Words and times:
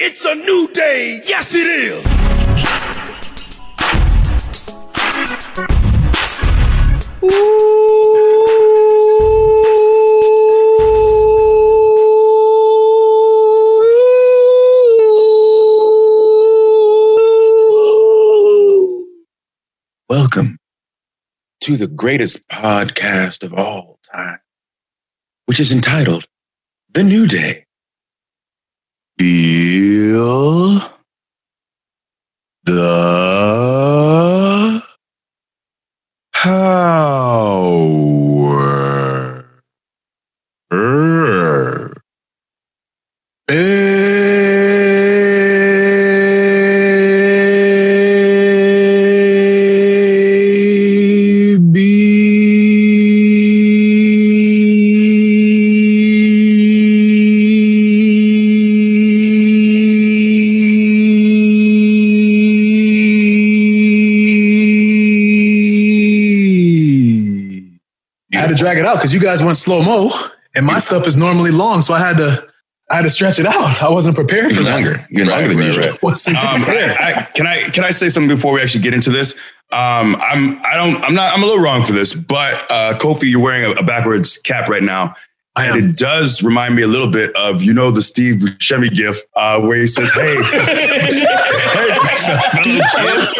It's 0.00 0.24
a 0.24 0.32
new 0.36 0.68
day. 0.68 1.20
Yes, 1.24 1.52
it 1.56 1.66
is. 1.66 2.04
Welcome 20.08 20.58
to 21.62 21.76
the 21.76 21.88
greatest 21.88 22.46
podcast 22.46 23.42
of 23.42 23.52
all 23.52 23.98
time, 24.14 24.38
which 25.46 25.58
is 25.58 25.72
entitled 25.72 26.28
The 26.88 27.02
New 27.02 27.26
Day. 27.26 27.64
Feel 29.18 29.67
the 30.08 30.57
because 69.08 69.14
you 69.14 69.20
guys 69.26 69.42
went 69.42 69.56
slow 69.56 69.82
mo, 69.82 70.10
and 70.54 70.66
my 70.66 70.78
stuff 70.78 71.06
is 71.06 71.16
normally 71.16 71.50
long, 71.50 71.80
so 71.82 71.94
I 71.94 71.98
had 71.98 72.18
to 72.18 72.46
I 72.90 72.96
had 72.96 73.02
to 73.02 73.10
stretch 73.10 73.38
it 73.38 73.46
out. 73.46 73.82
I 73.82 73.88
wasn't 73.88 74.14
prepared 74.14 74.46
for 74.48 74.52
Even 74.52 74.64
that. 74.64 74.74
longer. 74.74 75.06
Even 75.10 75.28
longer 75.28 75.48
than 75.48 75.56
right, 75.58 75.64
usual. 75.66 75.88
right. 75.88 76.02
Wasn't 76.02 76.36
Um, 76.36 76.62
prepared. 76.62 76.90
I, 76.98 77.10
I, 77.20 77.22
can 77.34 77.46
I 77.46 77.62
can 77.70 77.84
I 77.84 77.90
say 77.90 78.08
something 78.10 78.28
before 78.28 78.52
we 78.52 78.60
actually 78.60 78.82
get 78.82 78.92
into 78.94 79.10
this? 79.10 79.34
Um, 79.72 80.16
I'm 80.20 80.60
I 80.64 80.76
don't 80.76 81.02
I'm 81.04 81.14
not 81.14 81.34
I'm 81.34 81.42
a 81.42 81.46
little 81.46 81.62
wrong 81.62 81.84
for 81.84 81.92
this, 81.92 82.12
but 82.14 82.64
uh, 82.70 82.98
Kofi, 82.98 83.30
you're 83.30 83.40
wearing 83.40 83.64
a, 83.64 83.70
a 83.80 83.82
backwards 83.82 84.36
cap 84.38 84.68
right 84.68 84.82
now. 84.82 85.14
And 85.56 85.76
it 85.76 85.96
does 85.96 86.42
remind 86.44 86.76
me 86.76 86.82
a 86.82 86.86
little 86.86 87.08
bit 87.10 87.34
of 87.34 87.62
you 87.62 87.72
know 87.74 87.90
the 87.90 88.02
Steve 88.02 88.36
Buscemi 88.36 88.90
gif 88.94 89.20
uh, 89.36 89.58
where 89.60 89.78
he 89.80 89.86
says, 89.88 90.10
"Hey, 90.12 90.36
hey, 90.42 91.24
fellow 92.52 92.80
kids." 92.94 93.34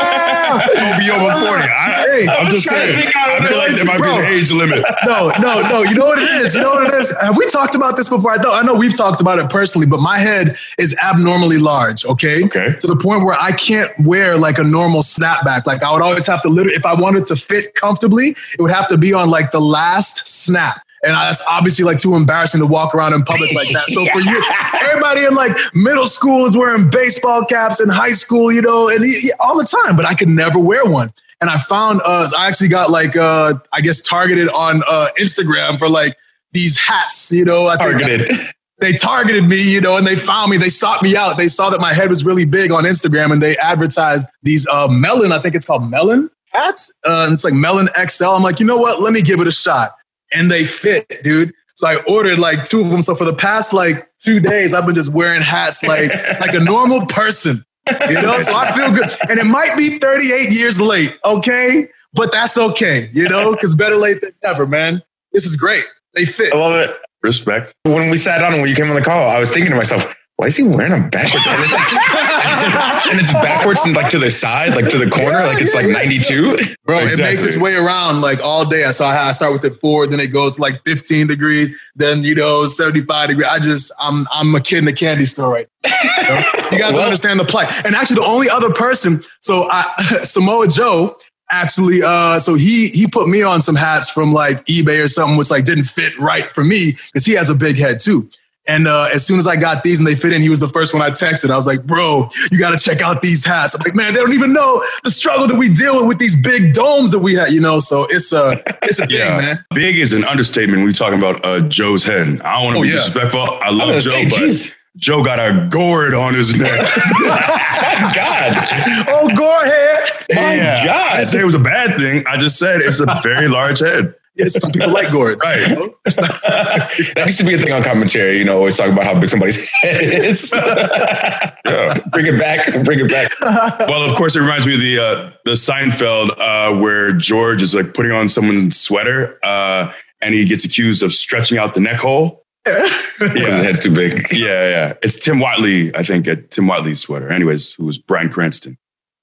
I'll 0.50 0.98
be 0.98 1.10
over 1.10 1.30
forty. 1.46 1.68
I, 1.68 2.04
Hey, 2.08 2.26
I'm 2.26 2.50
just 2.50 2.66
trying 2.66 2.86
to 2.86 2.92
saying. 2.94 3.12
I 3.14 3.46
feel 3.46 3.58
like 3.58 3.72
there 3.72 3.84
might 3.84 3.98
bro. 3.98 4.16
be 4.16 4.22
an 4.22 4.26
age 4.26 4.50
limit. 4.50 4.84
no, 5.06 5.30
no, 5.40 5.60
no. 5.68 5.82
You 5.82 5.94
know 5.94 6.06
what 6.06 6.18
it 6.18 6.30
is. 6.42 6.54
You 6.54 6.62
know 6.62 6.70
what 6.70 6.92
it 6.92 6.94
is. 6.94 7.14
Have 7.20 7.36
we 7.36 7.46
talked 7.48 7.74
about 7.74 7.96
this 7.96 8.08
before? 8.08 8.32
I 8.32 8.36
know. 8.36 8.52
I 8.52 8.62
know 8.62 8.74
we've 8.74 8.96
talked 8.96 9.20
about 9.20 9.38
it 9.38 9.50
personally, 9.50 9.86
but 9.86 10.00
my 10.00 10.18
head 10.18 10.56
is 10.78 10.96
abnormally 11.02 11.58
large. 11.58 12.04
Okay. 12.04 12.44
Okay. 12.44 12.74
To 12.80 12.86
the 12.86 12.96
point 12.96 13.24
where 13.24 13.38
I 13.40 13.52
can't 13.52 13.92
wear 14.00 14.36
like 14.38 14.58
a 14.58 14.64
normal 14.64 15.02
snapback. 15.02 15.66
Like 15.66 15.82
I 15.82 15.92
would 15.92 16.02
always 16.02 16.26
have 16.26 16.42
to 16.42 16.48
literally, 16.48 16.76
if 16.76 16.86
I 16.86 16.94
wanted 16.94 17.26
to 17.26 17.36
fit 17.36 17.74
comfortably, 17.74 18.30
it 18.58 18.60
would 18.62 18.70
have 18.72 18.88
to 18.88 18.98
be 18.98 19.12
on 19.12 19.28
like 19.30 19.52
the 19.52 19.60
last 19.60 20.26
snap. 20.28 20.82
And 21.04 21.14
that's 21.14 21.42
obviously 21.48 21.84
like 21.84 21.98
too 21.98 22.14
embarrassing 22.16 22.60
to 22.60 22.66
walk 22.66 22.94
around 22.94 23.14
in 23.14 23.22
public 23.22 23.52
like 23.54 23.68
that. 23.68 23.84
So 23.88 24.04
for 24.06 24.20
you, 24.20 24.42
everybody 24.88 25.24
in 25.24 25.34
like 25.34 25.56
middle 25.74 26.06
school 26.06 26.46
is 26.46 26.56
wearing 26.56 26.90
baseball 26.90 27.44
caps 27.44 27.80
in 27.80 27.88
high 27.88 28.10
school, 28.10 28.50
you 28.52 28.62
know, 28.62 28.88
and 28.88 29.04
he- 29.04 29.20
he- 29.20 29.32
all 29.40 29.56
the 29.56 29.64
time, 29.64 29.94
but 29.96 30.04
I 30.04 30.14
could 30.14 30.28
never 30.28 30.58
wear 30.58 30.84
one. 30.84 31.12
And 31.40 31.50
I 31.50 31.58
found, 31.58 32.00
uh, 32.04 32.28
I 32.36 32.48
actually 32.48 32.68
got 32.68 32.90
like, 32.90 33.16
uh, 33.16 33.54
I 33.72 33.80
guess 33.80 34.00
targeted 34.00 34.48
on 34.48 34.82
uh, 34.88 35.08
Instagram 35.20 35.78
for 35.78 35.88
like 35.88 36.16
these 36.52 36.76
hats, 36.76 37.30
you 37.30 37.44
know. 37.44 37.68
I 37.68 37.76
think 37.76 38.00
Targeted. 38.00 38.36
they 38.80 38.92
targeted 38.92 39.44
me, 39.44 39.60
you 39.62 39.80
know, 39.80 39.96
and 39.96 40.04
they 40.06 40.16
found 40.16 40.50
me. 40.50 40.56
They 40.56 40.68
sought 40.68 41.00
me 41.02 41.16
out. 41.16 41.36
They 41.36 41.46
saw 41.46 41.70
that 41.70 41.80
my 41.80 41.92
head 41.92 42.10
was 42.10 42.24
really 42.24 42.44
big 42.44 42.72
on 42.72 42.82
Instagram, 42.84 43.30
and 43.32 43.40
they 43.40 43.56
advertised 43.58 44.26
these 44.42 44.66
uh, 44.66 44.88
melon. 44.88 45.30
I 45.30 45.38
think 45.38 45.54
it's 45.54 45.64
called 45.66 45.88
melon 45.88 46.28
hats. 46.52 46.90
Uh, 47.06 47.22
and 47.24 47.32
it's 47.32 47.44
like 47.44 47.54
melon 47.54 47.88
XL. 48.08 48.24
I'm 48.30 48.42
like, 48.42 48.58
you 48.58 48.66
know 48.66 48.76
what? 48.78 49.00
Let 49.00 49.12
me 49.12 49.22
give 49.22 49.38
it 49.40 49.46
a 49.46 49.52
shot, 49.52 49.92
and 50.32 50.50
they 50.50 50.64
fit, 50.64 51.22
dude. 51.22 51.52
So 51.74 51.86
I 51.86 51.96
ordered 52.08 52.38
like 52.38 52.64
two 52.64 52.80
of 52.80 52.90
them. 52.90 53.02
So 53.02 53.14
for 53.14 53.24
the 53.24 53.34
past 53.34 53.72
like 53.72 54.08
two 54.18 54.40
days, 54.40 54.74
I've 54.74 54.84
been 54.84 54.94
just 54.94 55.12
wearing 55.12 55.42
hats 55.42 55.84
like 55.84 56.10
like 56.40 56.54
a 56.54 56.60
normal 56.60 57.06
person. 57.06 57.64
You 58.08 58.14
know, 58.20 58.38
so 58.40 58.54
I 58.54 58.72
feel 58.72 58.90
good. 58.90 59.10
And 59.30 59.38
it 59.38 59.46
might 59.46 59.76
be 59.76 59.98
38 59.98 60.50
years 60.50 60.80
late, 60.80 61.16
okay? 61.24 61.88
But 62.12 62.32
that's 62.32 62.58
okay, 62.58 63.10
you 63.14 63.28
know, 63.28 63.52
because 63.52 63.74
better 63.74 63.96
late 63.96 64.20
than 64.20 64.32
never, 64.42 64.66
man. 64.66 65.02
This 65.32 65.46
is 65.46 65.56
great. 65.56 65.84
They 66.14 66.26
fit. 66.26 66.52
I 66.52 66.58
love 66.58 66.74
it. 66.76 66.96
Respect. 67.22 67.74
When 67.84 68.10
we 68.10 68.16
sat 68.16 68.38
down 68.38 68.52
and 68.52 68.60
when 68.60 68.70
you 68.70 68.76
came 68.76 68.88
on 68.88 68.94
the 68.94 69.02
call, 69.02 69.30
I 69.30 69.38
was 69.38 69.50
thinking 69.50 69.70
to 69.70 69.76
myself, 69.76 70.14
why 70.38 70.46
is 70.46 70.56
he 70.56 70.62
wearing 70.62 70.92
them 70.92 71.10
backwards? 71.10 71.44
And 71.48 71.60
it's, 71.64 71.72
like- 71.72 73.06
and 73.10 73.20
it's 73.20 73.32
backwards 73.32 73.84
and 73.84 73.92
like 73.96 74.08
to 74.10 74.20
the 74.20 74.30
side, 74.30 74.76
like 74.76 74.88
to 74.90 74.96
the 74.96 75.10
corner, 75.10 75.42
like 75.42 75.60
it's 75.60 75.74
like 75.74 75.88
92. 75.88 76.58
Bro, 76.84 77.00
it 77.00 77.18
makes 77.18 77.44
its 77.44 77.56
way 77.56 77.74
around 77.74 78.20
like 78.20 78.40
all 78.40 78.64
day. 78.64 78.84
I, 78.84 78.90
I 78.90 79.32
start 79.32 79.52
with 79.52 79.64
it 79.64 79.80
four, 79.80 80.06
then 80.06 80.20
it 80.20 80.28
goes 80.28 80.60
like 80.60 80.80
15 80.84 81.26
degrees, 81.26 81.76
then 81.96 82.22
you 82.22 82.36
know 82.36 82.66
75 82.66 83.30
degrees. 83.30 83.48
I 83.50 83.58
just 83.58 83.90
I'm 83.98 84.28
I'm 84.30 84.54
a 84.54 84.60
kid 84.60 84.78
in 84.78 84.86
a 84.88 84.92
candy 84.92 85.26
store 85.26 85.52
right. 85.52 85.68
now. 85.84 86.42
You, 86.70 86.78
guys 86.78 86.92
don't 86.92 87.02
understand 87.02 87.40
the 87.40 87.46
play. 87.46 87.66
And 87.84 87.94
actually, 87.96 88.16
the 88.16 88.26
only 88.26 88.48
other 88.50 88.70
person, 88.70 89.20
so 89.40 89.68
I, 89.70 89.86
Samoa 90.22 90.68
Joe, 90.68 91.16
actually, 91.50 92.02
uh, 92.02 92.38
so 92.38 92.54
he 92.54 92.88
he 92.88 93.06
put 93.08 93.26
me 93.26 93.42
on 93.42 93.60
some 93.62 93.74
hats 93.74 94.08
from 94.10 94.32
like 94.34 94.64
eBay 94.66 95.02
or 95.02 95.08
something, 95.08 95.36
which 95.38 95.50
like 95.50 95.64
didn't 95.64 95.84
fit 95.86 96.16
right 96.20 96.54
for 96.54 96.62
me 96.62 96.92
because 96.92 97.24
he 97.26 97.32
has 97.32 97.48
a 97.50 97.54
big 97.56 97.78
head 97.78 97.98
too. 97.98 98.28
And 98.68 98.86
uh, 98.86 99.04
as 99.12 99.26
soon 99.26 99.38
as 99.38 99.46
I 99.46 99.56
got 99.56 99.82
these 99.82 99.98
and 99.98 100.06
they 100.06 100.14
fit 100.14 100.32
in, 100.32 100.42
he 100.42 100.48
was 100.50 100.60
the 100.60 100.68
first 100.68 100.92
one 100.92 101.02
I 101.02 101.10
texted. 101.10 101.50
I 101.50 101.56
was 101.56 101.66
like, 101.66 101.84
bro, 101.84 102.28
you 102.52 102.58
got 102.58 102.70
to 102.70 102.78
check 102.78 103.00
out 103.00 103.22
these 103.22 103.44
hats. 103.44 103.74
I'm 103.74 103.80
like, 103.80 103.94
man, 103.94 104.12
they 104.12 104.20
don't 104.20 104.32
even 104.34 104.52
know 104.52 104.84
the 105.04 105.10
struggle 105.10 105.46
that 105.48 105.56
we 105.56 105.68
deal 105.72 105.96
with 105.98 106.06
with 106.08 106.18
these 106.18 106.40
big 106.40 106.74
domes 106.74 107.10
that 107.12 107.20
we 107.20 107.34
had, 107.34 107.50
you 107.50 107.60
know? 107.60 107.78
So 107.78 108.04
it's 108.04 108.32
a, 108.32 108.62
it's 108.82 109.00
a 109.00 109.06
thing, 109.06 109.18
man. 109.38 109.64
big 109.74 109.96
is 109.98 110.12
an 110.12 110.24
understatement. 110.24 110.78
when 110.80 110.86
We 110.86 110.92
talking 110.92 111.18
about 111.18 111.44
uh, 111.44 111.60
Joe's 111.60 112.04
head. 112.04 112.40
I 112.42 112.56
don't 112.62 112.64
want 112.64 112.74
to 112.76 112.80
Oh, 112.80 112.82
be 112.82 112.88
yeah. 112.88 112.94
disrespectful. 112.96 113.40
I 113.40 113.58
I 113.62 113.70
love 113.70 113.94
was 113.94 114.04
Joe, 114.04 114.10
say, 114.10 114.24
but 114.28 114.38
geez. 114.38 114.74
Joe 114.96 115.22
got 115.22 115.38
a 115.38 115.68
gourd 115.70 116.12
on 116.12 116.34
his 116.34 116.54
neck. 116.58 116.80
My 117.20 118.12
God. 118.14 119.06
Oh, 119.08 119.28
gourd 119.36 119.66
head. 119.66 119.98
Oh 120.32 120.34
my 120.34 120.80
I 120.80 120.84
God. 120.84 121.16
didn't 121.16 121.26
say 121.28 121.40
it 121.40 121.44
was 121.44 121.54
a 121.54 121.58
bad 121.60 121.96
thing. 121.98 122.22
I 122.26 122.36
just 122.36 122.58
said 122.58 122.80
it's 122.80 123.00
a 123.00 123.06
very 123.22 123.48
large 123.48 123.78
head. 123.80 124.14
Yes, 124.38 124.60
some 124.60 124.70
people 124.70 124.92
like 124.92 125.10
gourds. 125.10 125.42
Right. 125.44 125.68
you 125.68 125.74
know? 125.74 125.84
Not- 125.86 126.40
that 126.46 127.22
used 127.26 127.40
to 127.40 127.44
be 127.44 127.54
a 127.54 127.58
thing 127.58 127.72
on 127.72 127.82
commentary, 127.82 128.38
you 128.38 128.44
know, 128.44 128.56
always 128.56 128.76
talk 128.76 128.90
about 128.90 129.04
how 129.04 129.18
big 129.18 129.28
somebody's 129.28 129.68
head 129.82 130.00
is. 130.00 130.50
bring 132.12 132.26
it 132.26 132.38
back, 132.38 132.72
bring 132.84 133.00
it 133.00 133.10
back. 133.10 133.32
Well, 133.40 134.08
of 134.08 134.16
course, 134.16 134.36
it 134.36 134.40
reminds 134.40 134.66
me 134.66 134.74
of 134.74 134.80
the 134.80 134.98
uh, 134.98 135.30
the 135.44 135.52
Seinfeld 135.52 136.38
uh, 136.38 136.78
where 136.78 137.12
George 137.12 137.62
is 137.62 137.74
like 137.74 137.94
putting 137.94 138.12
on 138.12 138.28
someone's 138.28 138.78
sweater 138.78 139.38
uh, 139.44 139.92
and 140.20 140.34
he 140.34 140.44
gets 140.44 140.64
accused 140.64 141.02
of 141.02 141.12
stretching 141.12 141.58
out 141.58 141.74
the 141.74 141.80
neck 141.80 141.98
hole. 141.98 142.44
Because 143.18 143.52
his 143.52 143.64
head's 143.64 143.80
too 143.80 143.92
big. 143.92 144.28
Yeah, 144.30 144.68
yeah. 144.68 144.92
It's 145.02 145.18
Tim 145.18 145.40
Whatley, 145.40 145.90
I 145.96 146.04
think, 146.04 146.28
at 146.28 146.52
Tim 146.52 146.66
Whatley's 146.66 147.00
sweater. 147.00 147.28
Anyways, 147.28 147.72
who 147.72 147.84
was 147.84 147.98
Bryan 147.98 148.28
Cranston, 148.28 148.78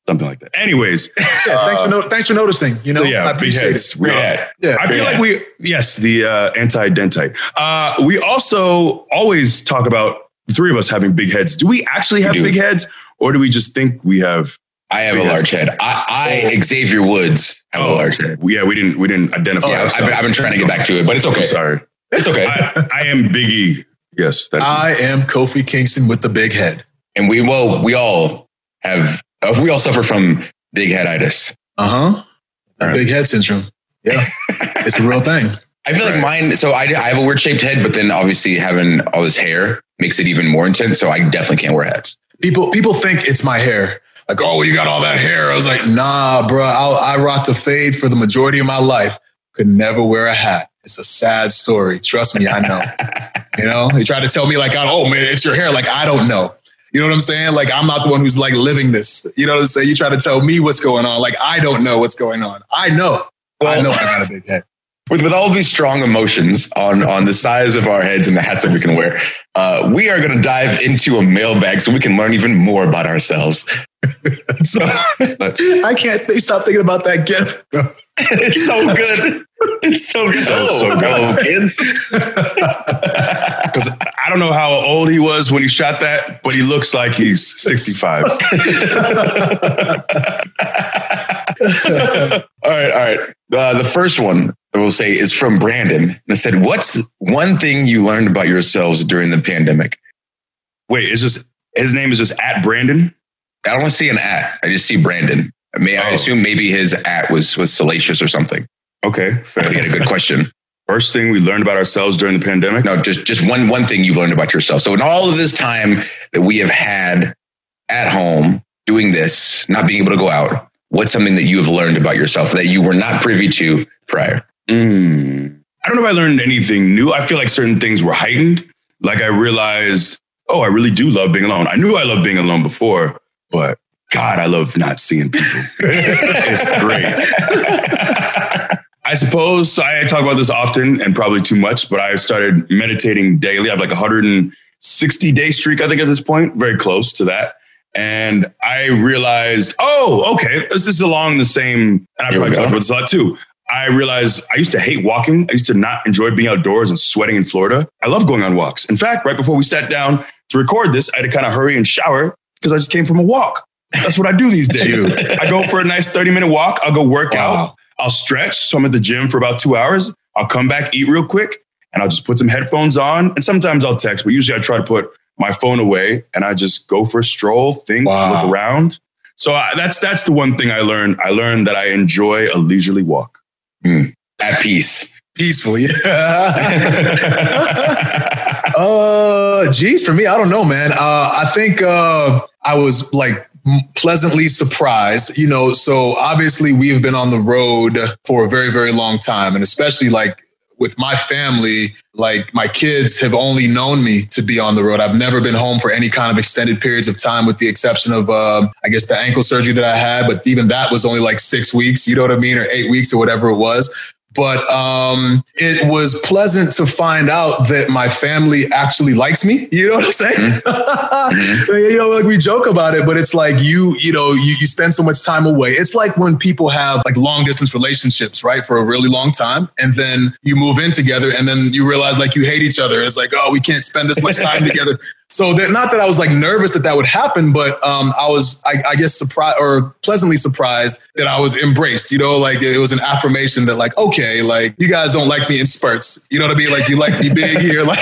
something 0.07 0.27
like 0.27 0.39
that. 0.39 0.51
Anyways, 0.57 1.09
yeah, 1.19 1.66
thanks 1.66 1.81
for 1.81 1.88
no, 1.89 2.01
thanks 2.03 2.27
for 2.27 2.33
noticing. 2.33 2.75
You 2.83 2.93
know, 2.93 3.03
so 3.03 3.09
yeah, 3.09 3.25
I 3.25 3.31
appreciate 3.31 3.71
heads. 3.71 3.93
it. 3.95 3.97
We 4.01 4.09
Great 4.09 4.39
Yeah, 4.59 4.77
I 4.79 4.88
feel 4.88 5.03
Great 5.03 5.13
like 5.13 5.19
we, 5.19 5.45
yes, 5.59 5.97
the 5.97 6.25
uh, 6.25 6.51
anti-dentite. 6.53 7.35
Uh, 7.57 8.03
we 8.05 8.19
also 8.19 9.05
always 9.11 9.61
talk 9.63 9.88
about 9.88 10.29
the 10.47 10.53
three 10.53 10.69
of 10.72 10.78
us 10.78 10.90
having 10.90 11.13
big 11.16 11.31
heads. 11.31 11.55
Do 11.57 11.67
we 11.67 11.85
actually 11.87 12.22
have 12.22 12.34
do. 12.34 12.43
big 12.43 12.55
heads, 12.55 12.87
or 13.19 13.31
do 13.34 13.40
we 13.40 13.49
just 13.49 13.73
think 13.73 14.03
we 14.03 14.19
have? 14.19 14.57
I 14.91 15.02
have 15.02 15.16
a 15.16 15.19
Yes. 15.19 15.28
large 15.28 15.49
head. 15.49 15.69
I, 15.79 16.51
I 16.53 16.59
Xavier 16.61 17.01
Woods, 17.01 17.63
have 17.73 17.81
a 17.81 17.93
large 17.93 18.17
head. 18.17 18.37
Yeah, 18.43 18.63
we 18.63 18.75
didn't. 18.75 18.99
We 18.99 19.08
didn't 19.08 19.34
identify. 19.34 19.67
Oh, 19.67 19.72
Yeah, 19.72 19.81
I've, 19.84 19.97
been, 19.99 20.13
I've 20.13 20.22
been 20.23 20.34
trying 20.34 20.51
to 20.53 20.59
get 20.59 20.67
back 20.67 20.85
to 20.85 20.93
it, 20.99 21.08
but 21.08 21.16
it's 21.16 21.25
okay. 21.25 21.41
I'm 21.41 21.47
sorry. 21.47 21.79
It's 22.11 22.28
okay. 22.28 22.46
I, 22.47 22.87
I 22.93 23.01
am 23.08 23.29
Biggie. 23.29 23.84
Yes, 24.16 24.47
that's 24.47 24.63
I 24.63 24.91
am 24.91 25.22
Kofi 25.23 25.66
Kingston 25.66 26.08
with 26.08 26.22
the 26.22 26.29
big 26.29 26.53
head. 26.53 26.85
and 27.16 27.28
we 27.28 27.41
well, 27.41 27.84
we 27.84 27.96
all 27.96 28.47
have 28.81 29.22
uh, 29.41 29.59
we 29.61 29.70
all 29.70 29.79
suffer 29.79 30.03
from 30.03 30.40
big 30.73 30.90
headitis. 30.90 31.55
Uh 31.78 31.90
huh. 31.90 32.23
Right. 32.82 32.93
Big 32.93 33.08
head 33.09 33.28
syndrome. 33.28 33.64
Yeah, 34.03 34.23
it's 34.49 34.99
a 34.99 35.08
real 35.08 35.22
thing. 35.22 35.49
I 35.87 35.93
feel 35.93 36.05
like 36.05 36.20
mine. 36.20 36.55
So 36.55 36.72
I, 36.72 36.84
I 36.84 37.09
have 37.09 37.17
a 37.17 37.26
weird 37.26 37.40
shaped 37.40 37.61
head, 37.61 37.84
but 37.84 37.93
then 37.93 38.11
obviously 38.11 38.55
having 38.55 39.02
all 39.09 39.23
this 39.23 39.37
hair 39.37 39.82
makes 39.99 40.20
it 40.20 40.28
even 40.28 40.47
more 40.47 40.66
intense. 40.66 40.99
So 40.99 41.09
I 41.09 41.28
definitely 41.29 41.58
can't 41.58 41.76
wear 41.76 41.85
hats. 41.85 42.17
People 42.41 42.72
people 42.72 42.93
think 42.93 43.26
it's 43.26 43.43
my 43.43 43.59
hair. 43.59 44.02
Like, 44.28 44.41
oh, 44.41 44.64
you 44.64 44.73
got 44.73 44.87
all 44.87 45.02
that 45.02 45.20
hair. 45.20 45.52
I 45.52 45.55
was 45.55 45.67
like, 45.67 45.87
nah, 45.87 46.47
bro. 46.47 46.64
I, 46.64 47.14
I 47.14 47.17
rocked 47.17 47.47
a 47.47 47.53
fade 47.53 47.96
for 47.96 48.09
the 48.09 48.16
majority 48.16 48.58
of 48.58 48.66
my 48.66 48.79
life. 48.79 49.20
Could 49.53 49.67
never 49.67 50.03
wear 50.03 50.26
a 50.26 50.34
hat. 50.34 50.70
It's 50.84 50.97
a 50.97 51.03
sad 51.03 51.52
story. 51.52 51.99
Trust 51.99 52.37
me, 52.37 52.47
I 52.47 52.59
know. 52.59 52.82
you 53.59 53.66
know, 53.66 53.90
they 53.90 54.03
try 54.03 54.20
to 54.20 54.28
tell 54.28 54.47
me 54.47 54.58
like, 54.58 54.73
oh 54.76 55.08
man, 55.09 55.23
it's 55.23 55.46
your 55.46 55.55
hair. 55.55 55.72
Like, 55.72 55.87
I 55.87 56.05
don't 56.05 56.28
know. 56.28 56.55
You 56.96 57.02
know 57.02 57.08
what 57.08 57.14
I'm 57.16 57.22
saying? 57.22 57.53
Like, 57.56 57.70
I'm 57.74 57.88
not 57.88 58.06
the 58.06 58.09
one 58.09 58.22
who's 58.22 58.38
like 58.38 58.53
living 58.53 58.94
this. 58.94 59.28
You 59.36 59.46
know 59.46 59.56
what 59.56 59.59
I'm 59.59 59.68
saying? 59.68 59.90
You 59.90 59.96
try 59.96 60.08
to 60.08 60.16
tell 60.16 60.40
me 60.40 60.62
what's 60.62 60.80
going 60.80 61.06
on. 61.06 61.20
Like, 61.20 61.36
I 61.42 61.59
don't 61.59 61.84
know 61.84 62.00
what's 62.00 62.16
going 62.16 62.42
on. 62.42 62.62
I 62.72 62.88
know. 62.88 63.26
Well, 63.59 63.78
I 63.78 63.82
know 63.82 63.90
I 63.90 63.96
got 63.97 64.30
a 64.30 64.34
big 64.34 64.47
head 64.47 64.64
with, 65.09 65.22
with 65.22 65.34
all 65.34 65.50
these 65.50 65.70
strong 65.70 66.03
emotions 66.03 66.72
on, 66.78 67.03
on 67.03 67.26
the 67.26 67.34
size 67.34 67.76
of 67.76 67.86
our 67.86 68.02
heads 68.02 68.30
and 68.30 68.38
the 68.38 68.42
hats 68.42 68.64
that 68.64 68.72
we 68.72 68.80
can 68.80 68.96
wear, 68.96 69.22
uh, 69.56 69.92
we 69.94 70.09
are 70.09 70.22
going 70.22 70.38
to 70.38 70.42
dive 70.42 70.82
into 70.84 71.18
a 71.18 71.22
mailbag 71.22 71.82
so 71.82 71.92
we 71.92 72.00
can 72.00 72.16
learn 72.16 72.34
even 72.34 72.56
more 72.56 72.88
about 72.88 73.08
ourselves. 73.08 73.70
so 74.64 74.80
I 75.20 75.96
can't 75.97 76.22
stop 76.42 76.64
thinking 76.64 76.82
about 76.82 77.03
that 77.03 77.26
gift. 77.28 77.62
it's 78.20 78.66
so 78.66 78.96
good. 78.96 79.45
It's 79.81 80.09
so 80.09 80.31
good. 80.31 80.43
So, 80.43 80.67
so 80.67 80.99
good, 80.99 81.40
kids. 81.43 81.78
Because 82.11 83.90
I 84.23 84.29
don't 84.29 84.40
know 84.40 84.52
how 84.52 84.69
old 84.69 85.09
he 85.09 85.19
was 85.19 85.52
when 85.52 85.61
he 85.61 85.67
shot 85.67 85.99
that, 86.02 86.41
but 86.43 86.53
he 86.53 86.61
looks 86.61 86.93
like 86.93 87.13
he's 87.13 87.61
65. 87.61 88.23
all 88.25 88.29
right, 92.72 92.91
all 92.91 92.99
right. 92.99 93.19
Uh, 93.53 93.78
the 93.78 93.84
first 93.84 94.19
one 94.19 94.53
I 94.73 94.79
will 94.79 94.91
say 94.91 95.11
is 95.11 95.31
from 95.31 95.58
Brandon. 95.59 96.09
And 96.09 96.22
it 96.28 96.37
said, 96.37 96.63
What's 96.63 97.01
one 97.19 97.58
thing 97.58 97.85
you 97.85 98.03
learned 98.03 98.28
about 98.28 98.47
yourselves 98.47 99.05
during 99.05 99.29
the 99.29 99.40
pandemic? 99.40 99.97
Wait, 100.90 101.11
is 101.11 101.22
just 101.22 101.46
his 101.75 101.93
name 101.93 102.11
is 102.11 102.17
just 102.17 102.34
at 102.40 102.61
Brandon? 102.63 103.13
I 103.66 103.69
don't 103.69 103.81
want 103.81 103.91
to 103.91 103.97
see 103.97 104.09
an 104.09 104.17
at. 104.17 104.59
I 104.63 104.67
just 104.67 104.85
see 104.85 104.97
Brandon. 104.97 105.51
I 105.75 105.79
mean, 105.79 105.97
oh. 105.97 106.03
I 106.03 106.09
assume 106.09 106.41
maybe 106.41 106.69
his 106.69 106.93
at 107.05 107.31
was 107.31 107.58
was 107.58 107.73
salacious 107.73 108.22
or 108.22 108.28
something. 108.28 108.67
Okay, 109.05 109.35
fair. 109.46 109.72
Had 109.72 109.85
a 109.85 109.90
good 109.90 110.07
question. 110.07 110.52
First 110.87 111.13
thing 111.13 111.31
we 111.31 111.40
learned 111.40 111.61
about 111.61 111.78
ourselves 111.78 112.17
during 112.17 112.40
the 112.40 112.43
pandemic? 112.43 112.85
No, 112.85 113.02
just 113.02 113.25
just 113.25 113.47
one 113.47 113.69
one 113.69 113.85
thing 113.85 114.03
you've 114.03 114.17
learned 114.17 114.34
about 114.34 114.53
yourself. 114.53 114.81
So 114.81 114.93
in 114.93 115.02
all 115.02 115.29
of 115.29 115.37
this 115.37 115.55
time 115.55 116.02
that 116.34 116.41
we 116.41 116.57
have 116.57 116.69
had 116.69 117.35
at 117.90 118.11
home 118.11 118.63
doing 118.85 119.11
this, 119.11 119.67
not 119.69 119.87
being 119.87 120.02
able 120.02 120.11
to 120.11 120.17
go 120.17 120.29
out, 120.29 120.69
what's 120.90 121.11
something 121.11 121.35
that 121.35 121.43
you 121.43 121.57
have 121.57 121.67
learned 121.67 121.97
about 121.97 122.16
yourself 122.16 122.52
that 122.52 122.66
you 122.66 122.81
were 122.81 122.93
not 122.93 123.22
privy 123.22 123.47
to 123.49 123.85
prior? 124.07 124.46
Mm. 124.67 125.59
I 125.84 125.87
don't 125.87 125.97
know 125.97 126.08
if 126.08 126.11
I 126.11 126.16
learned 126.16 126.41
anything 126.41 126.96
new. 126.96 127.13
I 127.13 127.25
feel 127.28 127.37
like 127.37 127.49
certain 127.49 127.79
things 127.79 128.01
were 128.01 128.13
heightened. 128.13 128.67
Like 129.01 129.22
I 129.22 129.28
realized, 129.28 130.19
oh, 130.49 130.61
I 130.61 130.67
really 130.67 130.91
do 130.91 131.09
love 131.09 131.31
being 131.31 131.46
alone. 131.46 131.67
I 131.67 131.75
knew 131.75 131.96
I 131.96 132.03
loved 132.03 132.23
being 132.23 132.40
alone 132.40 132.63
before, 132.63 133.19
but 133.51 133.78
God, 134.11 134.40
I 134.40 134.46
love 134.46 134.78
not 134.78 134.99
seeing 134.99 135.31
people. 135.31 135.61
it's 135.79 136.79
great. 136.79 138.31
I 139.05 139.13
suppose 139.13 139.78
I 139.78 140.03
talk 140.05 140.22
about 140.22 140.37
this 140.37 140.49
often 140.49 140.99
and 140.99 141.16
probably 141.16 141.41
too 141.41 141.55
much, 141.55 141.90
but 141.90 141.99
I 141.99 142.16
started 142.16 142.69
meditating 142.72 143.37
daily. 143.37 143.69
I 143.69 143.73
have 143.73 143.79
like 143.79 143.91
a 143.91 143.93
160 143.93 145.31
day 145.31 145.52
streak, 145.52 145.79
I 145.79 145.87
think, 145.87 146.02
at 146.02 146.07
this 146.07 146.19
point, 146.19 146.55
very 146.55 146.75
close 146.75 147.13
to 147.13 147.25
that. 147.25 147.55
And 147.93 148.52
I 148.63 148.87
realized, 148.87 149.75
oh, 149.79 150.34
okay, 150.34 150.67
this, 150.69 150.87
is 150.87 151.02
along 151.02 151.37
the 151.37 151.46
same, 151.46 152.07
and 152.17 152.28
I 152.28 152.31
probably 152.31 152.55
talked 152.55 152.67
about 152.67 152.79
this 152.79 152.90
a 152.90 152.93
lot 152.93 153.09
too. 153.09 153.37
I 153.69 153.87
realized 153.87 154.43
I 154.53 154.57
used 154.57 154.72
to 154.72 154.79
hate 154.79 155.05
walking. 155.05 155.47
I 155.49 155.53
used 155.53 155.66
to 155.67 155.73
not 155.73 156.05
enjoy 156.05 156.31
being 156.31 156.49
outdoors 156.49 156.90
and 156.90 156.99
sweating 156.99 157.35
in 157.35 157.46
Florida. 157.46 157.87
I 158.03 158.08
love 158.08 158.28
going 158.28 158.43
on 158.43 158.55
walks. 158.55 158.85
In 158.85 158.97
fact, 158.97 159.25
right 159.25 159.37
before 159.37 159.55
we 159.55 159.63
sat 159.63 159.90
down 159.90 160.25
to 160.49 160.58
record 160.58 160.93
this, 160.93 161.11
I 161.13 161.17
had 161.17 161.23
to 161.23 161.29
kind 161.29 161.46
of 161.46 161.53
hurry 161.53 161.78
and 161.78 161.87
shower 161.87 162.35
because 162.55 162.73
I 162.73 162.78
just 162.78 162.91
came 162.91 163.05
from 163.05 163.19
a 163.19 163.23
walk. 163.23 163.66
That's 163.91 164.17
what 164.17 164.28
I 164.28 164.35
do 164.35 164.49
these 164.49 164.67
days. 164.67 165.03
I 165.40 165.49
go 165.49 165.63
for 165.63 165.79
a 165.79 165.84
nice 165.84 166.09
30 166.09 166.31
minute 166.31 166.47
walk. 166.47 166.79
I'll 166.84 166.93
go 166.93 167.03
work 167.03 167.34
wow. 167.34 167.55
out. 167.55 167.75
I'll 168.00 168.12
stretch. 168.12 168.56
So 168.56 168.78
I'm 168.78 168.86
at 168.86 168.92
the 168.92 169.00
gym 169.00 169.30
for 169.30 169.38
about 169.38 169.59
two 169.59 169.76
hours. 169.76 170.14
I'll 170.36 170.47
come 170.47 170.68
back, 170.68 170.94
eat 170.94 171.08
real 171.08 171.26
quick, 171.26 171.64
and 171.94 172.03
I'll 172.03 172.09
just 172.09 172.26
put 172.26 172.40
some 172.40 172.47
headphones 172.47 172.97
on. 172.97 173.32
And 173.32 173.44
sometimes 173.44 173.86
I'll 173.86 173.96
text, 173.96 174.26
but 174.26 174.34
usually 174.34 174.59
I 174.59 174.62
try 174.62 174.78
to 174.78 174.84
put 174.84 175.09
my 175.38 175.52
phone 175.52 175.80
away 175.80 176.24
and 176.34 176.46
I 176.46 176.53
just 176.53 176.88
go 176.88 177.06
for 177.06 177.20
a 177.20 177.24
stroll, 177.24 177.74
think, 177.74 178.08
wow. 178.08 178.44
look 178.44 178.52
around. 178.52 179.00
So 179.38 179.53
I, 179.53 179.74
that's 179.76 180.00
that's 180.00 180.24
the 180.24 180.32
one 180.32 180.58
thing 180.58 180.72
I 180.72 180.80
learned. 180.80 181.20
I 181.22 181.30
learned 181.30 181.68
that 181.68 181.76
I 181.76 181.88
enjoy 181.88 182.47
a 182.53 182.58
leisurely 182.58 183.03
walk. 183.03 183.40
Mm, 183.86 184.14
at 184.42 184.62
peace. 184.62 185.22
Peaceful, 185.36 185.78
yeah. 185.78 185.90
uh, 188.78 189.70
geez, 189.74 190.06
for 190.06 190.14
me, 190.14 190.26
I 190.26 190.38
don't 190.38 190.50
know, 190.50 190.64
man. 190.64 190.94
Uh, 190.94 191.32
I 191.36 191.52
think 191.53 191.82
uh, 191.82 192.40
I 192.64 192.78
was 192.78 193.14
like 193.14 193.46
pleasantly 193.96 194.47
surprised, 194.47 195.38
you 195.38 195.47
know. 195.47 195.73
So 195.73 196.16
obviously, 196.16 196.73
we 196.73 196.90
have 196.90 197.02
been 197.02 197.16
on 197.16 197.29
the 197.29 197.40
road 197.40 197.97
for 198.26 198.46
a 198.46 198.50
very, 198.50 198.72
very 198.72 198.91
long 198.91 199.17
time, 199.17 199.56
and 199.56 199.64
especially 199.64 200.09
like 200.09 200.41
with 200.78 200.97
my 201.00 201.16
family, 201.16 201.96
like 202.16 202.53
my 202.53 202.67
kids 202.67 203.17
have 203.20 203.34
only 203.34 203.66
known 203.66 204.03
me 204.03 204.23
to 204.26 204.41
be 204.41 204.59
on 204.59 204.76
the 204.76 204.84
road. 204.84 205.00
I've 205.00 205.16
never 205.16 205.40
been 205.40 205.56
home 205.56 205.79
for 205.79 205.90
any 205.90 206.09
kind 206.09 206.32
of 206.32 206.38
extended 206.38 206.82
periods 206.82 207.08
of 207.08 207.22
time, 207.22 207.46
with 207.46 207.59
the 207.59 207.67
exception 207.67 208.12
of, 208.12 208.29
uh, 208.29 208.67
I 208.84 208.90
guess, 208.90 209.06
the 209.06 209.17
ankle 209.17 209.41
surgery 209.41 209.73
that 209.73 209.85
I 209.85 209.96
had. 209.96 210.28
But 210.28 210.46
even 210.46 210.68
that 210.68 210.91
was 210.91 211.06
only 211.06 211.22
like 211.22 211.40
six 211.40 211.73
weeks, 211.73 212.08
you 212.08 212.16
know 212.16 212.23
what 212.23 212.32
I 212.32 212.38
mean, 212.38 212.58
or 212.58 212.66
eight 212.66 212.90
weeks 212.90 213.14
or 213.14 213.18
whatever 213.18 213.50
it 213.50 213.56
was 213.56 213.94
but 214.35 214.67
um, 214.70 215.43
it 215.55 215.90
was 215.90 216.20
pleasant 216.22 216.73
to 216.73 216.85
find 216.85 217.29
out 217.29 217.67
that 217.70 217.90
my 217.90 218.09
family 218.09 218.72
actually 218.72 219.14
likes 219.14 219.46
me. 219.46 219.67
You 219.72 219.90
know 219.90 219.96
what 219.96 220.05
I'm 220.05 220.11
saying? 220.11 220.61
Mm-hmm. 221.26 221.72
you 221.72 221.97
know, 221.97 222.09
like 222.09 222.26
we 222.26 222.37
joke 222.37 222.67
about 222.67 222.93
it, 222.93 223.05
but 223.05 223.17
it's 223.17 223.34
like 223.34 223.59
you, 223.59 223.96
you 223.97 224.11
know, 224.11 224.34
you, 224.34 224.55
you 224.59 224.67
spend 224.67 224.93
so 224.93 225.02
much 225.02 225.23
time 225.23 225.46
away. 225.46 225.72
It's 225.72 225.96
like 225.96 226.17
when 226.17 226.37
people 226.37 226.70
have 226.70 227.02
like 227.05 227.17
long 227.17 227.46
distance 227.46 227.73
relationships, 227.73 228.43
right, 228.43 228.66
for 228.66 228.78
a 228.78 228.84
really 228.84 229.09
long 229.09 229.32
time, 229.32 229.70
and 229.79 229.96
then 229.96 230.35
you 230.43 230.55
move 230.55 230.78
in 230.78 230.91
together, 230.91 231.32
and 231.35 231.47
then 231.47 231.73
you 231.73 231.87
realize 231.87 232.20
like 232.20 232.35
you 232.35 232.46
hate 232.46 232.61
each 232.61 232.79
other. 232.79 233.02
It's 233.02 233.17
like, 233.17 233.32
oh, 233.34 233.52
we 233.52 233.59
can't 233.59 233.84
spend 233.84 234.09
this 234.09 234.22
much 234.22 234.37
time 234.37 234.64
together. 234.67 234.99
So 235.31 235.53
that, 235.55 235.72
not 235.72 235.91
that 235.91 235.99
I 235.99 236.05
was 236.05 236.19
like 236.19 236.29
nervous 236.29 236.73
that 236.73 236.83
that 236.83 236.95
would 236.95 237.05
happen, 237.05 237.51
but 237.51 237.83
um, 237.83 238.13
I 238.17 238.29
was, 238.29 238.61
I, 238.63 238.81
I 238.89 238.95
guess, 238.95 239.16
surprised 239.16 239.57
or 239.59 239.95
pleasantly 240.03 240.37
surprised 240.37 241.01
that 241.16 241.27
I 241.27 241.39
was 241.39 241.57
embraced. 241.57 242.11
You 242.11 242.19
know, 242.19 242.37
like 242.37 242.61
it 242.61 242.77
was 242.77 242.91
an 242.91 242.99
affirmation 242.99 243.66
that, 243.66 243.75
like, 243.75 243.97
okay, 243.97 244.43
like 244.43 244.75
you 244.77 244.87
guys 244.87 245.13
don't 245.13 245.27
like 245.27 245.49
me 245.49 245.59
in 245.59 245.66
spurts. 245.66 246.27
You 246.29 246.39
know 246.39 246.47
what 246.47 246.55
I 246.55 246.59
mean? 246.59 246.69
Like 246.69 246.87
you 246.87 246.97
like 246.97 247.19
me 247.19 247.33
big 247.33 247.57
here, 247.57 247.83
like 247.85 247.99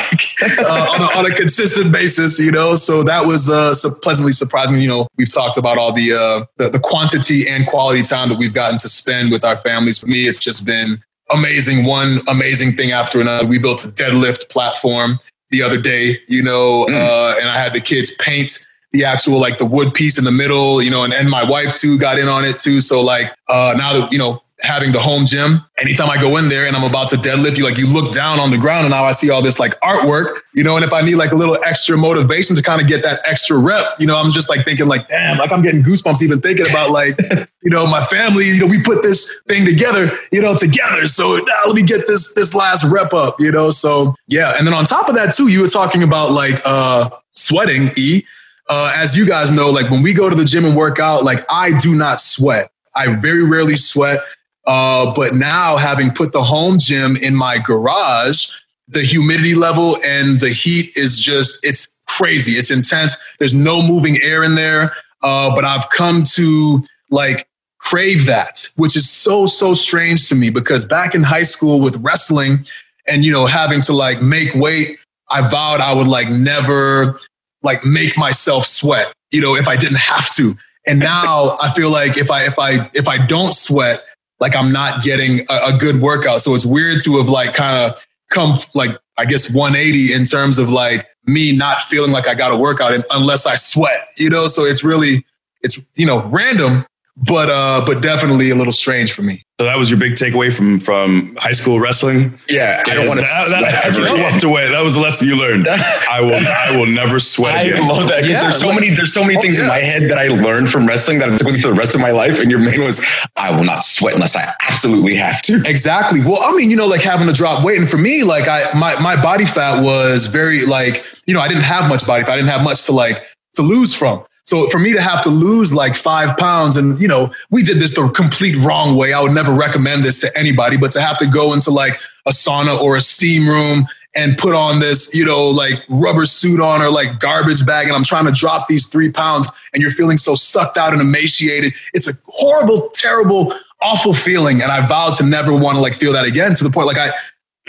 uh, 0.59 0.91
on, 0.91 1.01
a, 1.01 1.17
on, 1.17 1.31
a, 1.31 1.35
consistent 1.35 1.91
basis. 1.91 2.39
You 2.39 2.51
know, 2.51 2.75
so 2.75 3.03
that 3.03 3.25
was 3.25 3.49
uh, 3.49 3.73
pleasantly 4.01 4.33
surprising. 4.33 4.79
You 4.79 4.89
know, 4.89 5.07
we've 5.17 5.33
talked 5.33 5.57
about 5.57 5.77
all 5.77 5.93
the, 5.93 6.13
uh, 6.13 6.45
the 6.57 6.69
the 6.69 6.79
quantity 6.79 7.47
and 7.47 7.65
quality 7.65 8.03
time 8.03 8.29
that 8.29 8.37
we've 8.37 8.53
gotten 8.53 8.77
to 8.79 8.89
spend 8.89 9.31
with 9.31 9.45
our 9.45 9.57
families. 9.57 9.99
For 9.99 10.07
me, 10.07 10.27
it's 10.27 10.39
just 10.39 10.65
been 10.65 11.01
amazing 11.31 11.85
one 11.85 12.19
amazing 12.27 12.73
thing 12.73 12.91
after 12.91 13.21
another. 13.21 13.47
We 13.47 13.57
built 13.57 13.85
a 13.85 13.87
deadlift 13.87 14.49
platform 14.49 15.19
the 15.53 15.61
other 15.61 15.79
day, 15.79 16.19
you 16.27 16.43
know, 16.43 16.85
mm. 16.85 16.95
uh, 16.95 17.37
and 17.39 17.47
I 17.47 17.57
had 17.57 17.73
the 17.73 17.79
kids 17.79 18.13
paint 18.15 18.65
the 18.91 19.05
actual 19.05 19.39
like 19.39 19.59
the 19.59 19.65
wood 19.65 19.93
piece 19.93 20.17
in 20.17 20.25
the 20.25 20.31
middle, 20.31 20.81
you 20.81 20.91
know, 20.91 21.03
and, 21.03 21.13
and 21.13 21.29
my 21.29 21.43
wife 21.43 21.73
too 21.75 21.97
got 21.97 22.19
in 22.19 22.27
on 22.27 22.43
it 22.43 22.59
too. 22.59 22.81
So 22.81 23.01
like 23.01 23.33
uh, 23.47 23.73
now 23.77 23.93
that 23.93 24.11
you 24.11 24.19
know 24.19 24.42
having 24.63 24.93
the 24.93 24.99
home 24.99 25.25
gym, 25.25 25.63
anytime 25.77 26.09
I 26.09 26.19
go 26.19 26.37
in 26.37 26.47
there 26.47 26.65
and 26.65 26.75
I'm 26.75 26.83
about 26.83 27.09
to 27.09 27.17
deadlift, 27.17 27.57
you 27.57 27.65
like 27.65 27.77
you 27.77 27.85
look 27.85 28.13
down 28.13 28.39
on 28.39 28.49
the 28.49 28.57
ground 28.57 28.85
and 28.85 28.91
now 28.91 29.03
I 29.03 29.11
see 29.11 29.29
all 29.29 29.41
this 29.41 29.59
like 29.59 29.77
artwork, 29.81 30.39
you 30.55 30.63
know, 30.63 30.77
and 30.77 30.85
if 30.85 30.93
I 30.93 31.01
need 31.01 31.15
like 31.15 31.33
a 31.33 31.35
little 31.35 31.57
extra 31.65 31.97
motivation 31.97 32.55
to 32.55 32.61
kind 32.61 32.81
of 32.81 32.87
get 32.87 33.03
that 33.03 33.21
extra 33.25 33.57
rep, 33.57 33.85
you 33.99 34.07
know, 34.07 34.17
I'm 34.17 34.31
just 34.31 34.49
like 34.49 34.63
thinking 34.63 34.87
like, 34.87 35.09
damn, 35.09 35.37
like 35.37 35.51
I'm 35.51 35.61
getting 35.61 35.83
goosebumps 35.83 36.23
even 36.23 36.39
thinking 36.39 36.65
about 36.69 36.91
like, 36.91 37.19
you 37.61 37.69
know, 37.69 37.85
my 37.85 38.05
family, 38.05 38.47
you 38.47 38.59
know, 38.59 38.67
we 38.67 38.81
put 38.81 39.03
this 39.03 39.33
thing 39.49 39.65
together, 39.65 40.11
you 40.31 40.41
know, 40.41 40.55
together. 40.55 41.07
So 41.07 41.35
now 41.35 41.61
let 41.65 41.75
me 41.75 41.83
get 41.83 42.07
this 42.07 42.33
this 42.33 42.55
last 42.55 42.85
rep 42.85 43.13
up, 43.13 43.39
you 43.39 43.51
know. 43.51 43.69
So 43.69 44.15
yeah. 44.27 44.55
And 44.57 44.65
then 44.65 44.73
on 44.73 44.85
top 44.85 45.09
of 45.09 45.15
that 45.15 45.33
too, 45.33 45.49
you 45.49 45.61
were 45.61 45.69
talking 45.69 46.03
about 46.03 46.31
like 46.31 46.61
uh 46.63 47.09
sweating, 47.33 47.89
E. 47.97 48.23
Uh, 48.69 48.93
as 48.95 49.17
you 49.17 49.25
guys 49.25 49.51
know, 49.51 49.69
like 49.69 49.91
when 49.91 50.01
we 50.01 50.13
go 50.13 50.29
to 50.29 50.35
the 50.37 50.45
gym 50.45 50.63
and 50.63 50.73
work 50.73 50.97
out, 50.97 51.25
like 51.25 51.45
I 51.49 51.77
do 51.79 51.95
not 51.95 52.21
sweat. 52.21 52.71
I 52.95 53.15
very 53.15 53.43
rarely 53.43 53.75
sweat. 53.75 54.21
Uh, 54.65 55.13
but 55.13 55.33
now, 55.33 55.77
having 55.77 56.11
put 56.11 56.31
the 56.31 56.43
home 56.43 56.77
gym 56.79 57.17
in 57.17 57.35
my 57.35 57.57
garage, 57.57 58.49
the 58.87 59.01
humidity 59.01 59.55
level 59.55 59.97
and 60.05 60.39
the 60.39 60.49
heat 60.49 60.95
is 60.95 61.19
just, 61.19 61.59
it's 61.63 61.99
crazy. 62.07 62.53
It's 62.53 62.71
intense. 62.71 63.17
There's 63.39 63.55
no 63.55 63.81
moving 63.81 64.21
air 64.21 64.43
in 64.43 64.55
there. 64.55 64.95
Uh, 65.21 65.53
but 65.53 65.65
I've 65.65 65.89
come 65.89 66.23
to 66.35 66.83
like 67.09 67.47
crave 67.79 68.25
that, 68.25 68.67
which 68.75 68.95
is 68.95 69.09
so, 69.09 69.45
so 69.45 69.73
strange 69.73 70.27
to 70.29 70.35
me 70.35 70.49
because 70.49 70.85
back 70.85 71.15
in 71.15 71.23
high 71.23 71.43
school 71.43 71.79
with 71.79 71.95
wrestling 71.97 72.65
and, 73.07 73.23
you 73.23 73.31
know, 73.31 73.45
having 73.45 73.81
to 73.81 73.93
like 73.93 74.21
make 74.21 74.53
weight, 74.55 74.99
I 75.29 75.41
vowed 75.41 75.81
I 75.81 75.93
would 75.93 76.07
like 76.07 76.29
never 76.29 77.19
like 77.63 77.85
make 77.85 78.17
myself 78.17 78.65
sweat, 78.65 79.13
you 79.31 79.41
know, 79.41 79.55
if 79.55 79.67
I 79.67 79.75
didn't 79.75 79.97
have 79.97 80.33
to. 80.35 80.55
And 80.85 80.99
now 80.99 81.57
I 81.61 81.71
feel 81.73 81.89
like 81.89 82.17
if 82.17 82.29
I, 82.29 82.45
if 82.45 82.59
I, 82.59 82.89
if 82.93 83.07
I 83.07 83.25
don't 83.25 83.55
sweat, 83.55 84.03
like 84.39 84.55
I'm 84.55 84.71
not 84.71 85.03
getting 85.03 85.45
a, 85.49 85.73
a 85.73 85.77
good 85.77 86.01
workout. 86.01 86.41
So 86.41 86.55
it's 86.55 86.65
weird 86.65 87.01
to 87.03 87.17
have 87.17 87.29
like 87.29 87.53
kind 87.53 87.91
of 87.91 88.05
come 88.29 88.57
like 88.73 88.97
I 89.17 89.25
guess 89.25 89.53
180 89.53 90.13
in 90.13 90.25
terms 90.25 90.59
of 90.59 90.71
like 90.71 91.07
me 91.25 91.55
not 91.55 91.79
feeling 91.81 92.11
like 92.11 92.27
I 92.27 92.35
got 92.35 92.51
a 92.51 92.57
workout 92.57 92.93
unless 93.11 93.45
I 93.45 93.55
sweat, 93.55 94.07
you 94.17 94.29
know. 94.29 94.47
So 94.47 94.65
it's 94.65 94.83
really 94.83 95.25
it's 95.61 95.87
you 95.95 96.05
know 96.05 96.25
random, 96.27 96.85
but 97.15 97.49
uh, 97.49 97.83
but 97.85 98.01
definitely 98.01 98.49
a 98.49 98.55
little 98.55 98.73
strange 98.73 99.11
for 99.13 99.21
me. 99.21 99.45
So 99.59 99.67
that 99.67 99.77
was 99.77 99.89
your 99.91 99.99
big 99.99 100.13
takeaway 100.13 100.51
from 100.51 100.79
from 100.79 101.35
high 101.39 101.51
school 101.51 101.79
wrestling. 101.79 102.37
Yeah, 102.49 102.81
I 102.87 102.95
don't 102.95 103.05
want 103.07 103.19
to 103.19 103.25
that, 103.25 103.47
sweat 103.47 103.61
that, 103.61 103.85
ever 103.85 104.17
you 104.17 104.23
walked 104.23 104.43
away. 104.43 104.67
That 104.69 104.81
was 104.81 104.95
the 104.95 104.99
lesson 104.99 105.27
you 105.27 105.35
learned. 105.35 105.67
I 105.69 106.21
will 106.21 106.33
I 106.33 106.75
will 106.75 106.87
never 106.87 107.19
sweat 107.19 107.53
I 107.53 107.61
again. 107.63 107.87
love 107.87 108.07
that 108.09 108.21
because 108.21 108.29
Yeah, 108.31 108.41
there's 108.41 108.59
so 108.59 108.67
like- 108.67 108.79
many 108.81 108.95
there's 108.95 109.13
so 109.13 109.21
many 109.21 109.37
Oh, 109.37 109.41
things 109.41 109.59
in 109.59 109.67
my 109.67 109.77
head 109.77 110.09
that 110.09 110.17
I 110.17 110.27
learned 110.29 110.69
from 110.71 110.87
wrestling 110.87 111.19
that 111.19 111.29
I 111.31 111.37
took 111.37 111.45
with 111.45 111.55
me 111.55 111.61
for 111.61 111.67
the 111.67 111.75
rest 111.75 111.93
of 111.93 112.01
my 112.01 112.09
life. 112.11 112.39
And 112.39 112.49
your 112.49 112.59
main 112.59 112.83
was 112.83 113.05
I 113.37 113.55
will 113.55 113.63
not 113.63 113.83
sweat 113.83 114.15
unless 114.15 114.35
I 114.35 114.51
absolutely 114.61 115.13
have 115.15 115.41
to. 115.43 115.61
Exactly. 115.65 116.19
Well, 116.21 116.41
I 116.43 116.51
mean, 116.55 116.71
you 116.71 116.75
know, 116.75 116.87
like 116.87 117.01
having 117.01 117.27
to 117.27 117.33
drop 117.33 117.63
weight, 117.63 117.77
and 117.79 117.87
for 117.87 117.97
me, 117.99 118.23
like 118.23 118.47
I 118.47 118.71
my 118.77 118.99
my 119.01 119.21
body 119.21 119.45
fat 119.45 119.83
was 119.83 120.25
very 120.25 120.65
like 120.65 121.05
you 121.27 121.33
know 121.35 121.41
I 121.41 121.47
didn't 121.47 121.63
have 121.63 121.87
much 121.87 122.07
body 122.07 122.23
fat. 122.23 122.31
I 122.33 122.35
didn't 122.37 122.49
have 122.49 122.63
much 122.63 122.85
to 122.87 122.91
like 122.91 123.23
to 123.55 123.61
lose 123.61 123.93
from. 123.93 124.25
So 124.45 124.67
for 124.69 124.79
me 124.79 124.91
to 124.93 125.01
have 125.01 125.21
to 125.23 125.29
lose 125.29 125.73
like 125.73 125.95
five 125.95 126.35
pounds, 126.37 126.75
and 126.75 126.99
you 126.99 127.07
know, 127.07 127.31
we 127.49 127.63
did 127.63 127.79
this 127.79 127.95
the 127.95 128.07
complete 128.09 128.55
wrong 128.57 128.95
way. 128.95 129.13
I 129.13 129.21
would 129.21 129.31
never 129.31 129.53
recommend 129.53 130.03
this 130.03 130.19
to 130.21 130.37
anybody, 130.37 130.77
but 130.77 130.91
to 130.93 131.01
have 131.01 131.17
to 131.19 131.27
go 131.27 131.53
into 131.53 131.71
like 131.71 131.99
a 132.25 132.31
sauna 132.31 132.79
or 132.79 132.97
a 132.97 133.01
steam 133.01 133.47
room 133.47 133.87
and 134.15 134.37
put 134.37 134.53
on 134.53 134.79
this, 134.79 135.13
you 135.13 135.25
know, 135.25 135.47
like 135.47 135.83
rubber 135.89 136.25
suit 136.25 136.59
on 136.59 136.81
or 136.81 136.89
like 136.89 137.19
garbage 137.19 137.65
bag, 137.65 137.87
and 137.87 137.95
I'm 137.95 138.03
trying 138.03 138.25
to 138.25 138.31
drop 138.31 138.67
these 138.67 138.87
three 138.87 139.11
pounds, 139.11 139.51
and 139.73 139.81
you're 139.81 139.91
feeling 139.91 140.17
so 140.17 140.35
sucked 140.35 140.77
out 140.77 140.93
and 140.93 141.01
emaciated. 141.01 141.73
It's 141.93 142.07
a 142.07 142.13
horrible, 142.25 142.89
terrible, 142.93 143.53
awful 143.81 144.13
feeling, 144.13 144.61
and 144.61 144.71
I 144.71 144.85
vowed 144.85 145.15
to 145.15 145.25
never 145.25 145.55
want 145.55 145.75
to 145.75 145.81
like 145.81 145.95
feel 145.95 146.13
that 146.13 146.25
again. 146.25 146.53
To 146.55 146.63
the 146.63 146.69
point, 146.69 146.87
like 146.87 146.97
I, 146.97 147.09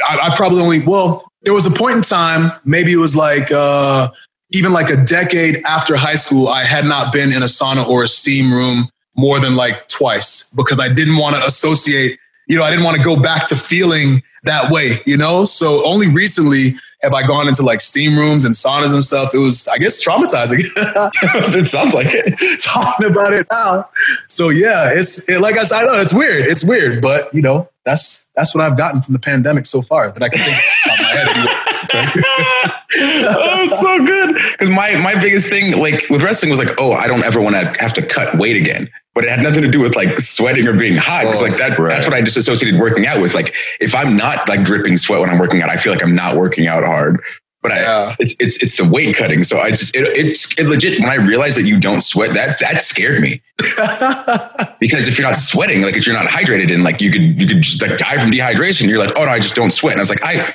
I, 0.06 0.28
I 0.28 0.36
probably 0.36 0.60
only 0.60 0.84
well, 0.84 1.30
there 1.42 1.54
was 1.54 1.66
a 1.66 1.70
point 1.70 1.96
in 1.96 2.02
time, 2.02 2.52
maybe 2.64 2.92
it 2.92 2.96
was 2.96 3.14
like 3.14 3.50
uh, 3.50 4.10
even 4.54 4.72
like 4.72 4.90
a 4.90 4.96
decade 4.96 5.62
after 5.64 5.96
high 5.96 6.14
school, 6.14 6.48
I 6.48 6.64
had 6.64 6.84
not 6.84 7.12
been 7.12 7.32
in 7.32 7.42
a 7.42 7.46
sauna 7.46 7.86
or 7.86 8.04
a 8.04 8.08
steam 8.08 8.52
room 8.52 8.88
more 9.16 9.40
than 9.40 9.56
like 9.56 9.88
twice 9.88 10.52
because 10.52 10.80
I 10.80 10.88
didn't 10.88 11.16
want 11.16 11.36
to 11.36 11.44
associate, 11.44 12.18
you 12.46 12.56
know, 12.56 12.64
I 12.64 12.70
didn't 12.70 12.84
want 12.84 12.96
to 12.96 13.02
go 13.02 13.20
back 13.20 13.46
to 13.46 13.56
feeling 13.56 14.22
that 14.44 14.70
way, 14.70 15.02
you 15.06 15.16
know? 15.16 15.44
So 15.44 15.84
only 15.84 16.08
recently 16.08 16.74
have 17.02 17.14
I 17.14 17.26
gone 17.26 17.48
into 17.48 17.62
like 17.62 17.80
steam 17.80 18.18
rooms 18.18 18.44
and 18.44 18.54
saunas 18.54 18.92
and 18.92 19.04
stuff. 19.04 19.34
It 19.34 19.38
was, 19.38 19.68
I 19.68 19.78
guess, 19.78 20.04
traumatizing 20.04 20.60
it 21.54 21.68
sounds 21.68 21.94
like 21.94 22.08
it. 22.10 22.60
talking 22.60 23.06
about 23.06 23.32
it 23.32 23.46
now. 23.50 23.88
So 24.26 24.48
yeah, 24.48 24.90
it's 24.92 25.28
it, 25.28 25.40
like 25.40 25.56
I 25.56 25.64
said, 25.64 25.82
I 25.82 25.84
know 25.84 26.00
it's 26.00 26.14
weird. 26.14 26.46
It's 26.46 26.64
weird, 26.64 27.02
but 27.02 27.32
you 27.34 27.42
know, 27.42 27.68
that's 27.84 28.30
that's 28.34 28.54
what 28.54 28.64
I've 28.64 28.76
gotten 28.76 29.02
from 29.02 29.12
the 29.12 29.18
pandemic 29.18 29.66
so 29.66 29.82
far 29.82 30.10
that 30.10 30.22
I 30.22 30.28
can 30.28 30.40
think 30.40 30.56
my 30.86 31.04
head. 31.04 31.28
Anyway. 31.92 32.74
oh, 33.22 33.64
it's 33.64 33.80
so 33.80 34.04
good. 34.04 34.34
Because 34.52 34.70
my 34.70 34.96
my 34.96 35.14
biggest 35.14 35.48
thing, 35.50 35.76
like 35.78 36.06
with 36.10 36.22
wrestling, 36.22 36.50
was 36.50 36.58
like, 36.58 36.74
oh, 36.78 36.92
I 36.92 37.06
don't 37.06 37.24
ever 37.24 37.40
want 37.40 37.56
to 37.56 37.64
have 37.80 37.92
to 37.94 38.02
cut 38.06 38.36
weight 38.38 38.56
again. 38.56 38.90
But 39.14 39.24
it 39.24 39.30
had 39.30 39.40
nothing 39.40 39.62
to 39.62 39.70
do 39.70 39.80
with 39.80 39.94
like 39.94 40.18
sweating 40.18 40.66
or 40.66 40.72
being 40.72 40.96
hot. 40.96 41.22
Because 41.24 41.40
Oh, 41.40 41.44
like 41.44 41.56
that, 41.58 41.78
right. 41.78 41.88
that's 41.90 42.06
what 42.06 42.14
I 42.14 42.22
just 42.22 42.36
associated 42.36 42.80
working 42.80 43.06
out 43.06 43.20
with. 43.22 43.32
Like 43.34 43.54
if 43.80 43.94
I'm 43.94 44.16
not 44.16 44.48
like 44.48 44.64
dripping 44.64 44.96
sweat 44.96 45.20
when 45.20 45.30
I'm 45.30 45.38
working 45.38 45.62
out, 45.62 45.70
I 45.70 45.76
feel 45.76 45.92
like 45.92 46.02
I'm 46.02 46.14
not 46.16 46.36
working 46.36 46.66
out 46.66 46.82
hard. 46.84 47.20
But 47.62 47.72
I, 47.72 47.80
Yeah. 47.80 48.16
it's 48.18 48.34
it's 48.40 48.62
it's 48.62 48.76
the 48.76 48.84
weight 48.84 49.16
cutting. 49.16 49.42
So 49.44 49.58
I 49.58 49.70
just 49.70 49.94
it, 49.96 50.02
it's 50.14 50.58
it 50.58 50.66
legit. 50.66 50.98
When 51.00 51.08
I 51.08 51.14
realized 51.14 51.56
that 51.58 51.62
you 51.66 51.78
don't 51.80 52.02
sweat, 52.02 52.34
that 52.34 52.58
that 52.58 52.82
scared 52.82 53.20
me 53.22 53.40
because 54.80 55.08
if 55.08 55.18
you're 55.18 55.26
not 55.26 55.36
sweating, 55.36 55.80
like 55.82 55.96
if 55.96 56.06
you're 56.06 56.14
not 56.16 56.26
hydrated, 56.26 56.72
and 56.74 56.82
like 56.84 57.00
you 57.00 57.10
could 57.10 57.40
you 57.40 57.46
could 57.46 57.62
just 57.62 57.80
like 57.80 57.96
die 57.98 58.18
from 58.18 58.30
dehydration. 58.32 58.88
You're 58.88 58.98
like, 58.98 59.16
oh 59.16 59.24
no, 59.24 59.30
I 59.30 59.38
just 59.38 59.54
don't 59.54 59.70
sweat. 59.70 59.92
And 59.92 60.00
I 60.00 60.02
was 60.02 60.10
like, 60.10 60.22
I 60.24 60.54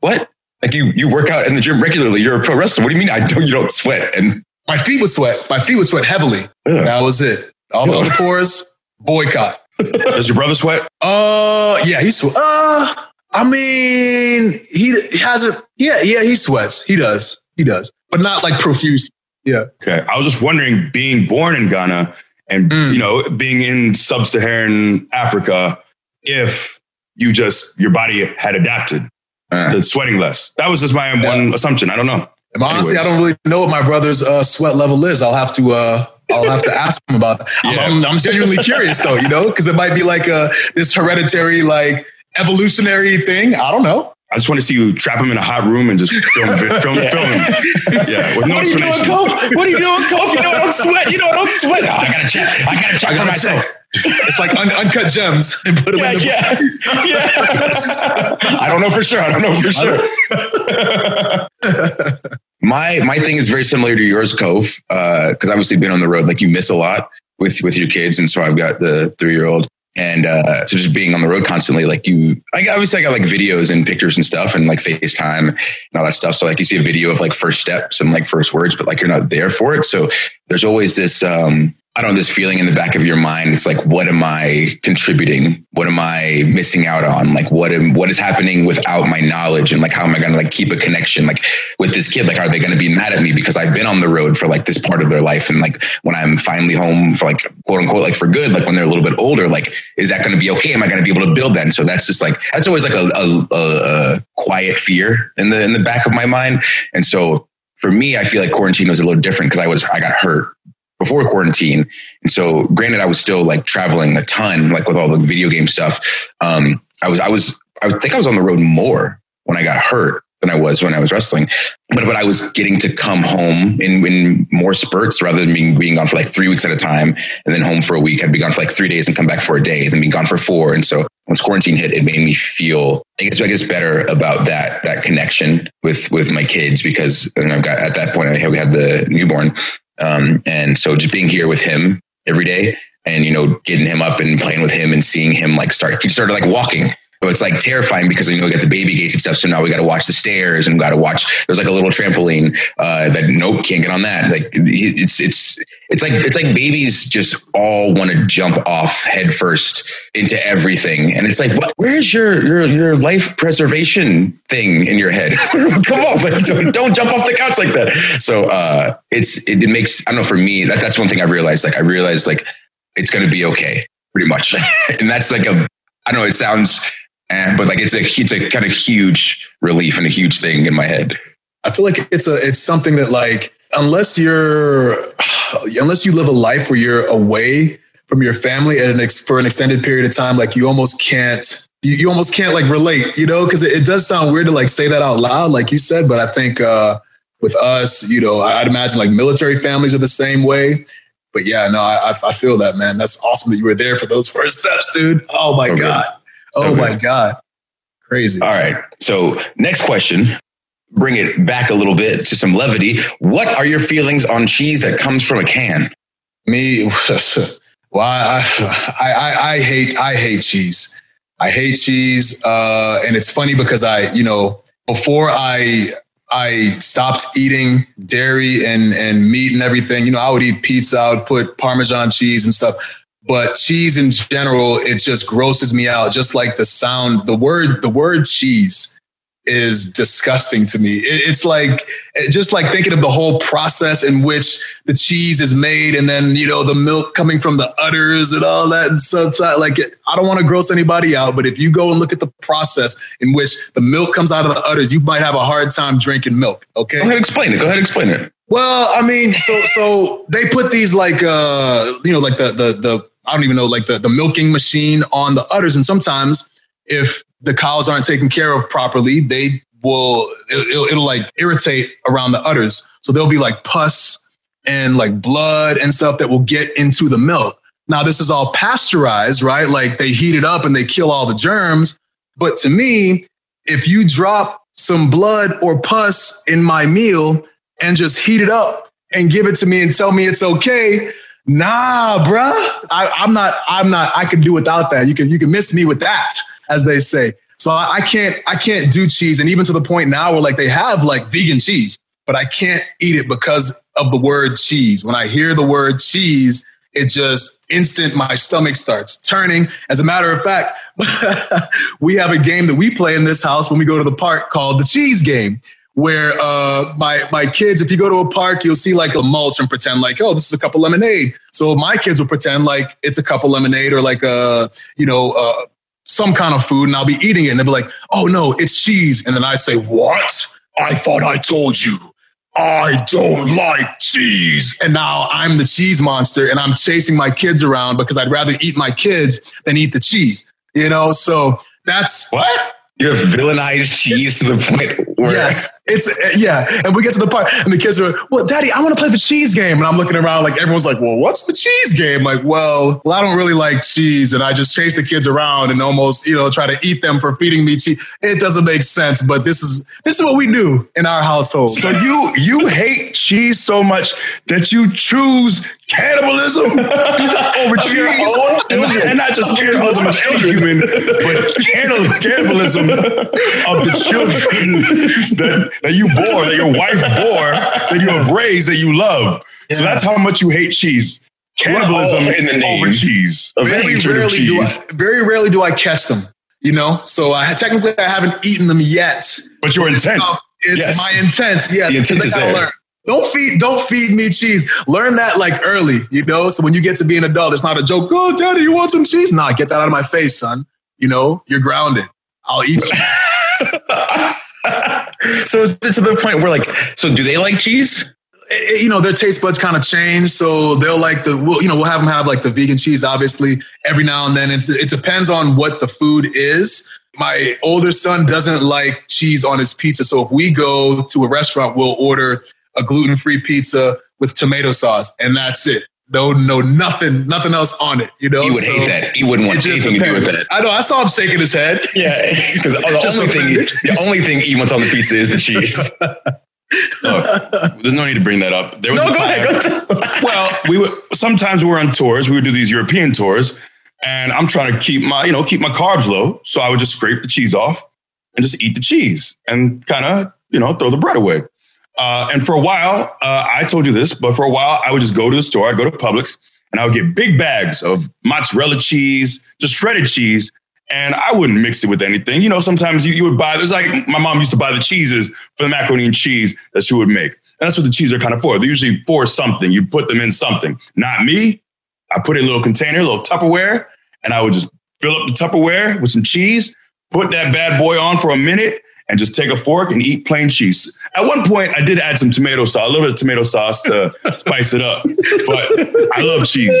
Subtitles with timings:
[0.00, 0.30] what?
[0.62, 2.20] Like you you work out in the gym regularly.
[2.22, 2.84] You're a pro wrestler.
[2.84, 3.10] What do you mean?
[3.10, 4.14] I don't you don't sweat?
[4.16, 4.32] And
[4.68, 5.48] My feet would sweat.
[5.50, 6.44] My feet would sweat heavily.
[6.44, 6.84] Ugh.
[6.84, 7.52] That was it.
[7.72, 8.64] All the other pores,
[9.00, 9.60] boycott.
[9.78, 10.88] Does your brother sweat?
[11.02, 12.34] Uh, yeah, he sweat.
[12.36, 12.94] Uh,
[13.32, 15.62] I mean, he hasn't.
[15.76, 16.82] Yeah, yeah, he sweats.
[16.84, 17.38] He does.
[17.56, 19.10] He does, but not like profuse.
[19.44, 19.64] Yeah.
[19.82, 20.04] Okay.
[20.08, 22.14] I was just wondering, being born in Ghana
[22.48, 22.92] and Mm.
[22.92, 25.78] you know being in sub-Saharan Africa,
[26.22, 26.78] if
[27.16, 29.06] you just your body had adapted
[29.50, 30.52] uh, to sweating less.
[30.56, 31.90] That was just my one assumption.
[31.90, 32.28] I don't know.
[32.54, 33.06] And honestly, Anyways.
[33.06, 35.22] I don't really know what my brother's uh, sweat level is.
[35.22, 35.72] I'll have to.
[35.72, 37.48] Uh, I'll have to ask him about that.
[37.64, 37.86] I'm, Yeah.
[37.86, 41.62] I'm, I'm genuinely curious though, you know, because it might be like a this hereditary,
[41.62, 43.54] like evolutionary thing.
[43.54, 44.12] I don't know.
[44.32, 46.48] I just want to see you trap him in a hot room and just film,
[46.58, 47.40] film, film him.
[48.08, 49.06] Yeah, with no what are you doing, explanation.
[49.06, 49.54] Kof?
[49.54, 50.34] What are you doing, Kof?
[50.34, 51.10] You know I don't sweat.
[51.12, 51.84] You know I don't sweat.
[51.84, 52.66] Oh, I gotta check.
[52.66, 53.64] I gotta check I for gotta myself.
[54.04, 56.24] It's like un- uncut gems and put them Yeah, in the.
[56.24, 58.36] yeah, yeah.
[58.60, 59.20] I don't know for sure.
[59.20, 59.96] I don't know for sure.
[62.62, 64.76] my my thing is very similar to yours, Kof,
[65.32, 66.26] because obviously been on the road.
[66.26, 69.32] Like you miss a lot with with your kids, and so I've got the three
[69.34, 73.00] year old, and uh, so just being on the road constantly, like you, I obviously
[73.00, 75.58] I got like videos and pictures and stuff, and like FaceTime and
[75.94, 76.34] all that stuff.
[76.34, 78.86] So like you see a video of like first steps and like first words, but
[78.86, 79.84] like you're not there for it.
[79.84, 80.08] So
[80.48, 81.22] there's always this.
[81.22, 83.54] um I don't know, this feeling in the back of your mind.
[83.54, 85.66] It's like, what am I contributing?
[85.72, 87.32] What am I missing out on?
[87.32, 89.72] Like, what am, what is happening without my knowledge?
[89.72, 91.24] And like, how am I going to like keep a connection?
[91.24, 91.42] Like
[91.78, 93.86] with this kid, like, are they going to be mad at me because I've been
[93.86, 95.48] on the road for like this part of their life?
[95.48, 98.74] And like, when I'm finally home for like, quote unquote, like for good, like when
[98.74, 100.74] they're a little bit older, like, is that going to be okay?
[100.74, 101.56] Am I going to be able to build?
[101.56, 105.48] And so that's just like, that's always like a, a, a, a quiet fear in
[105.48, 106.62] the, in the back of my mind.
[106.92, 109.82] And so for me, I feel like quarantine was a little different because I was,
[109.84, 110.55] I got hurt
[110.98, 111.88] before quarantine.
[112.22, 115.48] And so granted, I was still like traveling a ton, like with all the video
[115.48, 116.32] game stuff.
[116.40, 119.62] Um, I was, I was, I think I was on the road more when I
[119.62, 121.48] got hurt than I was when I was wrestling.
[121.90, 125.78] But but I was getting to come home in, in more spurts rather than being
[125.78, 128.22] being gone for like three weeks at a time and then home for a week.
[128.22, 130.08] I'd be gone for like three days and come back for a day, then be
[130.08, 130.74] gone for four.
[130.74, 134.46] And so once quarantine hit, it made me feel I guess I guess better about
[134.46, 138.48] that that connection with with my kids because and I've got at that point I
[138.48, 139.54] we had the newborn.
[140.00, 144.02] Um, and so just being here with him every day and, you know, getting him
[144.02, 146.92] up and playing with him and seeing him like start, he started like walking.
[147.22, 149.36] So it's like terrifying because, you know, we got the baby gates and stuff.
[149.36, 151.70] So now we got to watch the stairs and got to watch, there's like a
[151.70, 154.30] little trampoline, uh, that nope, can't get on that.
[154.30, 155.58] Like it's, it's,
[155.88, 161.12] it's like, it's like babies just all want to jump off headfirst into everything.
[161.12, 165.32] And it's like, what, where's your, your, your life preservation thing in your head?
[165.52, 167.92] Come on, like, don't, don't jump off the couch like that.
[168.20, 171.20] So, uh, it's, it, it makes, I don't know, for me, that, that's one thing
[171.20, 171.64] I realized.
[171.64, 172.46] Like, I realized like,
[172.96, 174.54] it's to be okay pretty much.
[175.00, 175.68] and that's like a,
[176.06, 176.80] I don't know, it sounds,
[177.30, 180.66] eh, but like, it's a, it's a kind of huge relief and a huge thing
[180.66, 181.18] in my head.
[181.64, 185.12] I feel like it's a it's something that like unless you're
[185.80, 189.38] unless you live a life where you're away from your family at an ex- for
[189.38, 193.16] an extended period of time, like you almost can't you, you almost can't like relate,
[193.16, 195.70] you know, because it, it, does sound weird to like say that out loud, like
[195.72, 196.08] you said.
[196.08, 197.00] But I think uh,
[197.40, 200.86] with us, you know, I'd imagine like military families are the same way.
[201.32, 202.96] But yeah, no, I, I feel that, man.
[202.96, 205.24] That's awesome that you were there for those first steps, dude.
[205.28, 205.80] Oh my okay.
[205.80, 206.04] God.
[206.56, 206.80] Oh okay.
[206.80, 207.36] my God.
[208.08, 208.40] Crazy.
[208.40, 208.76] All right.
[209.00, 210.38] So, next question.
[210.92, 213.00] Bring it back a little bit to some levity.
[213.18, 215.92] What are your feelings on cheese that comes from a can?
[216.46, 216.84] Me,
[217.90, 218.44] well, I,
[219.00, 221.00] I, I, I hate, I hate cheese.
[221.40, 222.42] I hate cheese.
[222.44, 225.92] Uh, and it's funny because I, you know, before I
[226.32, 230.98] I stopped eating dairy and and meat and everything, you know, I would eat pizza,
[230.98, 232.74] I would put Parmesan cheese and stuff.
[233.26, 236.12] But cheese in general, it just grosses me out.
[236.12, 238.96] Just like the sound, the word, the word cheese
[239.46, 240.98] is disgusting to me.
[241.04, 241.88] it's like
[242.30, 246.34] just like thinking of the whole process in which the cheese is made, and then
[246.34, 249.38] you know the milk coming from the udders and all that and stuff.
[249.40, 249.78] Like
[250.08, 252.28] I don't want to gross anybody out, but if you go and look at the
[252.42, 255.70] process in which the milk comes out of the udders, you might have a hard
[255.70, 256.66] time drinking milk.
[256.76, 257.60] Okay, go ahead, explain it.
[257.60, 258.32] Go ahead, explain it.
[258.48, 262.72] Well, I mean, so so they put these like uh you know like the the
[262.80, 266.48] the I don't even know like the the milking machine on the udders, and sometimes
[266.86, 272.32] if the cows aren't taken care of properly, they will it'll, it'll, like irritate around
[272.32, 272.88] the udders.
[273.02, 274.22] So there'll be like pus
[274.64, 277.60] and like blood and stuff that will get into the milk.
[277.88, 279.68] Now this is all pasteurized, right?
[279.68, 281.98] Like they heat it up and they kill all the germs.
[282.36, 283.26] But to me,
[283.64, 287.46] if you drop some blood or pus in my meal
[287.80, 291.10] and just heat it up and give it to me and tell me it's okay,
[291.46, 292.52] nah, bruh.
[292.90, 293.54] I, I'm not.
[293.68, 294.12] I'm not.
[294.16, 295.08] I can do without that.
[295.08, 295.28] You can.
[295.28, 296.34] You can miss me with that
[296.68, 297.32] as they say.
[297.58, 300.40] So I, I can't I can't do cheese, and even to the point now where
[300.40, 304.56] like they have like vegan cheese, but I can't eat it because of the word
[304.56, 305.04] cheese.
[305.04, 309.68] When I hear the word cheese, it just instant my stomach starts turning.
[309.88, 310.72] As a matter of fact,
[312.00, 314.14] we have a game that we play in this house when we go to the
[314.14, 315.60] park called the cheese game.
[315.96, 319.22] Where uh, my my kids, if you go to a park, you'll see like a
[319.22, 321.34] mulch and pretend like, oh, this is a cup of lemonade.
[321.52, 325.06] So my kids will pretend like it's a cup of lemonade or like a you
[325.06, 325.62] know uh,
[326.04, 328.52] some kind of food and I'll be eating it and they'll be like, oh no,
[328.52, 329.26] it's cheese.
[329.26, 330.46] And then I say, what?
[330.78, 331.96] I thought I told you.
[332.54, 334.78] I don't like cheese.
[334.82, 338.54] And now I'm the cheese monster and I'm chasing my kids around because I'd rather
[338.60, 340.50] eat my kids than eat the cheese.
[340.74, 342.76] You know, so that's what?
[342.98, 346.82] You have villainized cheese to the point yes, it's yeah.
[346.84, 349.00] And we get to the part, and the kids are, well, Daddy, I want to
[349.00, 349.78] play the cheese game.
[349.78, 352.22] And I'm looking around like everyone's like, well, what's the cheese game?
[352.22, 355.70] Like, well, well, I don't really like cheese, and I just chase the kids around
[355.70, 358.04] and almost, you know, try to eat them for feeding me cheese.
[358.22, 361.70] It doesn't make sense, but this is this is what we do in our household.
[361.70, 364.14] So you you hate cheese so much
[364.46, 366.72] that you choose cannibalism
[367.62, 368.36] over cheese,
[368.70, 374.82] and, and, not just cannibalism of human, but cannibalism of the children
[375.36, 379.42] that, that you bore, that your wife bore, that you have raised, that you love.
[379.70, 379.76] Yeah.
[379.76, 381.20] So that's how much you hate cheese.
[381.24, 383.52] Oh, Cannibalism in the name over cheese.
[383.56, 384.48] Uh, very rarely cheese.
[384.48, 386.22] do I, very rarely do I catch them.
[386.60, 389.38] You know, so I technically I haven't eaten them yet.
[389.62, 390.22] But your intent.
[390.62, 390.96] It's yes.
[390.96, 391.68] my intent.
[391.70, 391.92] Yes.
[391.92, 392.52] The intent is there.
[392.52, 392.70] Learn.
[393.04, 394.68] Don't feed, don't feed me cheese.
[394.88, 396.50] Learn that like early, you know.
[396.50, 398.10] So when you get to be an adult, it's not a joke.
[398.12, 399.32] Oh, daddy, you want some cheese?
[399.32, 400.66] Nah, get that out of my face, son.
[400.98, 402.06] You know, you're grounded.
[402.46, 402.98] I'll eat you.
[405.46, 408.10] so it's to the point where like, so do they like cheese?
[408.50, 411.68] Eh, you know their taste buds kind of change so they'll like the we'll, you
[411.68, 414.68] know we'll have them have like the vegan cheese obviously every now and then it,
[414.68, 419.74] it depends on what the food is my older son doesn't like cheese on his
[419.74, 422.44] pizza so if we go to a restaurant we'll order
[422.76, 425.84] a gluten-free pizza with tomato sauce, and that's it.
[426.08, 428.10] No, no, nothing, nothing else on it.
[428.20, 429.16] You know, he would so hate that.
[429.16, 430.46] He wouldn't want anything to do with that.
[430.52, 430.70] I know.
[430.70, 431.80] I saw him shaking his head.
[431.96, 432.14] Yeah,
[432.54, 435.90] because the only thing, the only thing he wants on the pizza is the cheese.
[437.02, 438.82] Look, there's no need to bring that up.
[438.82, 440.22] There was no, a time.
[440.22, 442.28] well, we would sometimes we were on tours.
[442.28, 443.56] We would do these European tours,
[444.04, 446.40] and I'm trying to keep my, you know, keep my carbs low.
[446.44, 447.84] So I would just scrape the cheese off
[448.36, 451.42] and just eat the cheese and kind of, you know, throw the bread away.
[451.98, 454.92] Uh, and for a while, uh, I told you this, but for a while, I
[454.92, 456.38] would just go to the store, I'd go to Publix,
[456.72, 460.52] and I would get big bags of mozzarella cheese, just shredded cheese.
[460.88, 462.42] And I wouldn't mix it with anything.
[462.42, 464.78] You know, sometimes you, you would buy, there's like my mom used to buy the
[464.78, 467.32] cheeses for the macaroni and cheese that she would make.
[467.32, 468.56] And that's what the cheese are kind of for.
[468.58, 469.72] They're usually for something.
[469.72, 470.78] You put them in something.
[470.94, 471.60] Not me.
[472.12, 473.86] I put it in a little container, a little Tupperware,
[474.22, 474.68] and I would just
[475.00, 476.76] fill up the Tupperware with some cheese,
[477.10, 480.26] put that bad boy on for a minute, and just take a fork and eat
[480.26, 480.96] plain cheese.
[481.14, 483.82] At one point, I did add some tomato sauce, a little bit of tomato sauce
[483.82, 486.80] to spice it up, but I love cheese.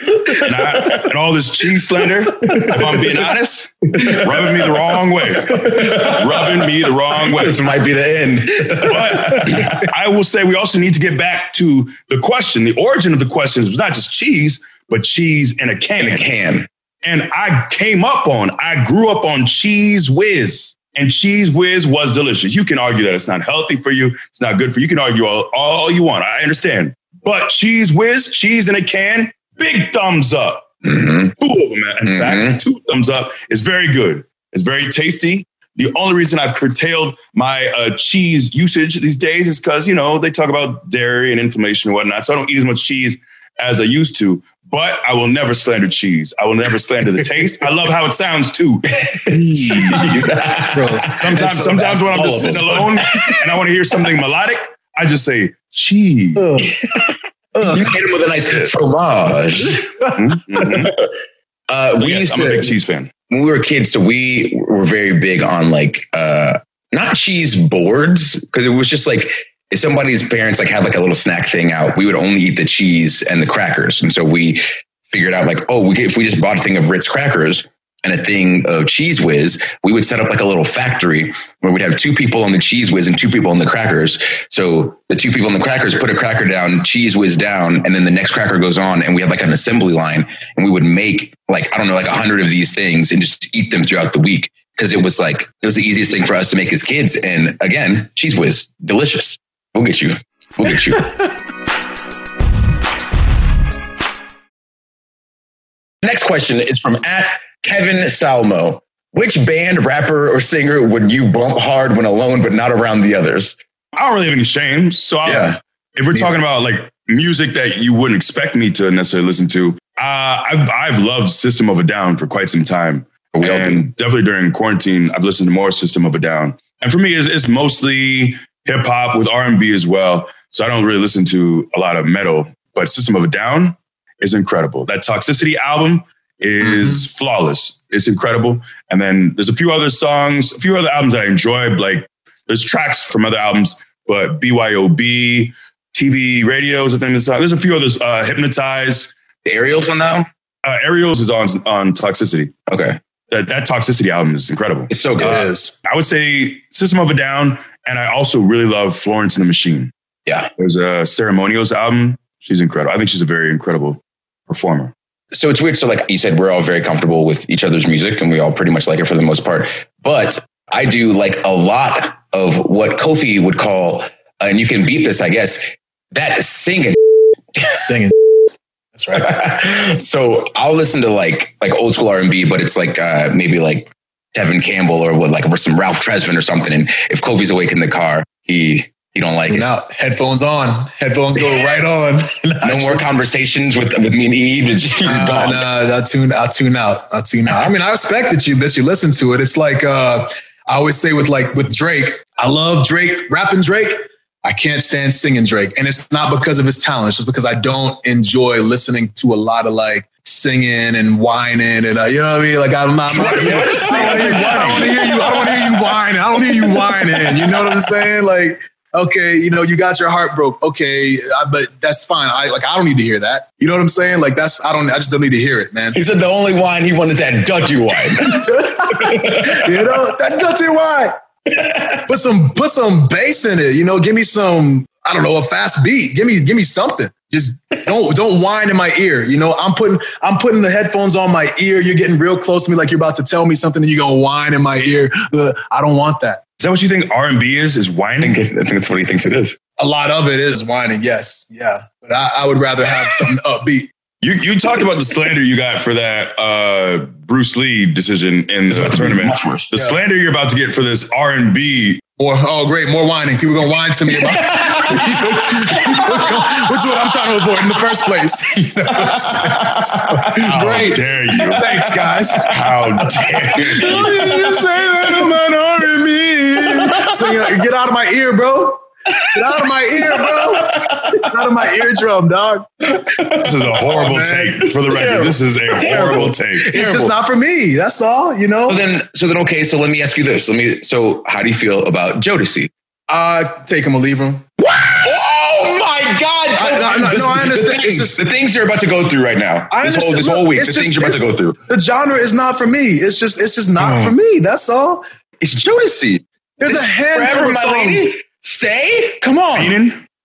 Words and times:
And, 0.00 0.54
I, 0.54 1.00
and 1.04 1.14
all 1.14 1.32
this 1.32 1.50
cheese 1.50 1.88
slander, 1.88 2.20
if 2.20 2.84
I'm 2.84 3.00
being 3.00 3.16
honest, 3.16 3.74
rubbing 3.82 4.54
me 4.54 4.60
the 4.60 4.70
wrong 4.72 5.10
way. 5.10 5.28
Rubbing 6.24 6.66
me 6.66 6.82
the 6.82 6.94
wrong 6.96 7.32
way. 7.32 7.44
This 7.44 7.60
might 7.60 7.84
be 7.84 7.92
the 7.92 8.18
end. 8.18 8.48
But 8.68 9.92
I 9.92 10.06
will 10.06 10.22
say 10.22 10.44
we 10.44 10.54
also 10.54 10.78
need 10.78 10.94
to 10.94 11.00
get 11.00 11.18
back 11.18 11.52
to 11.54 11.88
the 12.10 12.18
question. 12.20 12.62
The 12.62 12.80
origin 12.80 13.12
of 13.12 13.18
the 13.18 13.26
question 13.26 13.64
was 13.64 13.76
not 13.76 13.92
just 13.92 14.12
cheese, 14.12 14.62
but 14.88 15.02
cheese 15.02 15.60
in 15.60 15.68
a 15.68 15.76
can. 15.76 16.06
In 16.06 16.12
a 16.12 16.18
can. 16.18 16.68
And 17.02 17.30
I 17.34 17.66
came 17.70 18.04
up 18.04 18.28
on, 18.28 18.50
I 18.60 18.84
grew 18.84 19.08
up 19.08 19.24
on 19.24 19.40
Cheez 19.40 20.10
Whiz. 20.10 20.76
And 20.98 21.10
Cheez 21.10 21.54
Whiz 21.54 21.86
was 21.86 22.12
delicious. 22.12 22.54
You 22.54 22.64
can 22.64 22.78
argue 22.78 23.04
that 23.04 23.14
it's 23.14 23.28
not 23.28 23.40
healthy 23.42 23.76
for 23.76 23.90
you, 23.92 24.08
it's 24.30 24.40
not 24.40 24.58
good 24.58 24.72
for 24.72 24.80
you. 24.80 24.84
You 24.84 24.88
can 24.88 24.98
argue 24.98 25.24
all, 25.26 25.48
all 25.54 25.90
you 25.90 26.02
want. 26.02 26.24
I 26.24 26.40
understand. 26.42 26.94
But 27.22 27.48
Cheez 27.50 27.94
Whiz, 27.94 28.30
cheese 28.30 28.68
in 28.68 28.74
a 28.74 28.82
can, 28.82 29.32
big 29.56 29.92
thumbs 29.92 30.34
up. 30.34 30.64
Mhm. 30.84 31.32
Two 31.40 31.50
of 31.64 31.70
them, 31.70 31.84
in 32.00 32.06
Mhm. 32.06 32.18
fact, 32.18 32.62
two 32.62 32.80
thumbs 32.88 33.08
up 33.08 33.30
is 33.50 33.60
very 33.60 33.88
good. 33.88 34.24
It's 34.52 34.62
very 34.62 34.88
tasty. 34.90 35.44
The 35.76 35.92
only 35.96 36.14
reason 36.14 36.38
I've 36.40 36.54
curtailed 36.56 37.16
my 37.34 37.66
uh, 37.68 37.90
cheese 37.96 38.52
usage 38.54 38.96
these 39.00 39.16
days 39.16 39.46
is 39.46 39.60
because, 39.60 39.86
you 39.86 39.94
know, 39.94 40.18
they 40.18 40.30
talk 40.30 40.48
about 40.48 40.88
dairy 40.90 41.30
and 41.30 41.40
inflammation 41.40 41.90
and 41.90 41.94
whatnot. 41.94 42.26
So 42.26 42.32
I 42.32 42.36
don't 42.36 42.50
eat 42.50 42.58
as 42.58 42.64
much 42.64 42.82
cheese 42.84 43.16
as 43.58 43.80
I 43.80 43.84
used 43.84 44.16
to. 44.18 44.42
But 44.70 45.00
I 45.08 45.14
will 45.14 45.28
never 45.28 45.54
slander 45.54 45.88
cheese. 45.88 46.34
I 46.38 46.44
will 46.44 46.54
never 46.54 46.78
slander 46.78 47.10
the 47.10 47.24
taste. 47.24 47.62
I 47.62 47.70
love 47.70 47.88
how 47.88 48.04
it 48.04 48.12
sounds 48.12 48.52
too. 48.52 48.82
Sometimes, 51.22 51.64
sometimes 51.64 52.02
when 52.02 52.12
I'm 52.12 52.22
just 52.22 52.42
sitting 52.42 52.60
alone 52.62 52.98
and 53.42 53.50
I 53.50 53.56
want 53.56 53.68
to 53.68 53.72
hear 53.72 53.84
something 53.84 54.16
melodic, 54.20 54.58
I 54.96 55.06
just 55.06 55.24
say 55.24 55.54
cheese. 55.70 56.34
You 56.36 56.56
hit 56.56 58.04
him 58.04 58.12
with 58.12 58.24
a 58.24 58.28
nice 58.28 58.46
fromage. 58.70 59.62
Mhm. 60.00 60.90
Uh, 61.70 61.98
we 62.00 62.08
Yes, 62.08 62.20
used 62.20 62.32
I'm 62.34 62.40
a 62.40 62.44
to, 62.50 62.56
big 62.56 62.64
cheese 62.64 62.84
fan. 62.84 63.10
when 63.28 63.42
we 63.42 63.50
were 63.50 63.58
kids, 63.60 63.92
so 63.92 64.00
we 64.00 64.52
were 64.68 64.84
very 64.84 65.18
big 65.18 65.42
on 65.42 65.70
like 65.70 66.06
uh 66.14 66.60
not 66.92 67.16
cheese 67.16 67.54
boards 67.56 68.40
because 68.46 68.64
it 68.64 68.70
was 68.70 68.88
just 68.88 69.06
like 69.06 69.28
if 69.70 69.78
somebody's 69.78 70.26
parents 70.28 70.58
like 70.58 70.68
had 70.68 70.84
like 70.84 70.94
a 70.94 71.00
little 71.00 71.14
snack 71.14 71.46
thing 71.46 71.72
out, 71.72 71.96
we 71.96 72.06
would 72.06 72.14
only 72.14 72.40
eat 72.40 72.56
the 72.56 72.64
cheese 72.64 73.22
and 73.22 73.42
the 73.42 73.46
crackers, 73.46 74.02
and 74.02 74.12
so 74.12 74.24
we 74.24 74.60
figured 75.04 75.34
out 75.34 75.46
like 75.46 75.58
oh, 75.68 75.86
we 75.86 75.94
could, 75.94 76.04
if 76.04 76.16
we 76.16 76.24
just 76.24 76.40
bought 76.40 76.58
a 76.58 76.62
thing 76.62 76.76
of 76.76 76.90
Ritz 76.90 77.08
crackers 77.08 77.66
and 78.04 78.12
a 78.12 78.16
thing 78.16 78.64
of 78.66 78.84
Cheez 78.84 79.24
Whiz, 79.24 79.60
we 79.82 79.92
would 79.92 80.04
set 80.04 80.20
up 80.20 80.30
like 80.30 80.40
a 80.40 80.44
little 80.44 80.64
factory 80.64 81.34
where 81.60 81.72
we'd 81.72 81.82
have 81.82 81.96
two 81.96 82.12
people 82.12 82.44
on 82.44 82.52
the 82.52 82.58
Cheez 82.58 82.92
Whiz 82.92 83.08
and 83.08 83.18
two 83.18 83.28
people 83.28 83.50
on 83.50 83.58
the 83.58 83.66
crackers. 83.66 84.22
So 84.50 84.96
the 85.08 85.16
two 85.16 85.32
people 85.32 85.48
on 85.48 85.54
the 85.54 85.62
crackers 85.62 85.96
put 85.96 86.08
a 86.08 86.14
cracker 86.14 86.44
down, 86.44 86.80
Cheez 86.80 87.16
Whiz 87.16 87.36
down, 87.36 87.76
and 87.84 87.94
then 87.94 88.04
the 88.04 88.10
next 88.10 88.32
cracker 88.32 88.58
goes 88.58 88.78
on, 88.78 89.02
and 89.02 89.14
we 89.14 89.20
had 89.20 89.30
like 89.30 89.42
an 89.42 89.52
assembly 89.52 89.94
line, 89.94 90.26
and 90.56 90.64
we 90.64 90.70
would 90.70 90.84
make 90.84 91.34
like 91.48 91.74
I 91.74 91.78
don't 91.78 91.88
know 91.88 91.94
like 91.94 92.06
a 92.06 92.12
hundred 92.12 92.40
of 92.40 92.48
these 92.48 92.74
things 92.74 93.10
and 93.10 93.20
just 93.20 93.54
eat 93.56 93.70
them 93.70 93.82
throughout 93.82 94.12
the 94.12 94.20
week 94.20 94.50
because 94.76 94.92
it 94.92 95.02
was 95.02 95.18
like 95.18 95.42
it 95.62 95.66
was 95.66 95.74
the 95.74 95.82
easiest 95.82 96.12
thing 96.12 96.24
for 96.24 96.34
us 96.34 96.50
to 96.50 96.56
make 96.56 96.72
as 96.72 96.82
kids. 96.82 97.16
And 97.16 97.56
again, 97.60 98.10
Cheez 98.14 98.38
Whiz, 98.38 98.72
delicious. 98.84 99.38
We'll 99.78 99.86
get 99.86 100.02
you. 100.02 100.16
We'll 100.58 100.68
get 100.68 100.88
you. 100.88 100.94
Next 106.02 106.24
question 106.24 106.56
is 106.60 106.80
from 106.80 106.96
at 107.04 107.26
Kevin 107.62 108.02
Salmo. 108.10 108.82
Which 109.12 109.36
band, 109.46 109.86
rapper, 109.86 110.28
or 110.34 110.40
singer 110.40 110.84
would 110.84 111.12
you 111.12 111.30
bump 111.30 111.60
hard 111.60 111.96
when 111.96 112.06
alone 112.06 112.42
but 112.42 112.52
not 112.52 112.72
around 112.72 113.02
the 113.02 113.14
others? 113.14 113.56
I 113.92 114.06
don't 114.06 114.14
really 114.14 114.26
have 114.26 114.34
any 114.34 114.42
shame. 114.42 114.90
So 114.90 115.18
I'll, 115.18 115.30
Yeah. 115.30 115.60
if 115.94 116.08
we're 116.08 116.14
talking 116.14 116.40
about 116.40 116.62
like 116.64 116.90
music 117.06 117.54
that 117.54 117.76
you 117.78 117.94
wouldn't 117.94 118.16
expect 118.16 118.56
me 118.56 118.72
to 118.72 118.90
necessarily 118.90 119.28
listen 119.28 119.46
to, 119.48 119.78
uh, 119.96 120.42
I've 120.50 120.68
I've 120.70 120.98
loved 120.98 121.30
System 121.30 121.68
of 121.70 121.78
a 121.78 121.84
Down 121.84 122.16
for 122.16 122.26
quite 122.26 122.50
some 122.50 122.64
time, 122.64 123.06
We 123.32 123.48
and 123.48 123.94
definitely 123.94 124.24
during 124.24 124.50
quarantine, 124.50 125.12
I've 125.12 125.22
listened 125.22 125.48
to 125.50 125.54
more 125.54 125.70
System 125.70 126.04
of 126.04 126.16
a 126.16 126.18
Down. 126.18 126.58
And 126.80 126.90
for 126.92 126.98
me, 126.98 127.14
it's, 127.14 127.28
it's 127.28 127.46
mostly 127.48 128.34
hip 128.68 128.86
hop 128.86 129.16
with 129.16 129.28
R 129.28 129.42
and 129.44 129.58
B 129.58 129.74
as 129.74 129.86
well. 129.86 130.28
So 130.50 130.64
I 130.64 130.68
don't 130.68 130.84
really 130.84 131.00
listen 131.00 131.24
to 131.26 131.68
a 131.74 131.80
lot 131.80 131.96
of 131.96 132.06
metal, 132.06 132.46
but 132.74 132.88
System 132.88 133.16
of 133.16 133.24
a 133.24 133.26
Down 133.26 133.76
is 134.20 134.34
incredible. 134.34 134.84
That 134.84 135.00
Toxicity 135.00 135.56
album 135.56 136.04
is 136.38 137.12
flawless. 137.12 137.80
It's 137.90 138.06
incredible. 138.06 138.60
And 138.90 139.00
then 139.00 139.34
there's 139.34 139.48
a 139.48 139.52
few 139.54 139.72
other 139.72 139.90
songs, 139.90 140.52
a 140.52 140.60
few 140.60 140.76
other 140.76 140.90
albums 140.90 141.12
that 141.14 141.22
I 141.22 141.26
enjoy. 141.26 141.70
Like 141.70 142.06
there's 142.46 142.62
tracks 142.62 143.04
from 143.04 143.24
other 143.24 143.36
albums, 143.38 143.74
but 144.06 144.40
BYOB, 144.40 145.52
TV 145.96 146.44
radios, 146.44 146.94
I 146.94 146.98
think 146.98 147.10
there's, 147.10 147.26
there's 147.26 147.52
a 147.52 147.56
few 147.56 147.74
others. 147.74 147.98
Uh, 148.00 148.24
Hypnotize, 148.24 149.12
The 149.44 149.52
Aerials 149.52 149.88
on 149.88 149.98
that 149.98 150.12
one? 150.14 150.26
uh, 150.64 150.78
Aerials 150.84 151.20
is 151.20 151.30
on 151.30 151.48
on 151.66 151.92
Toxicity. 151.92 152.52
Okay. 152.72 153.00
That 153.30 153.46
that 153.48 153.66
Toxicity 153.66 154.08
album 154.10 154.34
is 154.34 154.48
incredible. 154.50 154.86
It's 154.90 155.00
so 155.00 155.14
good. 155.16 155.26
Uh, 155.26 155.54
I 155.90 155.96
would 155.96 156.06
say 156.06 156.62
System 156.70 156.98
of 157.00 157.10
a 157.10 157.14
Down, 157.14 157.58
and 157.88 157.98
I 157.98 158.06
also 158.12 158.38
really 158.38 158.66
love 158.66 158.96
Florence 158.96 159.36
and 159.36 159.42
the 159.42 159.46
Machine. 159.46 159.90
Yeah. 160.26 160.50
There's 160.58 160.76
a 160.76 161.06
Ceremonials 161.06 161.72
album. 161.72 162.16
She's 162.38 162.60
incredible. 162.60 162.92
I 162.92 162.98
think 162.98 163.08
she's 163.08 163.22
a 163.22 163.26
very 163.26 163.50
incredible 163.50 164.04
performer. 164.46 164.94
so 165.32 165.48
it's 165.48 165.60
weird. 165.60 165.76
So, 165.76 165.86
like 165.86 166.04
you 166.08 166.18
said, 166.18 166.38
we're 166.38 166.50
all 166.50 166.62
very 166.62 166.82
comfortable 166.82 167.24
with 167.24 167.48
each 167.50 167.64
other's 167.64 167.86
music 167.86 168.20
and 168.20 168.30
we 168.30 168.38
all 168.38 168.52
pretty 168.52 168.72
much 168.72 168.86
like 168.86 169.00
it 169.00 169.06
for 169.06 169.14
the 169.14 169.22
most 169.22 169.44
part. 169.44 169.66
But 170.02 170.38
I 170.72 170.84
do 170.84 171.12
like 171.12 171.42
a 171.44 171.48
lot 171.48 172.18
of 172.32 172.56
what 172.68 172.98
Kofi 172.98 173.42
would 173.42 173.58
call, 173.58 174.04
and 174.40 174.60
you 174.60 174.66
can 174.66 174.84
beat 174.84 175.04
this, 175.04 175.20
I 175.20 175.30
guess, 175.30 175.58
that 176.12 176.42
singing. 176.42 176.94
singing. 177.74 178.10
That's 178.92 179.08
right. 179.08 179.98
so 180.00 180.46
I'll 180.56 180.74
listen 180.74 181.00
to 181.02 181.10
like 181.10 181.56
like 181.62 181.74
old 181.74 181.94
school 181.94 182.08
R 182.08 182.18
and 182.18 182.30
B, 182.30 182.44
but 182.44 182.60
it's 182.60 182.76
like 182.76 182.98
uh, 182.98 183.30
maybe 183.34 183.60
like 183.60 183.90
Tevin 184.36 184.62
Campbell 184.62 184.96
or 184.96 185.14
what, 185.14 185.30
like 185.30 185.46
or 185.48 185.56
some 185.56 185.78
Ralph 185.78 186.04
Tresvant 186.04 186.36
or 186.36 186.40
something. 186.40 186.72
And 186.72 186.88
if 187.10 187.20
Kofi's 187.20 187.50
awake 187.50 187.72
in 187.72 187.80
the 187.80 187.88
car, 187.88 188.24
he 188.42 188.84
he 189.14 189.20
don't 189.20 189.34
like 189.34 189.50
it. 189.52 189.62
out. 189.62 189.90
Headphones 189.92 190.42
on. 190.42 190.68
Headphones 190.98 191.36
go 191.36 191.48
right 191.64 191.84
on. 191.84 192.20
No 192.68 192.78
more 192.78 192.96
conversations 192.96 193.76
with 193.76 193.92
with 193.98 194.12
me 194.12 194.26
and 194.26 194.34
Eve. 194.34 194.68
It's 194.70 194.82
just 194.82 195.02
Uh, 195.02 195.26
gone. 195.26 195.54
I'll 195.54 196.04
tune. 196.04 196.32
I'll 196.32 196.48
tune 196.48 196.76
out. 196.76 197.06
I'll 197.12 197.22
tune 197.22 197.48
out. 197.48 197.66
I 197.66 197.68
mean, 197.70 197.82
I 197.82 197.90
respect 197.90 198.30
that 198.32 198.46
you 198.46 198.54
that 198.56 198.76
you 198.76 198.82
listen 198.84 199.12
to 199.12 199.32
it. 199.32 199.40
It's 199.40 199.56
like 199.56 199.82
uh, 199.84 200.28
I 200.68 200.74
always 200.74 200.96
say 200.96 201.12
with 201.14 201.28
like 201.28 201.54
with 201.54 201.72
Drake. 201.72 202.12
I 202.38 202.48
love 202.48 202.86
Drake, 202.86 203.28
rapping 203.30 203.62
Drake. 203.62 203.88
I 204.44 204.52
can't 204.52 204.82
stand 204.82 205.12
singing 205.14 205.44
Drake, 205.44 205.76
and 205.78 205.88
it's 205.88 206.10
not 206.12 206.30
because 206.38 206.58
of 206.60 206.66
his 206.66 206.78
talent. 206.82 207.08
It's 207.08 207.16
just 207.16 207.26
because 207.26 207.44
I 207.46 207.54
don't 207.54 207.98
enjoy 208.06 208.60
listening 208.62 209.08
to 209.16 209.34
a 209.34 209.36
lot 209.36 209.66
of 209.66 209.72
like 209.72 210.08
singing 210.28 210.94
and 210.94 211.18
whining, 211.18 211.84
and 211.84 211.98
uh, 211.98 212.04
you 212.04 212.18
know 212.18 212.32
what 212.32 212.40
I 212.40 212.44
mean. 212.44 212.60
Like 212.60 212.74
I'm 212.74 212.96
not. 212.96 213.16
I'm 213.16 213.24
not 213.24 213.36
you 213.42 213.50
know, 213.50 213.62
I 213.62 214.58
don't 214.58 214.68
want 214.70 214.84
to 214.84 214.90
hear 214.90 215.04
you. 215.04 215.20
I 215.20 215.28
don't 215.28 215.36
want 215.36 215.48
to 215.48 215.54
hear 215.54 215.64
you 215.64 215.82
whining. 215.82 216.20
I 216.20 216.32
don't 216.32 216.42
hear 216.42 216.54
you 216.54 216.74
whining. 216.74 217.36
You 217.36 217.46
know 217.46 217.64
what 217.64 217.72
I'm 217.72 217.80
saying? 217.80 218.24
Like 218.24 218.60
okay, 218.94 219.36
you 219.36 219.50
know, 219.50 219.62
you 219.62 219.76
got 219.76 220.00
your 220.00 220.10
heart 220.10 220.34
broke. 220.34 220.62
Okay, 220.62 221.18
I, 221.36 221.44
but 221.50 221.68
that's 221.80 222.04
fine. 222.04 222.30
I 222.30 222.50
like 222.50 222.64
I 222.64 222.76
don't 222.76 222.84
need 222.84 222.96
to 222.98 223.02
hear 223.02 223.20
that. 223.20 223.50
You 223.58 223.68
know 223.68 223.74
what 223.74 223.82
I'm 223.82 223.88
saying? 223.88 224.20
Like 224.20 224.36
that's 224.36 224.64
I 224.64 224.72
don't 224.72 224.90
I 224.90 224.96
just 224.96 225.10
don't 225.10 225.20
need 225.20 225.32
to 225.32 225.38
hear 225.38 225.58
it, 225.60 225.72
man. 225.72 225.92
He 225.94 226.02
said 226.02 226.18
the 226.18 226.26
only 226.26 226.54
wine 226.54 226.84
he 226.84 226.92
wanted 226.92 227.12
is 227.12 227.18
that 227.18 227.46
Dutty 227.46 227.76
Wine. 227.76 227.88
you 229.70 229.84
know, 229.84 230.16
that 230.18 230.38
dirty 230.40 230.68
wine. 230.68 232.06
Put 232.06 232.18
some 232.18 232.50
put 232.50 232.70
some 232.70 233.06
bass 233.08 233.44
in 233.44 233.58
it. 233.58 233.74
You 233.74 233.84
know, 233.84 233.98
give 233.98 234.14
me 234.14 234.22
some 234.22 234.86
I 235.06 235.12
don't 235.14 235.22
know 235.22 235.36
a 235.36 235.42
fast 235.42 235.84
beat. 235.84 236.14
Give 236.16 236.26
me 236.26 236.42
give 236.42 236.56
me 236.56 236.64
something. 236.64 237.10
Just 237.30 237.60
don't 237.84 238.16
don't 238.16 238.40
whine 238.40 238.70
in 238.70 238.76
my 238.76 238.90
ear. 238.98 239.24
You 239.24 239.38
know, 239.38 239.54
I'm 239.58 239.74
putting 239.74 239.98
I'm 240.22 240.38
putting 240.38 240.62
the 240.62 240.70
headphones 240.70 241.14
on 241.14 241.30
my 241.30 241.52
ear. 241.60 241.80
You're 241.80 241.94
getting 241.94 242.18
real 242.18 242.38
close 242.38 242.64
to 242.64 242.70
me, 242.70 242.76
like 242.76 242.90
you're 242.90 242.98
about 242.98 243.14
to 243.16 243.22
tell 243.22 243.44
me 243.46 243.54
something, 243.54 243.82
and 243.82 243.90
you're 243.90 243.98
gonna 244.00 244.16
whine 244.20 244.54
in 244.54 244.62
my 244.62 244.78
ear. 244.78 245.10
Uh, 245.32 245.52
I 245.70 245.80
don't 245.82 245.96
want 245.96 246.20
that. 246.20 246.44
Is 246.60 246.64
that 246.64 246.70
what 246.70 246.82
you 246.82 246.88
think 246.88 247.10
R 247.12 247.26
and 247.26 247.38
B 247.38 247.56
is? 247.58 247.76
Is 247.76 247.88
I 247.88 247.92
whining? 247.92 248.34
think, 248.34 248.50
I 248.52 248.54
think 248.64 248.68
that's 248.70 248.90
what 248.90 248.98
he 248.98 249.04
thinks 249.04 249.26
it 249.26 249.32
is. 249.34 249.56
A 249.78 249.86
lot 249.86 250.10
of 250.10 250.26
it 250.26 250.40
is 250.40 250.64
whining. 250.64 251.02
Yes, 251.02 251.46
yeah, 251.50 251.84
but 252.00 252.12
I, 252.12 252.30
I 252.38 252.46
would 252.46 252.58
rather 252.58 252.84
have 252.86 253.06
something 253.06 253.36
upbeat. 253.44 253.90
You 254.22 254.32
you 254.32 254.58
talked 254.58 254.82
about 254.82 254.96
the 254.98 255.04
slander 255.04 255.42
you 255.42 255.56
got 255.56 255.80
for 255.80 255.92
that 255.94 256.36
uh, 256.40 257.04
Bruce 257.26 257.56
Lee 257.56 257.86
decision 257.92 258.48
in 258.50 258.70
the 258.70 258.80
about 258.80 258.90
to 258.92 258.96
be 258.96 258.96
tournament. 259.08 259.38
The 259.38 259.68
Yeah. 259.72 259.84
slander 259.84 260.16
you're 260.16 260.30
about 260.32 260.50
to 260.50 260.56
get 260.56 260.74
for 260.74 260.82
this 260.82 261.08
R 261.14 261.32
and 261.32 261.54
B. 261.54 262.00
Oh 262.20 262.66
great, 262.66 262.88
more 262.88 263.06
whining. 263.06 263.38
People 263.38 263.54
gonna 263.54 263.70
whine 263.70 263.92
to 263.92 264.04
me 264.04 264.18
about 264.18 264.34
which 266.70 266.80
is 266.80 266.86
what 266.86 266.98
I'm 266.98 267.10
trying 267.10 267.38
to 267.38 267.44
avoid 267.44 267.62
in 267.62 267.68
the 267.68 267.74
first 267.78 268.04
place. 268.04 268.56
You 268.58 268.72
know 268.74 268.90
what 268.90 268.98
I'm 268.98 269.16
saying? 269.16 269.84
So, 269.84 269.98
How 270.42 270.64
great. 270.64 270.96
dare 270.96 271.24
you? 271.24 271.36
Thanks, 271.60 271.94
guys. 271.94 272.30
How 272.46 272.88
dare 273.06 273.60
you? 273.60 273.64
you 273.64 274.54
say 274.54 274.66
that 274.66 275.12
about 275.26 275.82
me? 276.04 276.18
Sing, 277.14 277.60
get 277.62 277.72
out 277.74 277.88
of 277.88 277.94
my 277.94 278.06
ear, 278.08 278.36
bro. 278.36 278.78
Get 279.34 279.44
out 279.44 279.60
of 279.62 279.68
my 279.68 279.82
ear, 279.82 280.16
bro. 280.16 281.12
Get 281.22 281.36
out 281.36 281.46
of 281.48 281.52
my 281.52 281.66
eardrum, 281.76 282.28
dog. 282.28 282.64
This 282.78 283.54
is 283.54 283.62
a 283.62 283.74
horrible 283.74 284.16
man. 284.16 284.60
take. 284.60 284.70
For 284.72 284.82
the 284.82 284.90
record, 284.90 285.24
this 285.24 285.40
is 285.40 285.56
a 285.56 285.66
horrible 285.80 286.30
take. 286.30 286.48
It's 286.54 286.70
Terrible. 286.72 286.92
just 286.92 287.08
not 287.08 287.26
for 287.26 287.36
me. 287.36 287.74
That's 287.74 288.00
all, 288.02 288.36
you 288.36 288.48
know. 288.48 288.68
So 288.70 288.76
then, 288.76 289.08
so 289.14 289.26
then, 289.26 289.36
okay. 289.38 289.64
So 289.64 289.78
let 289.78 289.90
me 289.90 290.02
ask 290.02 290.16
you 290.16 290.24
this. 290.24 290.48
Let 290.48 290.56
me. 290.58 290.80
So, 290.82 291.22
how 291.26 291.42
do 291.42 291.48
you 291.48 291.54
feel 291.54 291.84
about 291.86 292.20
Jodeci? 292.22 292.68
Uh, 293.08 293.64
take 293.64 293.84
him 293.84 293.94
or 293.94 294.00
leave 294.00 294.18
him. 294.18 294.44
Oh 294.60 295.78
my 295.80 295.98
God, 296.20 296.48
I 296.50 296.96
no, 296.98 297.04
no, 297.04 297.10
This- 297.10 297.18
no, 297.20 297.26
I 297.28 297.40
understand. 297.42 297.78
The 297.78 297.82
things, 297.82 297.96
just- 297.96 298.16
the 298.18 298.24
things 298.26 298.54
you're 298.54 298.64
about 298.64 298.80
to 298.80 298.86
go 298.86 299.08
through 299.08 299.24
right 299.24 299.38
now. 299.38 299.66
I 299.72 299.84
This 299.84 299.96
whole, 299.96 300.08
understand. 300.10 300.16
this 300.18 300.26
whole 300.26 300.38
Look, 300.42 300.48
week, 300.48 300.58
the 300.60 300.66
it's 300.66 300.74
things 300.76 300.94
you're 300.94 301.04
about 301.04 301.18
to 301.18 301.26
go 301.26 301.36
through. 301.36 301.54
The 301.68 301.78
genre 301.80 302.16
is 302.16 302.32
not 302.32 302.58
for 302.58 302.66
me. 302.66 303.00
It's 303.00 303.18
just 303.18 303.40
it's 303.40 303.54
just 303.54 303.70
not 303.70 303.92
Oh. 304.02 304.04
for 304.04 304.10
me. 304.14 304.40
That's 304.40 304.68
all. 304.68 305.04
It's 305.40 305.54
Jodeci. 305.54 306.24
There's 306.58 306.72
It's 306.74 306.82
a 306.82 306.86
handful 306.86 307.26
Forever, 307.28 307.48
of 307.48 307.54
my 307.54 307.60
songs. 307.60 307.76
lady. 308.04 308.22
Stay. 308.42 309.18
Come 309.22 309.38
on. 309.38 309.60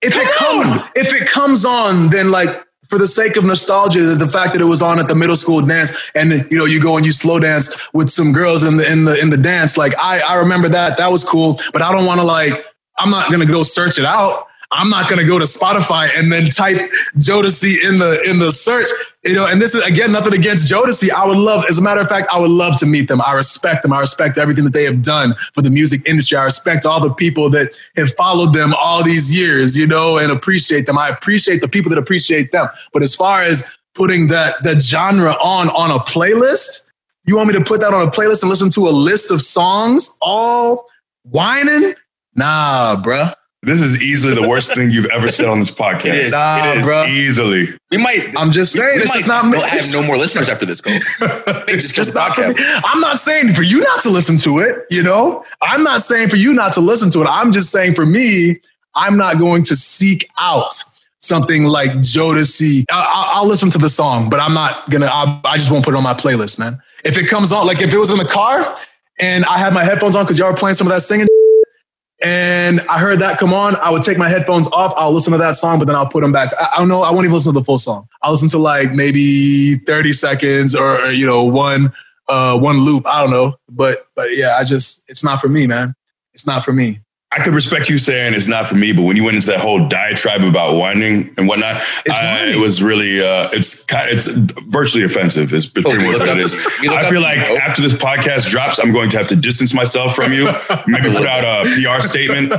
If 0.02 0.16
it 0.18 0.28
comes, 0.38 0.82
if 0.96 1.14
it 1.14 1.28
comes 1.30 1.66
on, 1.66 2.10
then 2.10 2.30
like 2.30 2.50
for 2.90 3.00
the 3.00 3.08
sake 3.08 3.38
of 3.38 3.46
nostalgia, 3.46 4.16
the 4.16 4.28
fact 4.28 4.54
that 4.54 4.62
it 4.62 4.66
was 4.66 4.82
on 4.82 5.00
at 5.00 5.08
the 5.08 5.16
middle 5.16 5.36
school 5.36 5.62
dance, 5.62 5.92
and 6.14 6.46
you 6.52 6.58
know 6.58 6.66
you 6.66 6.82
go 6.82 6.98
and 6.98 7.06
you 7.06 7.12
slow 7.12 7.40
dance 7.40 7.90
with 7.94 8.10
some 8.10 8.34
girls 8.34 8.64
in 8.64 8.78
the 8.78 8.92
in 8.92 9.06
the 9.06 9.20
in 9.20 9.30
the 9.30 9.38
dance, 9.38 9.78
like 9.78 9.94
I 9.98 10.20
I 10.20 10.36
remember 10.36 10.70
that 10.70 10.98
that 10.98 11.12
was 11.12 11.24
cool. 11.24 11.60
But 11.72 11.82
I 11.82 11.92
don't 11.92 12.06
want 12.06 12.20
to 12.20 12.26
like 12.26 12.66
I'm 12.98 13.10
not 13.10 13.32
gonna 13.32 13.46
go 13.46 13.64
search 13.64 13.98
it 13.98 14.06
out. 14.06 14.48
I'm 14.74 14.90
not 14.90 15.10
gonna 15.10 15.26
go 15.26 15.40
to 15.40 15.46
Spotify 15.46 16.10
and 16.16 16.32
then 16.32 16.50
type 16.50 16.78
Jodeci 17.18 17.84
in 17.84 18.00
the 18.00 18.22
in 18.30 18.40
the 18.40 18.52
search. 18.52 18.88
You 19.24 19.34
know, 19.34 19.48
and 19.48 19.62
this 19.62 19.74
is 19.76 19.84
again 19.84 20.12
nothing 20.12 20.34
against 20.34 20.72
Jodeci. 20.72 21.12
I 21.12 21.26
would 21.26 21.38
love, 21.38 21.64
as 21.70 21.78
a 21.78 21.82
matter 21.82 22.02
of 22.02 22.10
fact, 22.10 22.28
I 22.34 22.40
would 22.40 22.50
love 22.52 22.78
to 22.78 22.86
meet 22.86 23.08
them. 23.08 23.22
I 23.22 23.34
respect 23.34 23.84
them. 23.84 23.94
I 23.94 24.00
respect 24.00 24.38
everything 24.38 24.64
that 24.66 24.74
they 24.74 24.84
have 24.84 25.02
done 25.02 25.36
for 25.54 25.62
the 25.62 25.70
music 25.70 26.02
industry. 26.06 26.38
I 26.38 26.44
respect 26.44 26.86
all 26.86 27.00
the 27.00 27.14
people 27.14 27.50
that 27.52 27.78
have 27.96 28.14
followed 28.16 28.54
them 28.54 28.74
all 28.74 29.04
these 29.04 29.38
years, 29.38 29.78
you 29.78 29.88
know, 29.88 30.18
and 30.18 30.32
appreciate 30.32 30.86
them. 30.86 30.98
I 30.98 31.10
appreciate 31.10 31.62
the 31.62 31.70
people 31.70 31.90
that 31.92 31.98
appreciate 31.98 32.52
them. 32.52 32.68
But 32.92 33.04
as 33.04 33.16
far 33.16 33.42
as 33.42 33.66
putting 33.94 34.28
that 34.28 34.64
that 34.64 34.82
genre 34.82 35.38
on 35.42 35.70
on 35.70 35.92
a 35.92 36.00
playlist, 36.00 36.90
you 37.26 37.36
want 37.38 37.48
me 37.48 37.54
to 37.54 37.64
put 37.64 37.80
that 37.82 37.94
on 37.94 38.08
a 38.08 38.12
playlist 38.12 38.42
and 38.42 38.50
listen 38.50 38.70
to 38.72 38.88
a 38.88 38.92
list 38.92 39.32
of 39.32 39.42
songs 39.42 40.18
all 40.22 40.88
whining? 41.24 41.94
Nah, 42.36 43.02
bruh. 43.02 43.34
This 43.66 43.80
is 43.80 44.04
easily 44.04 44.36
the 44.36 44.48
worst 44.48 44.74
thing 44.76 44.92
you've 44.92 45.06
ever 45.06 45.30
said 45.30 45.48
on 45.48 45.60
this 45.60 45.72
podcast. 45.72 46.06
It 46.06 46.16
is. 46.16 46.32
Nah, 46.34 46.58
It 46.72 46.78
is 46.80 46.84
bruh. 46.86 47.08
Easily. 47.10 47.68
We 47.92 47.98
might. 47.98 48.34
I'm 48.38 48.52
just 48.52 48.74
saying, 48.74 48.98
we 48.98 49.02
it's 49.04 49.10
might 49.12 49.16
just 49.16 49.28
not 49.28 49.46
me. 49.46 49.52
we'll 49.52 49.66
have 49.66 49.86
no 49.94 50.04
more 50.04 50.18
listeners 50.18 50.50
after 50.50 50.66
this. 50.66 50.82
Cole. 50.82 50.94
it's 51.70 51.94
just 51.94 52.14
not 52.14 52.36
for 52.36 52.50
me. 52.50 52.56
I'm 52.84 53.00
not 53.00 53.18
saying 53.20 53.54
for 53.54 53.62
you 53.64 53.80
not 53.82 54.02
to 54.02 54.10
listen 54.10 54.38
to 54.40 54.60
it, 54.60 54.84
you 54.90 55.02
know? 55.02 55.46
I'm 55.62 55.82
not 55.84 56.02
saying 56.02 56.28
for 56.30 56.36
you 56.36 56.54
not 56.54 56.74
to 56.74 56.82
listen 56.82 57.10
to 57.12 57.22
it. 57.22 57.26
I'm 57.26 57.54
just 57.54 57.72
saying 57.72 57.96
for 57.96 58.06
me, 58.06 58.60
I'm 58.96 59.16
not 59.18 59.40
going 59.40 59.64
to 59.64 59.76
seek 59.78 60.30
out 60.40 60.76
something 61.20 61.64
like 61.64 61.92
Jodeci. 61.92 62.84
I- 62.92 62.96
I- 63.00 63.32
I'll 63.36 63.48
listen 63.48 63.70
to 63.72 63.78
the 63.78 63.90
song, 63.90 64.30
but 64.30 64.42
I'm 64.42 64.54
not 64.54 64.90
gonna, 64.90 65.06
I, 65.08 65.40
I 65.46 65.56
just 65.58 65.72
won't 65.72 65.86
put 65.86 65.94
it 65.94 65.98
on 65.98 66.04
my 66.04 66.14
playlist, 66.14 66.60
man. 66.60 66.82
If 67.06 67.18
it 67.18 67.28
comes 67.28 67.52
on, 67.54 67.66
like 67.66 67.82
if 67.82 67.94
it 67.94 67.98
was 67.98 68.10
in 68.12 68.18
the 68.18 68.26
car 68.26 68.78
and 69.20 69.46
I 69.46 69.58
had 69.58 69.74
my 69.74 69.84
headphones 69.86 70.16
on 70.18 70.26
because 70.26 70.38
y'all 70.38 70.52
were 70.52 70.58
playing 70.58 70.76
some 70.76 70.86
of 70.88 70.92
that 70.92 71.00
singing 71.02 71.28
and 72.24 72.80
I 72.82 73.00
heard 73.00 73.20
that 73.20 73.38
come 73.38 73.54
on, 73.54 73.76
I 73.76 73.90
would 73.90 74.02
take 74.02 74.18
my 74.18 74.30
headphones 74.30 74.72
off. 74.72 74.94
I'll 74.96 75.12
listen 75.12 75.34
to 75.34 75.40
that 75.40 75.56
song, 75.56 75.78
but 75.78 75.86
then 75.86 75.96
I'll 75.96 76.08
put 76.08 76.22
them 76.22 76.32
back. 76.32 76.54
I, 76.58 76.70
I 76.74 76.80
don't 76.80 76.88
know. 76.88 77.04
I 77.04 77.12
won't 77.12 77.26
even 77.26 77.34
listen 77.34 77.54
to 77.54 77.60
the 77.60 77.66
full 77.66 77.78
song. 77.78 78.08
I'll 78.22 78.32
listen 78.32 78.48
to 78.50 78.58
like 78.58 78.94
maybe 78.94 79.76
30 79.76 80.14
seconds 80.14 80.74
or, 80.74 81.02
or, 81.02 81.12
you 81.12 81.26
know, 81.26 81.44
one, 81.44 81.92
uh, 82.30 82.58
one 82.58 82.78
loop. 82.78 83.06
I 83.06 83.22
don't 83.22 83.32
know. 83.32 83.58
But, 83.70 84.08
but 84.16 84.36
yeah, 84.38 84.56
I 84.56 84.64
just, 84.64 85.04
it's 85.10 85.24
not 85.24 85.42
for 85.42 85.50
me, 85.50 85.68
man. 85.68 85.96
It's 86.34 86.48
not 86.48 86.64
for 86.64 86.72
me. 86.72 87.02
I 87.36 87.44
could 87.44 87.54
respect 87.54 87.90
you 87.90 87.98
saying 87.98 88.34
it's 88.34 88.48
not 88.48 88.68
for 88.68 88.76
me, 88.76 88.92
but 88.94 89.02
when 89.04 89.16
you 89.18 89.24
went 89.24 89.36
into 89.36 89.48
that 89.48 89.60
whole 89.60 89.88
diatribe 89.88 90.44
about 90.44 90.76
whining 90.78 91.34
and 91.38 91.48
whatnot, 91.48 91.82
I- 92.10 92.46
it 92.54 92.58
was 92.60 92.84
really 92.84 93.22
uh, 93.22 93.50
it's 93.52 93.84
kind 93.86 94.10
it's 94.10 94.28
virtually 94.68 95.04
offensive. 95.04 95.52
Is 95.54 95.66
pretty 95.66 95.90
Oh, 95.90 95.96
much 95.96 96.06
what 96.20 96.22
up 96.30 96.38
it 96.38 96.42
is. 96.42 96.54
to- 96.54 96.72
we 96.82 96.90
look 96.90 97.00
I 97.00 97.10
feel 97.10 97.22
like 97.22 97.50
you. 97.50 97.58
after 97.58 97.82
this 97.82 97.94
podcast 97.94 98.50
drops, 98.52 98.78
I'm 98.80 98.92
going 98.92 99.10
to 99.12 99.18
have 99.18 99.28
to 99.30 99.36
distance 99.36 99.74
myself 99.74 100.16
from 100.16 100.32
you. 100.34 100.46
Maybe 100.88 101.10
put 101.12 101.26
out 101.26 101.44
a 101.44 101.64
PR 101.76 102.02
statement 102.06 102.54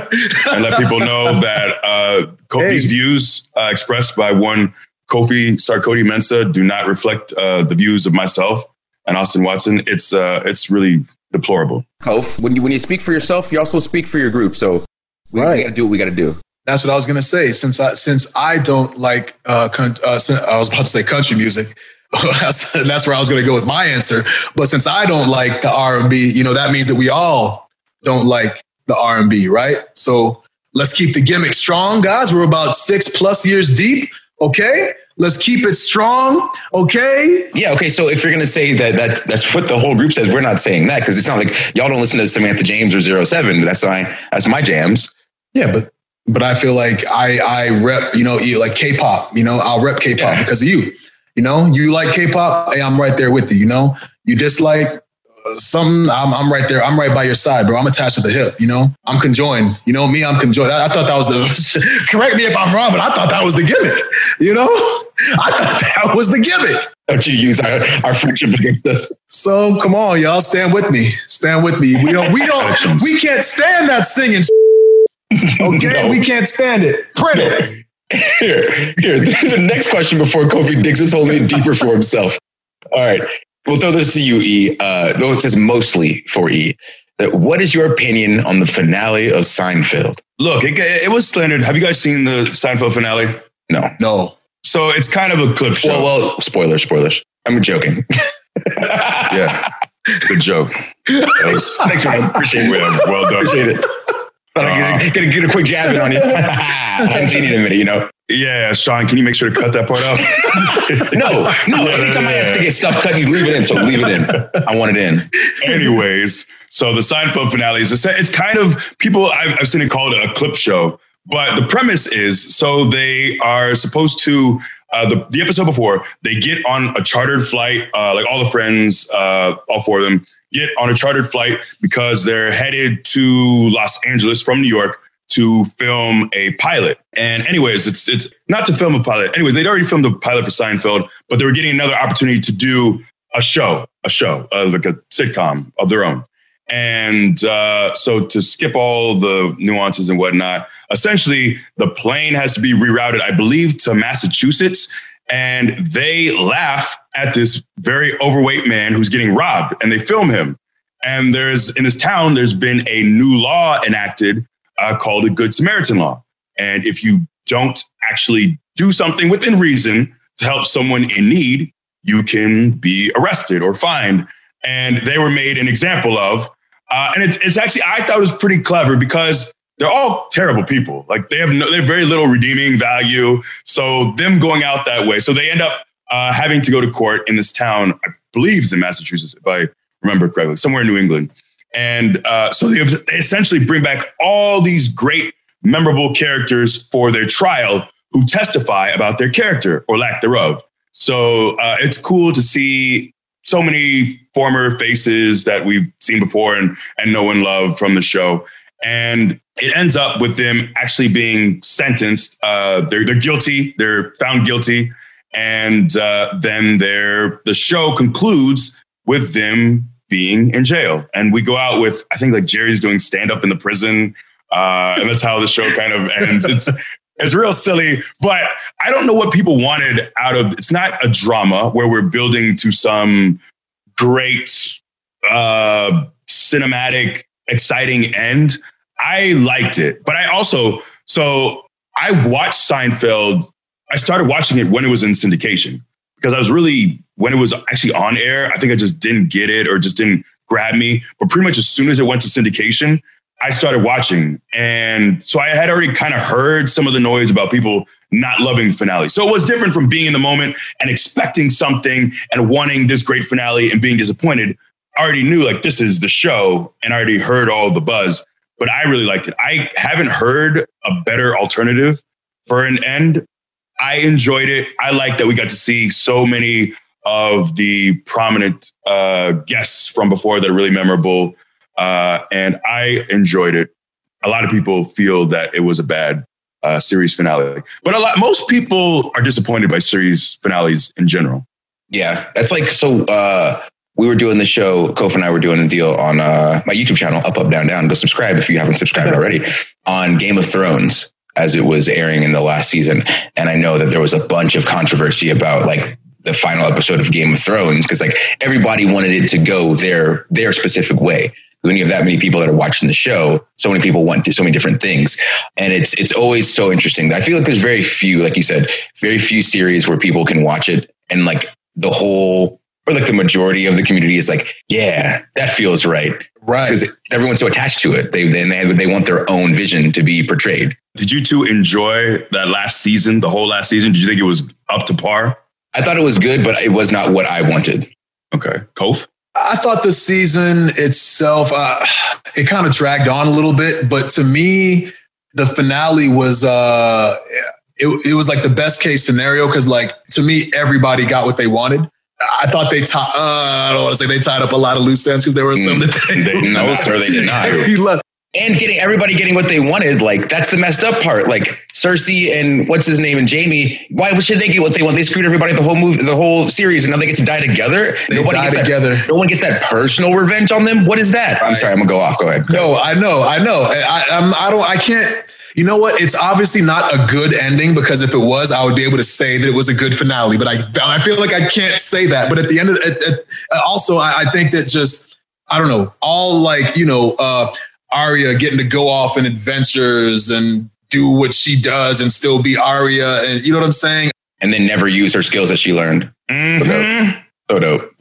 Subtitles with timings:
[0.51, 2.89] and let people know that uh, Kofi's Hey.
[2.89, 4.75] views uh, expressed by one
[5.11, 8.65] Kofi Sarkodie-Mensah do not reflect uh, the views of myself
[9.07, 9.83] and Austin Watson.
[9.87, 11.85] It's uh, it's really deplorable.
[12.03, 14.57] Kof, when you when you speak for yourself, you also speak for your group.
[14.57, 14.85] So
[15.31, 15.57] we, Right.
[15.59, 16.37] we got to do what we got to do.
[16.67, 17.53] That's what I was gonna say.
[17.53, 21.03] Since I since I don't like uh, con- uh sin- I was about to say
[21.03, 21.77] country music.
[22.41, 24.23] that's that's where I was gonna go with my answer.
[24.57, 27.11] But since I don't like the R and B, you know that means that we
[27.11, 27.69] all
[28.03, 29.79] don't like the R and B, right?
[29.95, 30.43] So
[30.73, 32.33] let's keep the gimmick strong, guys.
[32.33, 34.09] We're about six plus years deep.
[34.41, 36.51] Okay, let's keep it strong.
[36.73, 37.73] Okay, Yeah.
[37.73, 37.89] Okay.
[37.89, 40.61] So if you're gonna say that that that's what the whole group says, we're not
[40.61, 43.61] saying that because it's not like y'all don't listen to Samantha James or Zero Seven.
[43.61, 45.13] That's my that's my jams.
[45.53, 45.93] Yeah, but
[46.27, 49.37] but I feel like I I rep you know you like K-pop.
[49.37, 50.43] You know I'll rep K-pop Yeah.
[50.43, 50.91] because of you.
[51.37, 52.73] You know you like K-pop.
[52.75, 53.59] Hey, I'm right there with you.
[53.59, 55.01] You know you dislike
[55.59, 56.09] something.
[56.11, 56.83] I'm I'm right there.
[56.83, 57.77] I'm right by your side, bro.
[57.79, 58.61] I'm attached to the hip.
[58.61, 59.79] You know I'm conjoined.
[59.87, 60.25] You know me.
[60.25, 60.73] I'm conjoined.
[60.73, 62.07] I, I thought that was the.
[62.11, 64.03] correct me if I'm wrong, but I thought that was the gimmick.
[64.41, 64.67] You know
[65.43, 66.87] I thought that was the gimmick.
[67.09, 69.17] Don't you use our, our friendship against us?
[69.29, 71.13] So come on, y'all, stand with me.
[71.29, 72.03] Stand with me.
[72.03, 72.33] We don't.
[72.33, 72.77] We don't.
[73.03, 74.43] we can't stand that singing.
[75.61, 76.11] Okay, No.
[76.11, 77.13] we can't stand it.
[77.15, 77.85] Print it.
[78.39, 79.19] Here, here.
[79.21, 82.39] The next question before Kofi digs his hole in deeper for himself.
[82.93, 83.23] All right.
[83.67, 84.77] We'll throw this to you, E.
[84.79, 86.77] Uh, though it says mostly for E.
[87.19, 90.21] Uh, What is your opinion on the finale of Seinfeld?
[90.39, 91.61] Look, it, it was slandered.
[91.63, 93.27] Have you guys seen the Seinfeld finale?
[93.71, 93.89] No.
[94.01, 94.37] No.
[94.65, 95.89] So it's kind of a clip show.
[95.91, 97.23] Well, well, spoilers, spoilers.
[97.47, 98.05] I'm joking.
[99.33, 99.69] yeah,
[100.29, 100.73] good joke.
[101.07, 102.23] That was- Thanks, man.
[102.31, 102.71] Appreciate it.
[102.71, 103.35] well, well done.
[103.47, 103.85] Appreciate it.
[104.57, 106.21] Thought I'd get, a, get, a, get a quick jab in on you.
[106.23, 106.31] I
[107.11, 108.09] haven't seen you in a minute, you know.
[108.29, 110.21] Yeah, Sean, can you make sure to cut that part out?
[111.15, 111.91] No, no.
[111.91, 113.65] Anytime I ask to get stuff cut, you leave it in.
[113.65, 114.25] So leave it in.
[114.69, 115.31] I want it in.
[115.65, 119.91] Anyways, so the Seinfeld finale is a, it's kind of people I've, I've seen it
[119.91, 124.61] called a clip show, but the premise is so they are supposed to
[124.93, 128.51] uh, the the episode before they get on a chartered flight, uh, like all the
[128.51, 133.71] friends, uh, all four of them get on a chartered flight because they're headed to
[133.71, 135.01] Los Angeles from New York
[135.35, 136.99] to film a pilot.
[137.15, 139.35] And anyways, it's it's not to film a pilot.
[139.35, 142.53] Anyways, they'd already filmed a pilot for Seinfeld, but they were getting another opportunity to
[142.53, 143.01] do
[143.35, 146.25] a show, a show, uh, like a sitcom of their own.
[146.69, 152.61] And uh, so to skip all the nuances and whatnot, essentially the plane has to
[152.61, 154.89] be rerouted, I believe, to Massachusetts.
[155.29, 160.59] And they laugh at this very overweight man who's getting robbed and they film him.
[161.03, 164.47] And there's in this town, there's been a new law enacted
[164.79, 166.23] uh, called a Good Samaritan law.
[166.59, 172.23] And if you don't actually do something within reason to help someone in need, you
[172.23, 174.27] can be arrested or fined.
[174.65, 176.49] And they were made an example of.
[176.91, 180.65] Uh, and it's, it's actually, I thought it was pretty clever because they're all terrible
[180.65, 181.05] people.
[181.09, 183.43] Like they have no, they have very little redeeming value.
[183.65, 186.91] So them going out that way, so they end up uh, having to go to
[186.91, 187.99] court in this town.
[188.05, 189.69] I believe is in Massachusetts, if I
[190.03, 191.33] remember correctly, somewhere in New England.
[191.75, 197.27] And uh, so they, they essentially bring back all these great, memorable characters for their
[197.27, 200.63] trial who testify about their character or lack thereof.
[200.93, 206.77] So uh, it's cool to see so many former faces that we've seen before and
[206.99, 208.47] and know and love from the show.
[208.83, 212.39] And it ends up with them actually being sentenced.
[212.43, 213.75] Uh, they're they're guilty.
[213.79, 214.93] They're found guilty,
[215.33, 221.05] and uh, then the show concludes with them being in jail.
[221.13, 224.15] And we go out with I think like Jerry's doing stand up in the prison,
[224.53, 226.45] uh, and that's how the show kind of ends.
[226.45, 226.71] It's
[227.17, 228.49] it's real silly, but
[228.85, 230.53] I don't know what people wanted out of.
[230.53, 233.41] It's not a drama where we're building to some
[233.97, 234.81] great
[235.29, 238.59] uh, cinematic, exciting end.
[239.01, 243.51] I liked it, but I also so I watched Seinfeld.
[243.91, 245.83] I started watching it when it was in syndication
[246.15, 248.51] because I was really when it was actually on air.
[248.53, 251.03] I think I just didn't get it or just didn't grab me.
[251.19, 253.01] But pretty much as soon as it went to syndication,
[253.43, 254.41] I started watching.
[254.53, 258.41] And so I had already kind of heard some of the noise about people not
[258.41, 259.09] loving finale.
[259.09, 263.03] So it was different from being in the moment and expecting something and wanting this
[263.03, 264.57] great finale and being disappointed.
[264.97, 268.25] I already knew like this is the show and I already heard all the buzz,
[268.59, 269.35] but I really liked it.
[269.39, 272.01] I haven't heard a better alternative
[272.47, 273.27] for an end.
[273.81, 274.69] I enjoyed it.
[274.81, 276.73] I like that we got to see so many
[277.05, 281.35] of the prominent uh, guests from before that are really memorable.
[281.77, 283.71] Uh, and I enjoyed it.
[284.23, 286.25] A lot of people feel that it was a bad
[286.63, 291.47] uh, series finale, but a lot most people are disappointed by series finales in general.
[291.91, 293.05] Yeah, that's like so.
[293.05, 293.61] Uh,
[293.97, 294.89] we were doing the show.
[294.89, 297.67] Kof and I were doing the deal on uh, my YouTube channel, Up Up Down
[297.67, 297.87] Down.
[297.87, 299.45] Go subscribe if you haven't subscribed already
[299.87, 303.03] on Game of Thrones as it was airing in the last season.
[303.37, 307.01] And I know that there was a bunch of controversy about like the final episode
[307.01, 311.33] of Game of Thrones because like everybody wanted it to go their their specific way
[311.65, 314.27] when you have that many people that are watching the show, so many people want
[314.27, 315.17] so many different things.
[315.57, 317.13] And it's it's always so interesting.
[317.13, 318.69] I feel like there's very few, like you said,
[319.01, 323.15] very few series where people can watch it and like the whole or like the
[323.15, 326.13] majority of the community is like, yeah, that feels right.
[326.43, 326.69] Right.
[326.69, 328.13] Because everyone's so attached to it.
[328.13, 330.77] They then they, they want their own vision to be portrayed.
[330.97, 333.93] Did you two enjoy that last season, the whole last season?
[333.93, 335.39] Did you think it was up to par?
[335.75, 337.93] I thought it was good, but it was not what I wanted.
[338.35, 338.59] Okay.
[338.75, 339.07] Kof?
[339.35, 341.85] I thought the season itself, uh,
[342.37, 344.91] it kind of dragged on a little bit, but to me,
[345.35, 347.17] the finale was uh,
[347.77, 351.37] it, it was like the best case scenario because, like, to me, everybody got what
[351.37, 351.89] they wanted.
[352.41, 353.11] I thought they tied.
[353.17, 355.35] Uh, I don't want to say they tied up a lot of loose ends because
[355.35, 355.81] there were some Mm.
[355.81, 357.49] that they, They, no, sir, they did not.
[357.67, 358.03] He left.
[358.37, 360.03] And getting everybody getting what they wanted.
[360.03, 361.29] Like that's the messed up part.
[361.29, 363.87] Like Cersei and what's his name and Jaime.
[363.91, 364.97] Why should they get what they want?
[364.97, 367.41] They screwed everybody the whole movie, the whole series, and now they get to die
[367.41, 367.97] together.
[368.09, 368.97] They die gets that- together.
[369.09, 370.85] no one gets that personal revenge on them.
[370.85, 371.43] What is that?
[371.43, 372.19] I'm sorry, I'm gonna go off.
[372.19, 372.47] Go ahead.
[372.51, 373.63] No, I know, I know.
[373.71, 375.25] I, I'm, I don't, I can't.
[375.55, 376.01] You know what?
[376.03, 379.05] It's obviously not a good ending because if it was, I would be able to
[379.05, 380.37] say that it was a good finale.
[380.37, 382.29] But I, I feel like I can't say that.
[382.29, 383.21] But at the end of, at,
[383.65, 385.17] also, I, I think that just,
[385.49, 387.53] I don't know, all like you know, uh,
[387.95, 392.57] Arya getting to go off in adventures and do what she does and still be
[392.57, 394.11] Arya, and you know what I'm saying?
[394.41, 396.11] And then never use her skills that she learned.
[396.31, 397.23] Mhm.
[397.51, 397.95] So dope.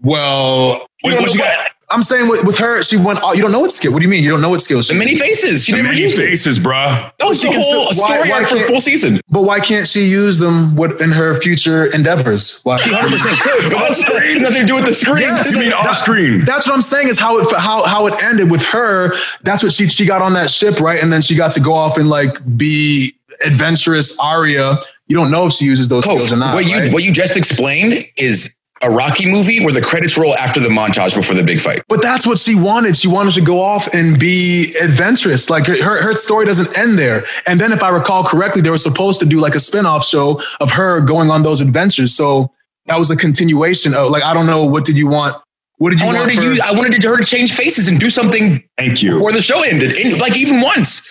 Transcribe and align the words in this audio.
Well, 0.00 0.86
What, 1.00 1.20
what 1.20 1.32
you 1.34 1.40
got? 1.40 1.70
I'm 1.94 2.02
saying 2.02 2.28
with, 2.28 2.44
with 2.44 2.58
her, 2.58 2.82
she 2.82 2.96
went. 2.96 3.20
Oh, 3.22 3.32
you 3.32 3.42
don't 3.42 3.52
know 3.52 3.60
what 3.60 3.70
skill. 3.72 3.92
What 3.92 4.00
do 4.00 4.04
you 4.04 4.10
mean? 4.10 4.22
You 4.24 4.30
don't 4.30 4.40
know 4.42 4.50
what 4.50 4.60
skills? 4.60 4.88
The 4.88 4.94
she 4.94 4.98
many 4.98 5.14
faces. 5.14 5.64
She 5.64 5.72
The 5.72 5.78
never 5.78 5.88
many 5.90 6.00
used 6.02 6.18
it. 6.18 6.26
faces, 6.26 6.58
bruh. 6.58 7.12
That 7.18 7.26
was 7.26 7.40
the 7.40 7.52
whole 7.52 7.62
still- 7.62 8.06
story 8.06 8.28
why 8.28 8.40
arc 8.40 8.48
for 8.48 8.58
full 8.60 8.80
season. 8.80 9.20
But 9.30 9.42
why 9.42 9.60
can't 9.60 9.86
she 9.88 10.04
use 10.04 10.38
them 10.38 10.76
what, 10.76 11.00
in 11.00 11.10
her 11.12 11.40
future 11.40 11.86
endeavors? 11.86 12.60
Why? 12.64 12.76
She 12.76 12.90
100% 12.90 13.40
could. 13.40 13.62
But 13.72 13.78
that's 13.78 14.00
screen? 14.06 14.42
nothing 14.42 14.60
to 14.62 14.66
do 14.66 14.74
with 14.74 14.86
the 14.86 14.94
screen. 14.94 15.18
Yes. 15.18 15.52
You 15.52 15.60
mean 15.60 15.72
off 15.72 15.96
screen? 15.96 16.44
That's 16.44 16.66
what 16.66 16.74
I'm 16.74 16.82
saying 16.82 17.08
is 17.08 17.18
how 17.18 17.38
it 17.38 17.50
how 17.56 17.84
how 17.84 18.06
it 18.08 18.22
ended 18.22 18.50
with 18.50 18.62
her. 18.64 19.14
That's 19.42 19.62
what 19.62 19.72
she 19.72 19.86
she 19.88 20.04
got 20.06 20.20
on 20.22 20.32
that 20.34 20.50
ship, 20.50 20.80
right? 20.80 21.02
And 21.02 21.12
then 21.12 21.22
she 21.22 21.34
got 21.36 21.52
to 21.52 21.60
go 21.60 21.72
off 21.74 21.96
and 21.96 22.08
like 22.08 22.36
be 22.56 23.14
adventurous 23.44 24.18
Arya. 24.18 24.78
You 25.06 25.16
don't 25.16 25.30
know 25.30 25.46
if 25.46 25.52
she 25.52 25.64
uses 25.64 25.88
those 25.88 26.04
skills 26.04 26.32
or 26.32 26.36
not. 26.36 26.54
what 26.54 26.64
you 26.66 26.76
right? 26.76 26.92
what 26.92 27.02
you 27.04 27.12
just 27.12 27.36
explained 27.36 28.06
is 28.16 28.54
a 28.84 28.90
Rocky 28.90 29.30
movie 29.30 29.64
where 29.64 29.72
the 29.72 29.80
credits 29.80 30.18
roll 30.18 30.34
after 30.36 30.60
the 30.60 30.68
montage 30.68 31.14
before 31.14 31.34
the 31.34 31.42
big 31.42 31.60
fight. 31.60 31.82
but 31.88 32.02
that's 32.02 32.26
what 32.26 32.38
she 32.38 32.54
wanted. 32.54 32.96
She 32.96 33.08
wanted 33.08 33.34
to 33.34 33.40
go 33.40 33.62
off 33.62 33.88
and 33.94 34.18
be 34.18 34.74
adventurous. 34.76 35.48
Like 35.48 35.66
her, 35.66 36.02
her 36.02 36.14
story 36.14 36.44
doesn't 36.46 36.76
end 36.76 36.98
there. 36.98 37.24
And 37.46 37.58
then, 37.60 37.72
if 37.72 37.82
I 37.82 37.88
recall 37.88 38.24
correctly, 38.24 38.60
they 38.62 38.70
were 38.70 38.78
supposed 38.78 39.20
to 39.20 39.26
do 39.26 39.40
like 39.40 39.54
a 39.54 39.60
spin-off 39.60 40.04
show 40.04 40.40
of 40.60 40.70
her 40.72 41.00
going 41.00 41.30
on 41.30 41.42
those 41.42 41.60
adventures. 41.60 42.14
So 42.14 42.52
that 42.86 42.98
was 42.98 43.10
a 43.10 43.16
continuation 43.16 43.94
of 43.94 44.10
like, 44.10 44.22
I 44.22 44.34
don't 44.34 44.46
know, 44.46 44.64
what 44.64 44.84
did 44.84 44.96
you 44.98 45.08
want? 45.08 45.36
What 45.78 45.90
did 45.90 45.98
you 46.00 46.04
I 46.04 46.08
wanted 46.08 46.18
want? 46.20 46.30
her 46.32 46.36
to 46.36 46.42
for- 46.42 46.52
use. 46.52 46.60
I 46.60 46.72
wanted 46.72 47.02
her 47.02 47.16
to 47.16 47.24
change 47.24 47.52
faces 47.54 47.88
and 47.88 47.98
do 47.98 48.10
something 48.10 48.62
Thank 48.76 49.02
you. 49.02 49.12
before 49.14 49.32
the 49.32 49.42
show 49.42 49.62
ended, 49.62 49.96
and, 49.96 50.20
like 50.20 50.36
even 50.36 50.60
once. 50.60 51.10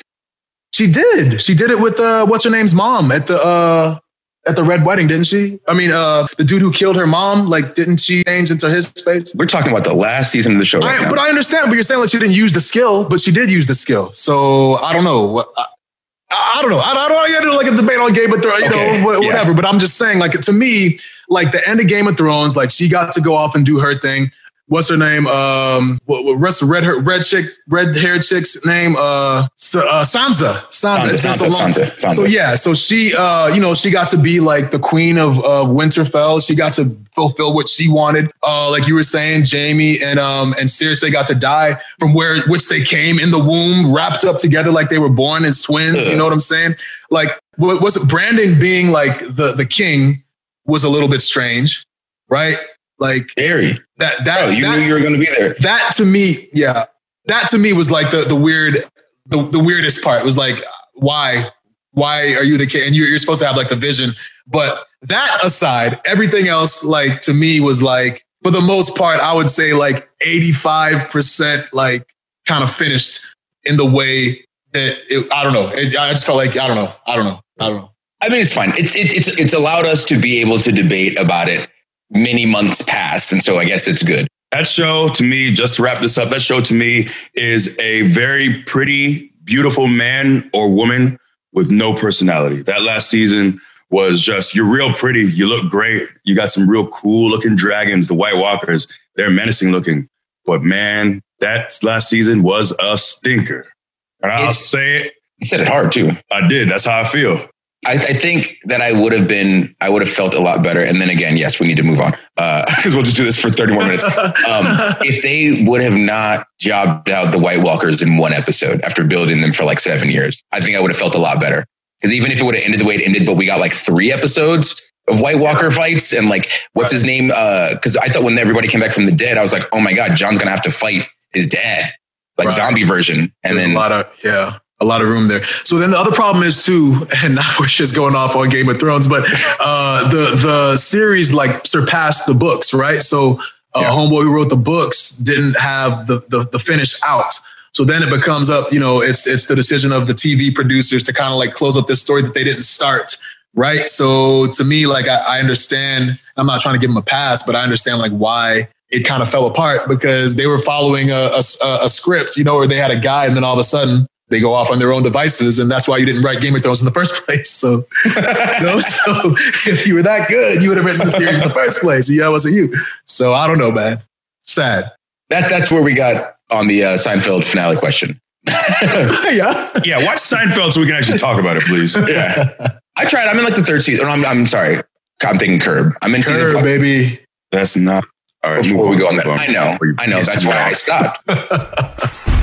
She 0.73 0.91
did. 0.91 1.41
She 1.41 1.53
did 1.53 1.69
it 1.69 1.79
with 1.79 1.99
uh, 1.99 2.25
what's 2.25 2.45
her 2.45 2.49
name's 2.49 2.73
mom 2.73 3.11
at 3.11 3.27
the 3.27 3.39
uh, 3.41 3.99
at 4.45 4.55
the 4.57 4.63
red 4.63 4.85
wedding, 4.85 5.07
didn't 5.07 5.25
she? 5.25 5.59
I 5.67 5.73
mean, 5.73 5.91
uh, 5.91 6.27
the 6.37 6.43
dude 6.43 6.61
who 6.61 6.71
killed 6.71 6.95
her 6.97 7.07
mom, 7.07 7.47
like, 7.47 7.75
didn't 7.75 7.97
she 8.01 8.23
change 8.25 8.51
into 8.51 8.69
his 8.69 8.87
space? 8.87 9.33
We're 9.35 9.45
talking 9.45 9.71
about 9.71 9.85
the 9.85 9.93
last 9.93 10.31
season 10.31 10.51
of 10.53 10.59
the 10.59 10.65
show 10.65 10.79
right 10.79 11.01
I, 11.05 11.09
but 11.09 11.17
I 11.17 11.29
understand. 11.29 11.67
But 11.67 11.75
you're 11.75 11.83
saying 11.83 12.01
like 12.01 12.09
she 12.09 12.19
didn't 12.19 12.35
use 12.35 12.51
the 12.53 12.59
skill, 12.61 13.07
but 13.07 13.19
she 13.21 13.31
did 13.31 13.49
use 13.49 13.67
the 13.67 13.75
skill. 13.75 14.11
So 14.13 14.75
I 14.75 14.91
don't 14.93 15.03
know. 15.05 15.45
I, 15.55 15.65
I 16.31 16.61
don't 16.61 16.71
know. 16.71 16.79
I, 16.79 16.91
I 16.91 17.07
don't 17.07 17.13
want 17.15 17.27
to 17.27 17.33
get 17.33 17.43
into 17.43 17.55
like 17.55 17.67
a 17.67 17.75
debate 17.75 17.99
on 17.99 18.11
Game 18.13 18.33
of 18.33 18.41
Thrones, 18.41 18.61
you 18.63 18.67
Okay, 18.69 18.97
know, 19.01 19.05
wha- 19.05 19.13
yeah. 19.21 19.27
whatever. 19.27 19.53
But 19.53 19.65
I'm 19.65 19.79
just 19.79 19.97
saying, 19.97 20.19
like, 20.19 20.31
to 20.31 20.51
me, 20.51 20.99
like 21.29 21.51
the 21.51 21.65
end 21.67 21.79
of 21.79 21.87
Game 21.87 22.07
of 22.07 22.17
Thrones, 22.17 22.55
like 22.57 22.69
she 22.71 22.89
got 22.89 23.11
to 23.13 23.21
go 23.21 23.35
off 23.35 23.55
and 23.55 23.65
do 23.65 23.79
her 23.79 23.97
thing. 23.97 24.29
What's 24.73 24.89
her 24.89 24.97
name? 24.97 25.27
Um, 25.27 25.99
what, 26.05 26.25
what 26.25 26.39
what's 26.39 26.59
the 26.59 26.65
red 26.65 26.83
hair, 26.83 26.97
red 26.99 27.21
chick, 27.21 27.45
red 27.69 27.95
hair 27.95 28.17
chick's 28.17 28.65
name? 28.65 28.95
Uh, 28.97 29.47
Sa- 29.55 29.81
uh 29.81 30.03
Sansa. 30.03 30.65
Sansa. 30.71 31.09
Sansa, 31.09 31.13
It's 31.13 31.21
so 31.21 31.45
Sansa. 31.45 31.51
Sansa, 31.51 31.91
Sansa. 31.91 32.15
So 32.15 32.25
yeah, 32.25 32.55
so 32.55 32.73
she, 32.73 33.15
uh, 33.15 33.49
you 33.53 33.61
know, 33.61 33.75
she 33.75 33.91
got 33.91 34.07
to 34.07 34.17
be 34.17 34.39
like 34.39 34.71
the 34.71 34.79
queen 34.79 35.19
of 35.19 35.37
of 35.43 35.67
Winterfell. 35.67 36.43
She 36.43 36.55
got 36.55 36.73
to 36.73 36.85
fulfill 37.13 37.53
what 37.53 37.69
she 37.69 37.87
wanted. 37.87 38.31
Uh, 38.41 38.71
like 38.71 38.87
you 38.87 38.95
were 38.95 39.03
saying, 39.03 39.45
Jaime 39.47 40.01
and 40.01 40.17
um 40.17 40.55
and 40.59 40.67
Cersei 40.67 41.11
got 41.11 41.27
to 41.27 41.35
die 41.35 41.79
from 41.99 42.15
where 42.15 42.41
which 42.47 42.67
they 42.67 42.81
came 42.81 43.19
in 43.19 43.29
the 43.29 43.37
womb, 43.37 43.93
wrapped 43.93 44.25
up 44.25 44.39
together 44.39 44.71
like 44.71 44.89
they 44.89 44.97
were 44.97 45.07
born 45.07 45.45
as 45.45 45.61
twins. 45.61 46.07
You 46.09 46.17
know 46.17 46.23
what 46.23 46.33
I'm 46.33 46.39
saying? 46.39 46.77
Like, 47.11 47.39
what 47.57 47.79
was? 47.79 48.03
Brandon 48.05 48.59
being 48.59 48.89
like 48.89 49.19
the 49.19 49.53
the 49.55 49.67
king 49.67 50.23
was 50.65 50.83
a 50.83 50.89
little 50.89 51.09
bit 51.09 51.21
strange, 51.21 51.85
right? 52.27 52.57
Like 52.99 53.29
Very. 53.35 53.79
that 53.97 54.23
that 54.25 54.47
Oh, 54.47 54.49
you 54.49 54.63
that, 54.63 54.77
knew 54.77 54.85
you 54.85 54.93
were 54.93 54.99
going 54.99 55.13
to 55.13 55.19
be 55.19 55.25
there. 55.25 55.55
that 55.59 55.93
to 55.97 56.05
me, 56.05 56.47
yeah, 56.53 56.85
that 57.25 57.49
to 57.49 57.57
me 57.57 57.73
was 57.73 57.89
like 57.91 58.11
the 58.11 58.21
the 58.21 58.35
weird, 58.35 58.83
the, 59.25 59.43
the 59.43 59.59
weirdest 59.59 60.03
part 60.03 60.23
was 60.23 60.37
like, 60.37 60.63
why, 60.93 61.49
why 61.91 62.33
are 62.35 62.43
you 62.43 62.57
the 62.57 62.67
kid? 62.67 62.85
And 62.87 62.95
you're, 62.95 63.07
you're 63.07 63.17
supposed 63.17 63.41
to 63.41 63.47
have 63.47 63.57
like 63.57 63.69
the 63.69 63.75
vision, 63.75 64.11
but 64.47 64.85
that 65.01 65.39
aside, 65.43 65.99
everything 66.05 66.47
else, 66.47 66.83
like 66.83 67.21
to 67.21 67.33
me, 67.33 67.59
was 67.59 67.81
like 67.81 68.25
for 68.43 68.51
the 68.51 68.61
most 68.61 68.95
part, 68.97 69.19
I 69.19 69.33
would 69.33 69.49
say 69.49 69.73
like 69.73 70.09
85 70.21 71.09
percent, 71.09 71.73
like 71.73 72.13
kind 72.45 72.63
of 72.63 72.73
finished 72.73 73.21
in 73.63 73.77
the 73.77 73.85
way 73.85 74.45
that 74.73 74.97
it, 75.09 75.31
I 75.31 75.43
don't 75.43 75.53
know. 75.53 75.69
It, 75.69 75.97
I 75.97 76.09
just 76.11 76.25
felt 76.25 76.37
like 76.37 76.57
I 76.57 76.67
don't 76.67 76.75
know, 76.77 76.93
I 77.07 77.15
don't 77.15 77.25
know, 77.25 77.39
I 77.59 77.69
don't 77.69 77.77
know. 77.77 77.89
I 78.21 78.29
mean, 78.29 78.39
it's 78.41 78.53
fine. 78.53 78.71
It's 78.77 78.95
it, 78.95 79.15
it's 79.15 79.27
it's 79.39 79.53
allowed 79.53 79.85
us 79.85 80.05
to 80.05 80.17
be 80.19 80.39
able 80.39 80.57
to 80.59 80.71
debate 80.71 81.19
about 81.19 81.49
it 81.49 81.69
many 82.13 82.45
months 82.45 82.81
past, 82.83 83.31
and 83.31 83.41
so 83.43 83.57
I 83.57 83.65
guess 83.65 83.87
it's 83.87 84.03
good. 84.03 84.27
That 84.51 84.67
show 84.67 85.09
to 85.09 85.23
me, 85.23 85.51
just 85.51 85.75
to 85.75 85.83
wrap 85.83 86.01
this 86.01 86.17
up, 86.17 86.29
that 86.29 86.41
show 86.41 86.61
to 86.61 86.73
me 86.73 87.07
is 87.33 87.77
a 87.79 88.03
very 88.03 88.61
pretty, 88.63 89.31
beautiful 89.43 89.87
man 89.87 90.49
or 90.53 90.69
woman 90.71 91.17
with 91.53 91.71
no 91.71 91.93
personality. 91.93 92.61
That 92.63 92.83
last 92.83 93.09
season 93.09 93.59
was 93.89 94.21
just, 94.21 94.55
you're 94.55 94.65
real 94.65 94.93
pretty. 94.93 95.21
You 95.21 95.47
look 95.47 95.69
great. 95.71 96.07
You 96.23 96.35
got 96.35 96.51
some 96.51 96.69
real 96.69 96.87
cool 96.87 97.29
looking 97.31 97.55
dragons, 97.55 98.07
the 98.07 98.13
White 98.13 98.37
Walkers. 98.37 98.87
They're 99.15 99.29
menacing 99.31 99.71
looking. 99.71 100.07
But 100.45 100.61
man, 100.63 101.21
that 101.39 101.77
last 101.83 102.09
season 102.09 102.43
was 102.43 102.73
a 102.79 102.97
stinker. 102.97 103.67
And 104.21 104.31
I'll 104.31 104.39
It's- 104.39 104.59
say 104.65 104.97
it, 104.97 105.13
You 105.39 105.47
said 105.47 105.61
it 105.61 105.67
hard 105.67 105.91
too. 105.91 106.15
I 106.31 106.47
did. 106.47 106.69
That's 106.69 106.85
how 106.85 107.01
I 107.01 107.03
feel. 107.05 107.47
I, 107.85 107.93
I 107.93 108.13
think 108.13 108.57
that 108.65 108.81
I 108.81 108.91
would 108.91 109.11
have 109.13 109.27
been, 109.27 109.75
I 109.81 109.89
would 109.89 110.01
have 110.01 110.11
felt 110.11 110.33
a 110.33 110.39
lot 110.39 110.63
better. 110.63 110.79
And 110.81 111.01
then 111.01 111.09
again, 111.09 111.37
yes, 111.37 111.59
we 111.59 111.67
need 111.67 111.77
to 111.77 111.83
move 111.83 111.99
on 111.99 112.11
because 112.35 112.93
we'll 112.95 113.03
just 113.03 113.17
do 113.17 113.23
this 113.25 113.39
for 113.39 113.49
30 113.49 113.73
more 113.73 113.83
minutes. 113.83 114.05
Um, 114.05 114.13
if 115.01 115.21
they 115.21 115.63
would 115.67 115.81
have 115.81 115.97
not 115.97 116.47
jobbed 116.59 117.09
out 117.09 117.31
the 117.31 117.39
White 117.39 117.63
Walkers 117.63 118.01
in 118.01 118.17
one 118.17 118.33
episode 118.33 118.81
after 118.81 119.03
building 119.03 119.41
them 119.41 119.51
for 119.53 119.63
like 119.63 119.79
seven 119.79 120.09
years, 120.09 120.43
I 120.51 120.59
think 120.61 120.77
I 120.77 120.79
would 120.79 120.91
have 120.91 120.99
felt 120.99 121.15
a 121.15 121.19
lot 121.19 121.39
better. 121.39 121.65
Because 122.01 122.13
even 122.13 122.31
if 122.31 122.39
it 122.41 122.43
would 122.43 122.55
have 122.55 122.63
ended 122.63 122.79
the 122.79 122.85
way 122.85 122.95
it 122.95 123.01
ended, 123.05 123.25
but 123.25 123.35
we 123.37 123.45
got 123.45 123.59
like 123.59 123.73
three 123.73 124.11
episodes 124.11 124.81
of 125.07 125.19
White 125.21 125.39
Walker 125.39 125.69
fights 125.71 126.13
and 126.13 126.29
like, 126.29 126.49
what's 126.73 126.91
his 126.91 127.03
name? 127.05 127.27
Because 127.27 127.95
I 127.97 128.07
thought 128.07 128.23
when 128.23 128.37
everybody 128.37 128.67
came 128.67 128.81
back 128.81 128.91
from 128.91 129.05
the 129.05 129.11
dead, 129.11 129.37
I 129.37 129.41
was 129.41 129.53
like, 129.53 129.63
oh 129.71 129.79
my 129.79 129.93
God, 129.93 130.15
Jon's 130.15 130.37
going 130.37 130.47
to 130.47 130.51
have 130.51 130.61
to 130.61 130.71
fight 130.71 131.07
his 131.33 131.47
dad, 131.47 131.91
like 132.37 132.47
Right. 132.47 132.55
zombie 132.55 132.83
version. 132.83 133.33
And 133.43 133.57
There's 133.57 133.63
then 133.65 133.75
a 133.75 133.79
lot 133.79 133.91
of 133.91 134.17
yeah, 134.23 134.57
a 134.83 134.85
lot 134.85 135.01
of 135.01 135.07
room 135.07 135.27
there. 135.27 135.43
So 135.63 135.77
then 135.79 135.91
the 135.91 135.97
other 135.97 136.11
problem 136.11 136.43
is 136.43 136.63
too, 136.63 137.07
and 137.23 137.35
now 137.35 137.55
we're 137.59 137.67
just 137.67 137.95
going 137.95 138.15
off 138.15 138.35
on 138.35 138.49
Game 138.49 138.69
of 138.69 138.79
Thrones, 138.79 139.07
but 139.07 139.23
uh, 139.59 140.07
the 140.09 140.35
the 140.35 140.77
series 140.77 141.33
like 141.33 141.65
surpassed 141.65 142.27
the 142.27 142.33
books, 142.33 142.73
right? 142.73 143.01
So 143.01 143.39
uh, 143.75 143.81
Yeah. 143.81 143.89
homeboy 143.89 144.23
who 144.23 144.33
wrote 144.35 144.49
the 144.49 144.55
books 144.55 145.09
didn't 145.11 145.57
have 145.57 146.07
the, 146.07 146.23
the 146.29 146.47
the 146.51 146.59
finish 146.59 146.93
out. 147.03 147.33
So 147.71 147.83
then 147.83 148.03
it 148.03 148.11
becomes 148.11 148.51
up, 148.51 148.71
you 148.71 148.79
know, 148.79 149.01
it's 149.01 149.25
it's 149.25 149.47
the 149.47 149.55
decision 149.55 149.91
of 149.91 150.05
the 150.05 150.13
TV 150.13 150.53
producers 150.53 151.01
to 151.05 151.13
kind 151.13 151.31
of 151.33 151.39
like 151.39 151.53
close 151.53 151.75
up 151.75 151.87
this 151.87 152.01
story 152.01 152.21
that 152.21 152.35
they 152.35 152.43
didn't 152.43 152.63
start, 152.63 153.17
right? 153.55 153.89
So 153.89 154.45
to 154.47 154.63
me, 154.63 154.85
like 154.85 155.07
I, 155.07 155.37
I 155.37 155.39
understand. 155.39 156.19
I'm 156.37 156.45
not 156.45 156.61
trying 156.61 156.75
to 156.75 156.79
give 156.79 156.89
them 156.91 156.97
a 156.97 157.01
pass, 157.01 157.41
but 157.41 157.55
I 157.55 157.63
understand 157.63 157.97
like 157.99 158.11
why 158.11 158.67
it 158.91 159.05
kind 159.07 159.23
of 159.23 159.29
fell 159.31 159.47
apart 159.47 159.87
because 159.87 160.35
they 160.35 160.45
were 160.45 160.59
following 160.59 161.09
a, 161.09 161.31
a, 161.33 161.79
a 161.85 161.89
script, 161.89 162.37
you 162.37 162.43
know, 162.43 162.55
or 162.55 162.67
they 162.67 162.77
had 162.77 162.91
a 162.91 162.99
guide 162.99 163.27
and 163.27 163.35
then 163.35 163.43
all 163.43 163.53
of 163.53 163.59
a 163.59 163.63
sudden 163.63 164.05
they 164.33 164.39
go 164.39 164.53
off 164.53 164.71
on 164.71 164.79
their 164.79 164.91
own 164.91 165.03
devices. 165.03 165.59
And 165.59 165.69
that's 165.69 165.87
why 165.87 165.97
you 165.97 166.05
didn't 166.05 166.23
write 166.23 166.41
Game 166.41 166.55
of 166.55 166.61
Thrones 166.63 166.81
in 166.81 166.85
the 166.85 166.91
first 166.91 167.23
place. 167.25 167.49
So, 167.49 167.83
you 168.03 168.11
know, 168.65 168.79
so 168.79 169.35
if 169.69 169.85
you 169.85 169.93
were 169.95 170.01
that 170.03 170.27
good, 170.27 170.61
you 170.61 170.69
would 170.69 170.77
have 170.77 170.85
written 170.85 171.05
the 171.05 171.11
series 171.11 171.39
in 171.39 171.47
the 171.47 171.53
first 171.53 171.79
place. 171.79 172.09
Yeah, 172.09 172.27
it 172.27 172.31
wasn't 172.31 172.55
you. 172.55 172.73
So 173.05 173.33
I 173.33 173.45
don't 173.47 173.59
know, 173.59 173.71
man. 173.71 174.01
Sad. 174.41 174.91
that's, 175.29 175.47
that's 175.47 175.71
where 175.71 175.81
we 175.83 175.93
got 175.93 176.35
on 176.51 176.67
the 176.67 176.83
uh, 176.83 176.97
Seinfeld 176.97 177.45
finale 177.45 177.77
question. 177.77 178.19
yeah. 178.47 179.69
Yeah, 179.85 180.03
watch 180.03 180.17
Seinfeld 180.17 180.73
so 180.73 180.81
we 180.81 180.87
can 180.87 180.95
actually 180.95 181.19
talk 181.19 181.39
about 181.39 181.55
it, 181.55 181.63
please. 181.63 181.95
yeah. 182.09 182.77
I 182.97 183.05
tried. 183.05 183.27
I'm 183.27 183.37
in 183.37 183.45
like 183.45 183.55
the 183.55 183.63
third 183.63 183.83
season. 183.83 184.07
Or 184.07 184.09
I'm, 184.09 184.25
I'm 184.25 184.45
sorry. 184.45 184.81
I'm 185.23 185.37
thinking 185.37 185.59
Curb. 185.59 185.93
I'm 186.01 186.13
in 186.13 186.23
season 186.23 186.43
Curb, 186.43 186.55
five. 186.55 186.63
baby. 186.63 187.19
That's 187.51 187.77
not. 187.77 188.03
All 188.43 188.51
right, 188.51 188.61
Before 188.63 188.89
we 188.89 188.97
go 188.97 189.07
on 189.07 189.15
that, 189.15 189.27
I 189.27 189.47
know, 189.47 189.77
I 189.99 190.05
know. 190.07 190.21
That's 190.21 190.43
why 190.43 190.61
I 190.61 190.73
stopped. 190.73 192.42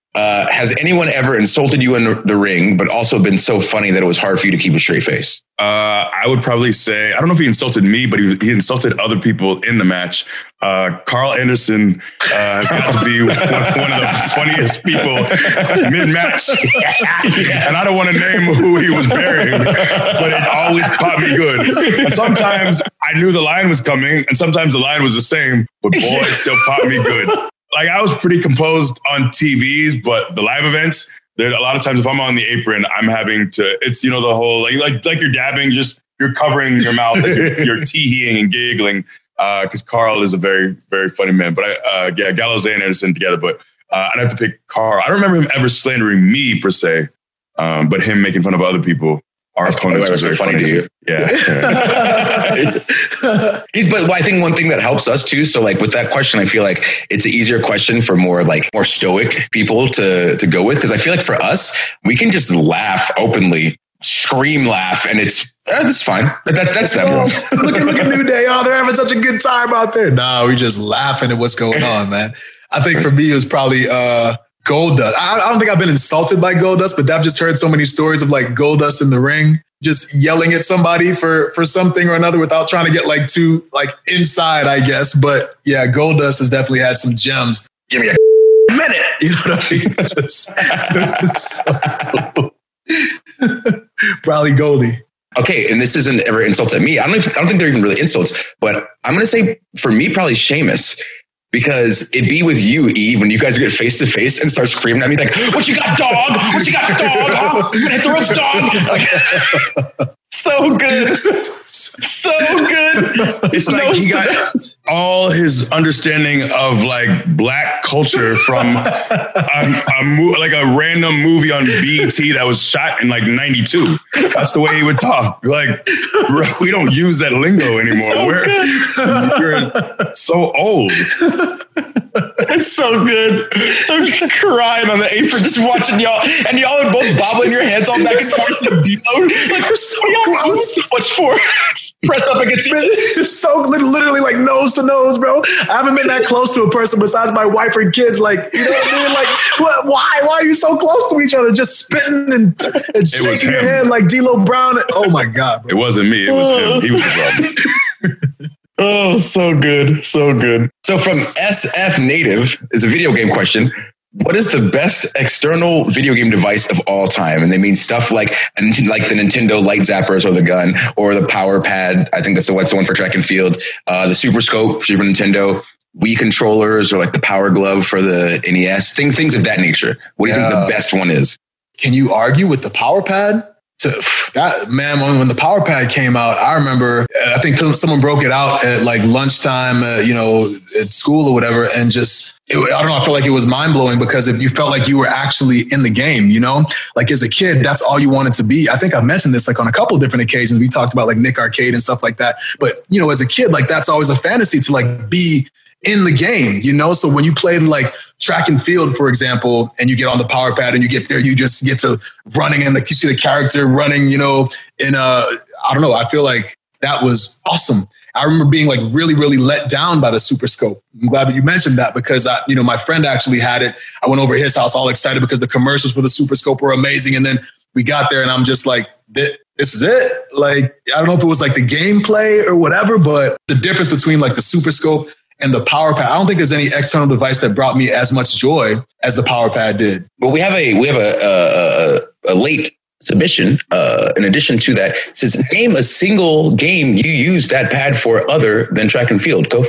Uh, 0.13 0.45
has 0.51 0.75
anyone 0.77 1.07
ever 1.07 1.37
insulted 1.37 1.81
you 1.81 1.95
in 1.95 2.03
the 2.25 2.35
ring, 2.35 2.75
but 2.75 2.89
also 2.89 3.21
been 3.21 3.37
so 3.37 3.61
funny 3.61 3.91
that 3.91 4.03
it 4.03 4.05
was 4.05 4.17
hard 4.17 4.37
for 4.39 4.45
you 4.45 4.51
to 4.51 4.57
keep 4.57 4.73
a 4.73 4.79
straight 4.79 5.03
face? 5.03 5.41
Uh, 5.57 6.09
I 6.11 6.23
would 6.27 6.41
probably 6.41 6.73
say 6.73 7.13
I 7.13 7.19
don't 7.19 7.29
know 7.29 7.33
if 7.33 7.39
he 7.39 7.45
insulted 7.45 7.83
me, 7.83 8.07
but 8.07 8.19
he, 8.19 8.35
he 8.41 8.51
insulted 8.51 8.99
other 8.99 9.17
people 9.17 9.61
in 9.61 9.77
the 9.77 9.85
match. 9.85 10.25
Uh, 10.61 10.97
Karl 11.05 11.33
Anderson 11.33 12.01
uh, 12.23 12.63
has 12.63 12.69
got 12.69 12.99
to 12.99 13.05
be 13.05 13.21
one, 13.21 13.29
one 13.29 13.93
of 13.93 14.01
the 14.01 14.31
funniest 14.35 14.83
people 14.83 15.15
mid 15.89 16.09
match, 16.09 16.49
and 16.49 17.75
I 17.77 17.83
don't 17.85 17.95
want 17.95 18.09
to 18.09 18.19
name 18.19 18.53
who 18.53 18.77
he 18.79 18.89
was 18.89 19.07
burying, 19.07 19.63
but 19.63 20.33
it 20.33 20.47
always 20.49 20.87
popped 20.97 21.21
me 21.21 21.37
good. 21.37 21.77
And 21.99 22.13
sometimes 22.13 22.81
I 23.01 23.13
knew 23.13 23.31
the 23.31 23.41
line 23.41 23.69
was 23.69 23.79
coming, 23.79 24.25
and 24.27 24.37
sometimes 24.37 24.73
the 24.73 24.79
line 24.79 25.03
was 25.03 25.15
the 25.15 25.21
same, 25.21 25.67
but 25.81 25.93
boy, 25.93 25.99
it 26.01 26.35
still 26.35 26.57
popped 26.65 26.85
me 26.85 27.01
good. 27.01 27.50
Like 27.73 27.89
I 27.89 28.01
was 28.01 28.13
pretty 28.15 28.41
composed 28.41 28.99
on 29.09 29.23
TVs, 29.23 30.03
but 30.03 30.35
the 30.35 30.41
live 30.41 30.65
events, 30.65 31.09
there 31.37 31.53
a 31.53 31.59
lot 31.59 31.75
of 31.75 31.83
times 31.83 31.99
if 31.99 32.07
I'm 32.07 32.19
on 32.19 32.35
the 32.35 32.45
apron, 32.45 32.85
I'm 32.97 33.07
having 33.07 33.49
to. 33.51 33.77
It's 33.81 34.03
you 34.03 34.09
know 34.09 34.21
the 34.21 34.35
whole 34.35 34.63
like 34.63 34.75
like 34.75 35.05
like 35.05 35.19
you're 35.19 35.31
dabbing, 35.31 35.71
just 35.71 36.01
you're 36.19 36.33
covering 36.33 36.77
your 36.79 36.93
mouth, 36.93 37.17
like 37.17 37.35
you're, 37.35 37.63
you're 37.63 37.81
teeing 37.85 38.37
and 38.37 38.51
giggling. 38.51 39.05
Because 39.37 39.81
Karl 39.81 40.21
is 40.21 40.33
a 40.33 40.37
very 40.37 40.75
very 40.89 41.09
funny 41.09 41.31
man, 41.31 41.53
but 41.53 41.65
I 41.65 41.71
uh, 41.71 42.11
yeah 42.15 42.31
Gallows 42.31 42.65
and 42.65 42.83
Anderson 42.83 43.13
together, 43.13 43.37
but 43.37 43.61
uh, 43.91 44.09
I'd 44.13 44.19
have 44.19 44.29
to 44.29 44.35
pick 44.35 44.65
Karl. 44.67 45.01
I 45.03 45.07
don't 45.07 45.15
remember 45.15 45.37
him 45.37 45.49
ever 45.55 45.69
slandering 45.69 46.31
me 46.31 46.59
per 46.59 46.69
se, 46.69 47.07
um, 47.57 47.89
but 47.89 48.03
him 48.03 48.21
making 48.21 48.43
fun 48.43 48.53
of 48.53 48.61
other 48.61 48.81
people. 48.81 49.21
Our 49.61 49.69
That's 49.69 49.79
opponents 49.79 50.09
why 50.09 50.13
was 50.13 50.23
very 50.23 50.35
so 50.35 50.43
funny, 50.43 50.53
funny 50.53 50.65
to 50.65 50.73
you. 50.73 50.87
Yeah. 51.07 51.27
He's, 53.73 53.89
but 53.91 54.09
I 54.09 54.21
think 54.21 54.41
one 54.41 54.55
thing 54.55 54.69
that 54.69 54.81
helps 54.81 55.07
us 55.07 55.23
too. 55.23 55.45
So, 55.45 55.61
like 55.61 55.79
with 55.79 55.93
that 55.93 56.09
question, 56.11 56.39
I 56.39 56.45
feel 56.45 56.63
like 56.63 56.83
it's 57.11 57.25
an 57.25 57.31
easier 57.31 57.61
question 57.61 58.01
for 58.01 58.15
more 58.15 58.43
like 58.43 58.67
more 58.73 58.85
stoic 58.85 59.47
people 59.51 59.87
to 59.89 60.35
to 60.35 60.47
go 60.47 60.63
with 60.63 60.77
because 60.77 60.91
I 60.91 60.97
feel 60.97 61.15
like 61.15 61.23
for 61.23 61.35
us, 61.35 61.77
we 62.03 62.17
can 62.17 62.31
just 62.31 62.55
laugh 62.55 63.11
openly, 63.19 63.77
scream, 64.01 64.65
laugh, 64.65 65.05
and 65.07 65.19
it's 65.19 65.45
eh, 65.67 65.83
that's 65.83 66.01
fine. 66.01 66.33
But 66.43 66.55
that's 66.55 66.71
that's 66.71 66.95
them. 66.95 67.07
Oh, 67.07 67.25
look 67.63 67.75
at 67.75 67.83
look 67.83 67.99
at 67.99 68.07
New 68.07 68.23
Day. 68.23 68.45
Oh, 68.47 68.63
they're 68.63 68.73
having 68.73 68.95
such 68.95 69.11
a 69.11 69.19
good 69.21 69.41
time 69.41 69.75
out 69.75 69.93
there. 69.93 70.09
Nah, 70.09 70.43
we're 70.45 70.55
just 70.55 70.79
laughing 70.79 71.29
at 71.29 71.37
what's 71.37 71.53
going 71.53 71.83
on, 71.95 72.09
man. 72.09 72.33
I 72.71 72.81
think 72.81 73.01
for 73.01 73.11
me 73.11 73.29
it 73.29 73.35
was 73.35 73.45
probably 73.45 73.87
uh 73.87 74.37
Goldust. 74.65 75.13
I, 75.17 75.39
I 75.39 75.49
don't 75.49 75.57
think 75.59 75.71
I've 75.71 75.79
been 75.79 75.89
insulted 75.89 76.39
by 76.39 76.53
Goldust, 76.53 76.95
but 76.95 77.09
I've 77.09 77.23
just 77.23 77.39
heard 77.39 77.57
so 77.57 77.67
many 77.67 77.85
stories 77.85 78.21
of 78.21 78.29
like 78.29 78.47
Goldust 78.49 79.01
in 79.01 79.09
the 79.09 79.19
ring, 79.19 79.59
just 79.83 80.13
yelling 80.13 80.53
at 80.53 80.63
somebody 80.63 81.15
for 81.15 81.51
for 81.53 81.65
something 81.65 82.07
or 82.09 82.15
another 82.15 82.37
without 82.39 82.67
trying 82.67 82.85
to 82.85 82.91
get 82.91 83.07
like 83.07 83.27
too 83.27 83.65
like 83.73 83.89
inside, 84.07 84.67
I 84.67 84.79
guess. 84.85 85.13
But 85.15 85.55
yeah, 85.65 85.87
Goldust 85.87 86.39
has 86.39 86.49
definitely 86.49 86.79
had 86.79 86.97
some 86.97 87.15
gems. 87.15 87.65
Give 87.89 88.01
me 88.01 88.09
a 88.09 88.15
minute. 88.73 88.97
You 89.21 89.29
know 89.29 89.53
what 89.53 89.69
I 89.69 89.71
mean? 93.37 93.89
Probably 94.23 94.51
Goldie. 94.51 94.99
okay, 95.37 95.71
and 95.71 95.79
this 95.79 95.95
isn't 95.95 96.21
ever 96.21 96.41
insults 96.41 96.73
at 96.73 96.81
me. 96.81 96.97
I 96.97 97.05
don't 97.05 97.15
even, 97.15 97.31
I 97.33 97.35
don't 97.35 97.45
think 97.47 97.59
they're 97.59 97.69
even 97.69 97.83
really 97.83 98.01
insults, 98.01 98.33
but 98.59 98.89
I'm 99.03 99.13
gonna 99.13 99.27
say 99.27 99.59
for 99.77 99.91
me, 99.91 100.11
probably 100.11 100.33
Sheamus. 100.35 100.99
Because 101.51 102.09
it'd 102.13 102.29
be 102.29 102.43
with 102.43 102.59
you, 102.61 102.87
Eve, 102.95 103.19
when 103.19 103.29
you 103.29 103.37
guys 103.37 103.57
get 103.57 103.71
face 103.71 103.99
to 103.99 104.05
face 104.05 104.39
and 104.39 104.49
start 104.49 104.69
screaming 104.69 105.03
at 105.03 105.09
me 105.09 105.17
like, 105.17 105.35
"What 105.53 105.67
you 105.67 105.75
got, 105.75 105.97
dog? 105.97 106.37
What 106.53 106.65
you 106.65 106.71
got, 106.71 106.97
dog? 106.97 107.29
Huh? 107.33 107.69
You 107.73 107.83
gonna 107.83 107.95
hit 107.95 108.03
the 108.03 108.33
dog?" 108.33 109.97
Like, 110.07 110.15
so 110.31 110.75
good, 110.77 111.17
so 111.67 112.31
good. 112.57 113.53
It's 113.53 113.67
like 113.69 113.93
he 113.95 114.09
got 114.11 114.27
all 114.87 115.29
his 115.29 115.69
understanding 115.71 116.49
of 116.51 116.83
like 116.83 117.35
black 117.35 117.83
culture 117.83 118.35
from 118.35 118.75
a, 118.75 119.83
a 119.99 120.03
mo- 120.05 120.35
like 120.39 120.53
a 120.53 120.65
random 120.75 121.15
movie 121.21 121.51
on 121.51 121.65
BET 121.65 122.15
that 122.35 122.43
was 122.45 122.61
shot 122.61 123.01
in 123.01 123.09
like 123.09 123.23
'92. 123.23 123.97
That's 124.33 124.53
the 124.53 124.61
way 124.61 124.75
he 124.75 124.83
would 124.83 124.99
talk. 124.99 125.41
Like 125.43 125.87
we 126.59 126.71
don't 126.71 126.91
use 126.91 127.19
that 127.19 127.33
lingo 127.33 127.77
anymore. 127.79 127.99
So 127.99 128.25
We're, 128.25 128.45
we're 129.97 130.11
so 130.13 130.51
old. 130.53 130.91
It's 132.51 132.71
so 132.71 133.05
good. 133.05 133.47
I'm 133.89 134.05
just 134.05 134.31
crying 134.33 134.89
on 134.89 134.99
the 134.99 135.07
apron 135.13 135.41
just 135.43 135.59
watching 135.59 135.99
y'all, 135.99 136.21
and 136.47 136.59
y'all 136.59 136.85
are 136.85 136.91
both 136.91 137.07
bobbling 137.17 137.49
your 137.49 137.63
heads 137.63 137.87
all 137.89 137.97
back 138.03 138.19
and 138.19 138.27
forth. 138.27 138.61
in 138.67 138.81
the. 138.83 139.01
Like 139.51 139.69
we're 139.69 139.75
so 139.75 140.01
close. 140.25 140.75
So 140.75 140.81
much 140.91 141.11
for 141.13 141.35
pressed 142.03 142.27
up 142.27 142.41
against 142.43 142.67
each 142.67 142.73
other. 142.73 142.85
It's 143.21 143.31
so 143.31 143.61
literally 143.61 144.19
like 144.19 144.37
nose 144.37 144.73
to 144.75 144.83
nose, 144.83 145.17
bro. 145.17 145.41
I 145.69 145.77
haven't 145.77 145.95
been 145.95 146.07
that 146.07 146.25
close 146.25 146.53
to 146.55 146.63
a 146.63 146.69
person 146.69 146.99
besides 146.99 147.31
my 147.31 147.45
wife 147.45 147.75
or 147.75 147.89
kids. 147.91 148.19
Like, 148.19 148.49
you 148.53 148.63
know 148.63 148.71
what 148.71 148.93
I 148.93 149.03
mean? 149.03 149.13
Like, 149.13 149.27
what, 149.59 149.85
why? 149.87 150.19
Why 150.23 150.33
are 150.35 150.43
you 150.43 150.55
so 150.55 150.77
close 150.77 151.09
to 151.09 151.21
each 151.21 151.33
other? 151.33 151.51
Just 151.51 151.79
spitting 151.85 152.27
and, 152.33 152.61
and 152.95 153.07
shaking 153.07 153.51
your 153.51 153.59
him. 153.59 153.65
hand 153.65 153.89
like 153.89 154.07
D'Lo 154.07 154.43
Brown. 154.43 154.75
Oh 154.91 155.09
my 155.09 155.25
god, 155.25 155.63
Bro. 155.63 155.71
It 155.71 155.75
wasn't 155.75 156.09
me. 156.09 156.27
It 156.27 156.31
was 156.31 156.49
him. 156.49 156.81
He 156.81 156.91
was 156.91 157.03
the 157.03 157.55
problem. 158.01 158.30
Oh, 158.83 159.15
so 159.17 159.55
good, 159.59 160.03
so 160.03 160.33
good. 160.33 160.71
So 160.83 160.97
from 160.97 161.19
SF 161.19 162.03
Native, 162.03 162.59
it's 162.71 162.83
a 162.83 162.87
video 162.87 163.13
game 163.13 163.29
question. 163.29 163.71
What 164.13 164.35
is 164.35 164.51
the 164.51 164.69
best 164.69 165.05
external 165.15 165.85
video 165.85 166.15
game 166.15 166.31
device 166.31 166.67
of 166.71 166.79
all 166.87 167.05
time? 167.05 167.43
And 167.43 167.51
they 167.51 167.59
mean 167.59 167.75
stuff 167.75 168.09
like 168.09 168.29
like 168.59 169.07
the 169.07 169.13
Nintendo 169.13 169.63
Light 169.63 169.81
Zappers 169.81 170.25
or 170.25 170.31
the 170.31 170.41
gun 170.41 170.73
or 170.97 171.13
the 171.13 171.27
Power 171.27 171.61
Pad. 171.61 172.09
I 172.11 172.23
think 172.23 172.35
that's 172.35 172.47
the, 172.47 172.55
what's 172.55 172.71
the 172.71 172.75
one 172.75 172.83
for 172.83 172.95
track 172.95 173.13
and 173.13 173.23
field. 173.23 173.61
Uh, 173.85 174.07
the 174.07 174.15
Super 174.15 174.41
Scope 174.41 174.79
for 174.79 174.85
Super 174.85 175.03
Nintendo. 175.03 175.63
Wii 175.99 176.17
controllers 176.17 176.91
or 176.91 176.97
like 176.97 177.13
the 177.13 177.21
Power 177.21 177.51
Glove 177.51 177.85
for 177.85 178.01
the 178.01 178.43
NES. 178.49 178.93
Things 178.93 179.13
things 179.13 179.35
of 179.35 179.43
that 179.43 179.59
nature. 179.59 179.95
What 180.15 180.25
do 180.25 180.33
you 180.33 180.39
think 180.39 180.49
the 180.49 180.67
best 180.67 180.91
one 180.91 181.11
is? 181.11 181.37
Can 181.77 181.93
you 181.93 182.13
argue 182.13 182.47
with 182.47 182.63
the 182.63 182.71
power 182.71 183.03
pad? 183.03 183.47
To, 183.81 184.31
that 184.33 184.69
man, 184.69 184.99
when, 184.99 185.19
when 185.19 185.27
the 185.27 185.35
power 185.35 185.63
pad 185.63 185.89
came 185.89 186.15
out, 186.15 186.37
I 186.37 186.53
remember. 186.53 187.05
uh, 187.25 187.33
I 187.35 187.39
think 187.39 187.57
someone 187.75 188.01
broke 188.01 188.23
it 188.23 188.31
out 188.31 188.63
at 188.63 188.83
like 188.83 189.01
lunchtime, 189.03 189.83
uh, 189.83 189.97
you 189.97 190.13
know, 190.13 190.59
at 190.79 190.93
school 190.93 191.27
or 191.27 191.33
whatever, 191.33 191.67
and 191.75 191.91
just 191.91 192.39
it, 192.47 192.57
I 192.57 192.81
don't 192.81 192.89
know. 192.89 192.95
I 192.95 193.03
felt 193.03 193.13
like 193.13 193.25
it 193.25 193.31
was 193.31 193.47
mind 193.47 193.73
blowing 193.73 193.99
because 193.99 194.27
if 194.27 194.41
you 194.41 194.49
felt 194.49 194.69
like 194.69 194.87
you 194.87 194.97
were 194.97 195.07
actually 195.07 195.61
in 195.71 195.83
the 195.83 195.89
game, 195.89 196.29
you 196.29 196.39
know, 196.39 196.65
like 196.95 197.09
as 197.11 197.23
a 197.23 197.29
kid, 197.29 197.63
that's 197.63 197.81
all 197.81 197.99
you 197.99 198.09
wanted 198.09 198.33
to 198.33 198.43
be. 198.43 198.69
I 198.69 198.77
think 198.77 198.93
I've 198.93 199.05
mentioned 199.05 199.33
this 199.33 199.47
like 199.47 199.59
on 199.59 199.67
a 199.67 199.71
couple 199.71 199.97
different 199.97 200.23
occasions. 200.23 200.59
We 200.59 200.67
talked 200.67 200.93
about 200.93 201.07
like 201.07 201.17
Nick 201.17 201.39
Arcade 201.39 201.73
and 201.73 201.81
stuff 201.81 202.03
like 202.03 202.17
that. 202.17 202.37
But 202.59 202.85
you 202.89 203.01
know, 203.01 203.09
as 203.09 203.21
a 203.21 203.27
kid, 203.27 203.51
like 203.51 203.67
that's 203.67 203.89
always 203.89 204.09
a 204.09 204.15
fantasy 204.15 204.59
to 204.59 204.71
like 204.71 205.09
be 205.09 205.47
in 205.83 206.03
the 206.03 206.11
game, 206.11 206.59
you 206.61 206.73
know? 206.73 206.93
So 206.93 207.09
when 207.09 207.23
you 207.23 207.33
played 207.33 207.63
like 207.63 207.93
track 208.21 208.47
and 208.47 208.61
field, 208.61 208.95
for 208.95 209.09
example, 209.09 209.73
and 209.79 209.89
you 209.89 209.97
get 209.97 210.07
on 210.07 210.17
the 210.17 210.25
power 210.25 210.55
pad 210.55 210.73
and 210.73 210.83
you 210.83 210.87
get 210.87 211.09
there, 211.09 211.19
you 211.19 211.35
just 211.35 211.65
get 211.65 211.79
to 211.79 211.99
running 212.37 212.63
and 212.63 212.75
like 212.75 212.89
you 212.89 212.95
see 212.95 213.07
the 213.07 213.15
character 213.15 213.65
running, 213.65 214.07
you 214.07 214.17
know, 214.17 214.47
in 214.77 214.95
a, 214.95 214.97
I 214.97 215.73
don't 215.73 215.81
know, 215.81 215.93
I 215.93 216.05
feel 216.05 216.23
like 216.23 216.55
that 216.81 217.03
was 217.03 217.41
awesome. 217.45 217.83
I 218.13 218.23
remember 218.25 218.45
being 218.45 218.67
like 218.67 218.79
really, 218.93 219.15
really 219.15 219.37
let 219.37 219.69
down 219.69 220.01
by 220.01 220.11
the 220.11 220.19
super 220.19 220.47
scope. 220.47 220.77
I'm 221.01 221.07
glad 221.07 221.29
that 221.29 221.35
you 221.35 221.41
mentioned 221.41 221.77
that 221.77 221.93
because 221.93 222.27
I, 222.27 222.41
you 222.47 222.55
know, 222.55 222.63
my 222.63 222.77
friend 222.77 223.05
actually 223.05 223.39
had 223.39 223.61
it. 223.61 223.75
I 224.03 224.09
went 224.09 224.21
over 224.21 224.35
his 224.35 224.55
house 224.55 224.75
all 224.75 224.89
excited 224.89 225.21
because 225.21 225.39
the 225.39 225.47
commercials 225.47 225.93
for 225.93 226.01
the 226.01 226.09
super 226.09 226.35
scope 226.35 226.61
were 226.61 226.73
amazing. 226.73 227.15
And 227.15 227.25
then 227.25 227.39
we 227.73 227.83
got 227.83 228.09
there 228.09 228.21
and 228.21 228.29
I'm 228.29 228.43
just 228.43 228.67
like, 228.67 228.89
this 229.09 229.37
is 229.57 229.81
it. 229.81 230.11
Like, 230.33 230.75
I 230.93 230.97
don't 230.97 231.07
know 231.07 231.15
if 231.15 231.23
it 231.23 231.27
was 231.27 231.39
like 231.41 231.53
the 231.53 231.65
gameplay 231.65 232.45
or 232.45 232.55
whatever, 232.55 232.97
but 232.97 233.37
the 233.47 233.55
difference 233.55 233.89
between 233.89 234.19
like 234.19 234.35
the 234.35 234.41
super 234.41 234.71
scope 234.71 235.07
and 235.41 235.53
the 235.53 235.63
power 235.63 235.93
pad. 235.93 236.05
I 236.05 236.17
don't 236.17 236.27
think 236.27 236.37
there's 236.37 236.51
any 236.53 236.67
external 236.67 237.07
device 237.07 237.39
that 237.39 237.55
brought 237.55 237.75
me 237.77 237.91
as 237.91 238.11
much 238.11 238.35
joy 238.37 238.75
as 239.03 239.15
the 239.15 239.23
power 239.23 239.49
pad 239.49 239.77
did. 239.77 240.07
Well, 240.19 240.31
we 240.31 240.39
have 240.39 240.53
a 240.53 240.79
we 240.79 240.87
have 240.87 240.97
a 240.97 242.01
a, 242.27 242.33
a, 242.33 242.35
late 242.35 242.71
submission. 243.01 243.59
Uh, 243.71 244.13
in 244.17 244.23
addition 244.23 244.57
to 244.59 244.73
that, 244.75 244.95
says 245.13 245.41
name 245.51 245.75
a 245.75 245.83
single 245.83 246.55
game 246.55 246.95
you 246.95 247.11
use 247.11 247.47
that 247.49 247.71
pad 247.71 247.97
for 247.97 248.29
other 248.29 248.65
than 248.71 248.87
track 248.87 249.09
and 249.11 249.21
field. 249.21 249.49
Kof 249.49 249.67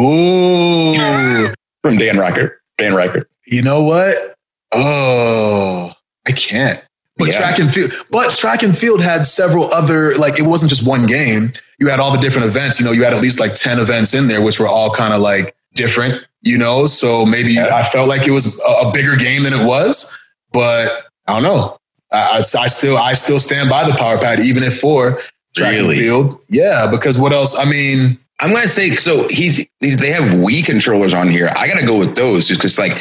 Ooh, 0.00 1.48
from 1.82 1.96
Dan 1.96 2.18
Riker. 2.18 2.60
Dan 2.78 2.94
Riker. 2.94 3.26
you 3.46 3.62
know 3.62 3.82
what? 3.82 4.34
Oh, 4.72 5.92
I 6.26 6.32
can't. 6.32 6.82
But 7.16 7.28
Yeah. 7.28 7.38
track 7.38 7.58
and 7.58 7.72
field, 7.72 7.92
but 8.10 8.30
track 8.30 8.62
and 8.62 8.76
field 8.76 9.00
had 9.00 9.26
several 9.26 9.72
other 9.72 10.16
like 10.18 10.38
it 10.38 10.42
wasn't 10.42 10.68
just 10.68 10.86
one 10.86 11.06
game. 11.06 11.52
You 11.78 11.88
had 11.88 12.00
all 12.00 12.10
the 12.10 12.20
different 12.20 12.46
events. 12.46 12.78
You 12.80 12.86
know, 12.86 12.92
you 12.92 13.04
had 13.04 13.12
at 13.12 13.20
least 13.20 13.38
like 13.38 13.54
ten 13.54 13.78
events 13.78 14.14
in 14.14 14.28
there, 14.28 14.40
which 14.40 14.58
were 14.58 14.68
all 14.68 14.90
kind 14.90 15.12
of 15.12 15.20
like 15.20 15.54
different. 15.74 16.24
You 16.42 16.58
know, 16.58 16.86
so 16.86 17.26
maybe 17.26 17.58
I 17.58 17.82
felt 17.82 18.08
like 18.08 18.26
it 18.26 18.30
was 18.30 18.58
a, 18.66 18.90
bigger 18.92 19.16
game 19.16 19.42
than 19.42 19.52
it 19.52 19.64
was. 19.66 20.16
But 20.52 21.06
I 21.26 21.34
don't 21.34 21.42
know. 21.42 21.78
I, 22.12 22.42
I, 22.56 22.60
I 22.60 22.66
still 22.68 22.96
I 22.96 23.14
still 23.14 23.40
stand 23.40 23.68
by 23.68 23.84
the 23.88 23.96
power 23.96 24.18
pad, 24.18 24.40
even 24.40 24.62
if 24.62 24.78
for 24.80 25.20
track 25.56 25.72
Really? 25.72 25.96
and 25.96 25.98
field. 25.98 26.40
Yeah, 26.48 26.86
because 26.86 27.18
what 27.18 27.32
else? 27.32 27.58
I 27.58 27.64
mean, 27.64 28.18
I'm 28.40 28.52
gonna 28.52 28.68
say 28.68 28.94
so. 28.96 29.26
He's, 29.28 29.66
he's 29.80 29.96
they 29.96 30.10
have 30.10 30.24
Wii 30.34 30.64
controllers 30.64 31.14
on 31.14 31.28
here. 31.28 31.50
I 31.56 31.66
gotta 31.66 31.84
go 31.84 31.98
with 31.98 32.14
those 32.14 32.46
just 32.46 32.60
because 32.60 32.78
like 32.78 32.96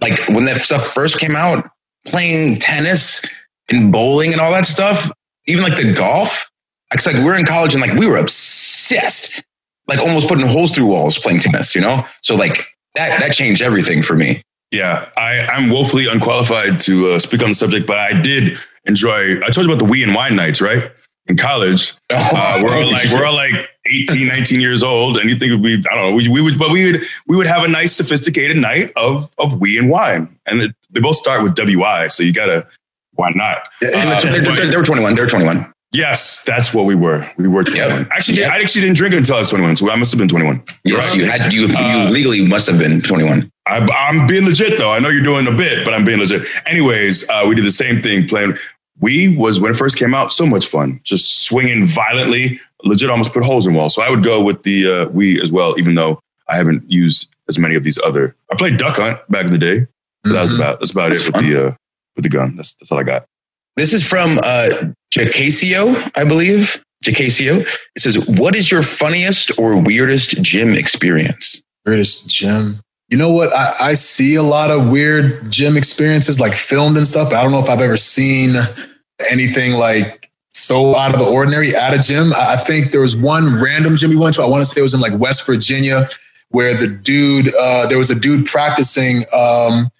like 0.00 0.18
when 0.28 0.44
that 0.44 0.58
stuff 0.58 0.84
first 0.86 1.18
came 1.20 1.36
out, 1.36 1.70
playing 2.06 2.58
tennis 2.58 3.24
and 3.70 3.92
bowling 3.92 4.32
and 4.32 4.40
all 4.40 4.52
that 4.52 4.66
stuff, 4.66 5.10
even 5.46 5.62
like 5.62 5.76
the 5.76 5.92
golf. 5.92 6.50
It's 6.92 7.06
like 7.06 7.16
we're 7.16 7.36
in 7.36 7.44
college 7.44 7.74
and 7.74 7.82
like 7.82 7.92
we 7.98 8.06
were 8.06 8.16
obsessed, 8.16 9.42
like 9.86 9.98
almost 9.98 10.28
putting 10.28 10.46
holes 10.46 10.72
through 10.72 10.86
walls 10.86 11.18
playing 11.18 11.40
tennis. 11.40 11.74
You 11.74 11.80
know, 11.80 12.06
so 12.22 12.34
like 12.34 12.66
that 12.94 13.20
that 13.20 13.32
changed 13.32 13.62
everything 13.62 14.02
for 14.02 14.16
me. 14.16 14.42
Yeah, 14.70 15.08
I, 15.16 15.46
I'm 15.46 15.70
woefully 15.70 16.08
unqualified 16.08 16.80
to 16.82 17.12
uh, 17.12 17.18
speak 17.18 17.42
on 17.42 17.50
the 17.50 17.54
subject, 17.54 17.86
but 17.86 17.98
I 17.98 18.20
did 18.20 18.58
enjoy. 18.84 19.36
I 19.40 19.48
told 19.50 19.66
you 19.66 19.72
about 19.72 19.78
the 19.78 19.90
Wii 19.90 20.02
and 20.04 20.14
Wine 20.14 20.36
nights, 20.36 20.60
right? 20.60 20.90
In 21.26 21.36
college, 21.36 21.94
uh, 22.10 22.60
we're 22.62 22.74
all 22.74 22.90
like 22.90 23.10
we're 23.10 23.24
all 23.24 23.34
like 23.34 23.54
18, 23.86 24.28
19 24.28 24.60
years 24.60 24.82
old, 24.82 25.18
and 25.18 25.30
you 25.30 25.38
think 25.38 25.62
we 25.62 25.74
I 25.90 25.94
don't 25.94 26.10
know 26.10 26.14
we, 26.14 26.28
we 26.28 26.42
would, 26.42 26.58
but 26.58 26.70
we 26.70 26.92
would 26.92 27.02
we 27.26 27.36
would 27.36 27.46
have 27.46 27.64
a 27.64 27.68
nice 27.68 27.94
sophisticated 27.94 28.56
night 28.56 28.92
of 28.96 29.34
of 29.38 29.52
Wii 29.52 29.78
and 29.78 29.88
wine, 29.90 30.38
and 30.46 30.62
it, 30.62 30.74
they 30.90 31.00
both 31.00 31.16
start 31.16 31.42
with 31.42 31.54
WI, 31.54 32.08
so 32.08 32.22
you 32.22 32.32
gotta 32.32 32.66
why 33.14 33.30
not? 33.34 33.68
Uh, 33.82 34.20
they're, 34.20 34.70
they're 34.70 34.82
21. 34.82 35.16
They're 35.16 35.26
21. 35.26 35.72
Yes, 35.92 36.44
that's 36.44 36.74
what 36.74 36.84
we 36.84 36.94
were. 36.94 37.26
We 37.38 37.48
were 37.48 37.64
21. 37.64 37.90
Yep. 38.00 38.08
Actually, 38.10 38.38
Yep. 38.38 38.50
I 38.52 38.60
actually 38.60 38.82
didn't 38.82 38.96
drink 38.98 39.14
until 39.14 39.36
I 39.36 39.38
was 39.38 39.48
21, 39.50 39.76
so 39.76 39.90
I 39.90 39.96
must 39.96 40.12
have 40.12 40.18
been 40.18 40.28
21. 40.28 40.62
Yes, 40.84 41.14
you 41.14 41.24
had 41.24 41.50
you 41.52 41.66
Uh, 41.74 42.04
you 42.04 42.10
legally 42.12 42.46
must 42.46 42.66
have 42.68 42.78
been 42.78 43.00
21. 43.00 43.50
I, 43.66 43.78
I'm 43.78 44.26
being 44.26 44.44
legit 44.44 44.76
though. 44.78 44.92
I 44.92 44.98
know 44.98 45.08
you're 45.08 45.22
doing 45.24 45.46
a 45.46 45.52
bit, 45.52 45.84
but 45.84 45.94
I'm 45.94 46.04
being 46.04 46.18
legit. 46.18 46.46
Anyways, 46.66 47.28
uh, 47.30 47.44
we 47.48 47.54
did 47.54 47.64
the 47.64 47.70
same 47.70 48.02
thing 48.02 48.28
playing. 48.28 48.56
We 49.00 49.34
was 49.36 49.60
when 49.60 49.70
it 49.70 49.76
first 49.76 49.96
came 49.98 50.14
out, 50.14 50.32
so 50.32 50.44
much 50.44 50.66
fun, 50.66 51.00
just 51.04 51.44
swinging 51.44 51.86
violently. 51.86 52.58
Legit, 52.84 53.08
almost 53.10 53.32
put 53.32 53.42
holes 53.44 53.66
in 53.66 53.74
walls. 53.74 53.94
So 53.94 54.02
I 54.02 54.10
would 54.10 54.22
go 54.22 54.42
with 54.44 54.62
the 54.64 54.86
uh, 55.06 55.08
we 55.08 55.40
as 55.40 55.50
well, 55.50 55.78
even 55.78 55.94
though 55.94 56.20
I 56.48 56.56
haven't 56.56 56.84
used 56.90 57.34
as 57.48 57.58
many 57.58 57.76
of 57.76 57.82
these 57.84 57.98
other. 58.04 58.36
I 58.52 58.56
played 58.56 58.76
Duck 58.76 58.96
Hunt 58.96 59.18
back 59.30 59.46
in 59.46 59.52
the 59.52 59.58
day. 59.58 59.86
But 60.24 60.32
That 60.32 60.40
was 60.42 60.52
Mhm. 60.52 60.56
about 60.56 60.80
that's 60.80 60.90
about 60.90 61.12
That's 61.12 61.26
it 61.28 61.34
with 61.34 61.44
the 61.46 61.66
uh, 61.68 61.74
with 62.16 62.24
the 62.24 62.28
gun. 62.28 62.56
That's 62.56 62.74
that's 62.74 62.90
all 62.92 62.98
I 62.98 63.04
got. 63.04 63.26
This 63.78 63.92
is 63.92 64.04
from 64.04 64.38
uh, 64.42 64.90
Jacasio, 65.14 66.10
I 66.16 66.24
believe. 66.24 66.82
Jacasio. 67.04 67.60
It 67.94 68.00
says, 68.00 68.18
"What 68.26 68.56
is 68.56 68.72
your 68.72 68.82
funniest 68.82 69.56
or 69.56 69.80
weirdest 69.80 70.42
gym 70.42 70.74
experience?" 70.74 71.62
Weirdest 71.86 72.28
gym. 72.28 72.80
You 73.08 73.18
know 73.18 73.30
what? 73.30 73.54
I, 73.54 73.90
I 73.90 73.94
see 73.94 74.34
a 74.34 74.42
lot 74.42 74.72
of 74.72 74.88
weird 74.88 75.48
gym 75.52 75.76
experiences, 75.76 76.40
like 76.40 76.54
filmed 76.54 76.96
and 76.96 77.06
stuff. 77.06 77.32
I 77.32 77.40
don't 77.40 77.52
know 77.52 77.60
if 77.60 77.70
I've 77.70 77.80
ever 77.80 77.96
seen 77.96 78.56
anything 79.30 79.74
like 79.74 80.28
so 80.50 80.96
out 80.96 81.14
of 81.14 81.20
the 81.20 81.26
ordinary 81.26 81.76
at 81.76 81.94
a 81.94 82.00
gym. 82.00 82.32
I, 82.32 82.54
I 82.54 82.56
think 82.56 82.90
there 82.90 83.02
was 83.02 83.14
one 83.14 83.62
random 83.62 83.94
gym 83.94 84.10
we 84.10 84.16
went 84.16 84.34
to. 84.34 84.42
I 84.42 84.46
want 84.46 84.62
to 84.62 84.64
say 84.64 84.80
it 84.80 84.82
was 84.82 84.92
in 84.92 84.98
like 85.00 85.16
West 85.20 85.46
Virginia, 85.46 86.08
where 86.48 86.74
the 86.74 86.88
dude, 86.88 87.54
uh, 87.54 87.86
there 87.86 87.98
was 87.98 88.10
a 88.10 88.18
dude 88.18 88.46
practicing. 88.46 89.22
Um, 89.32 89.92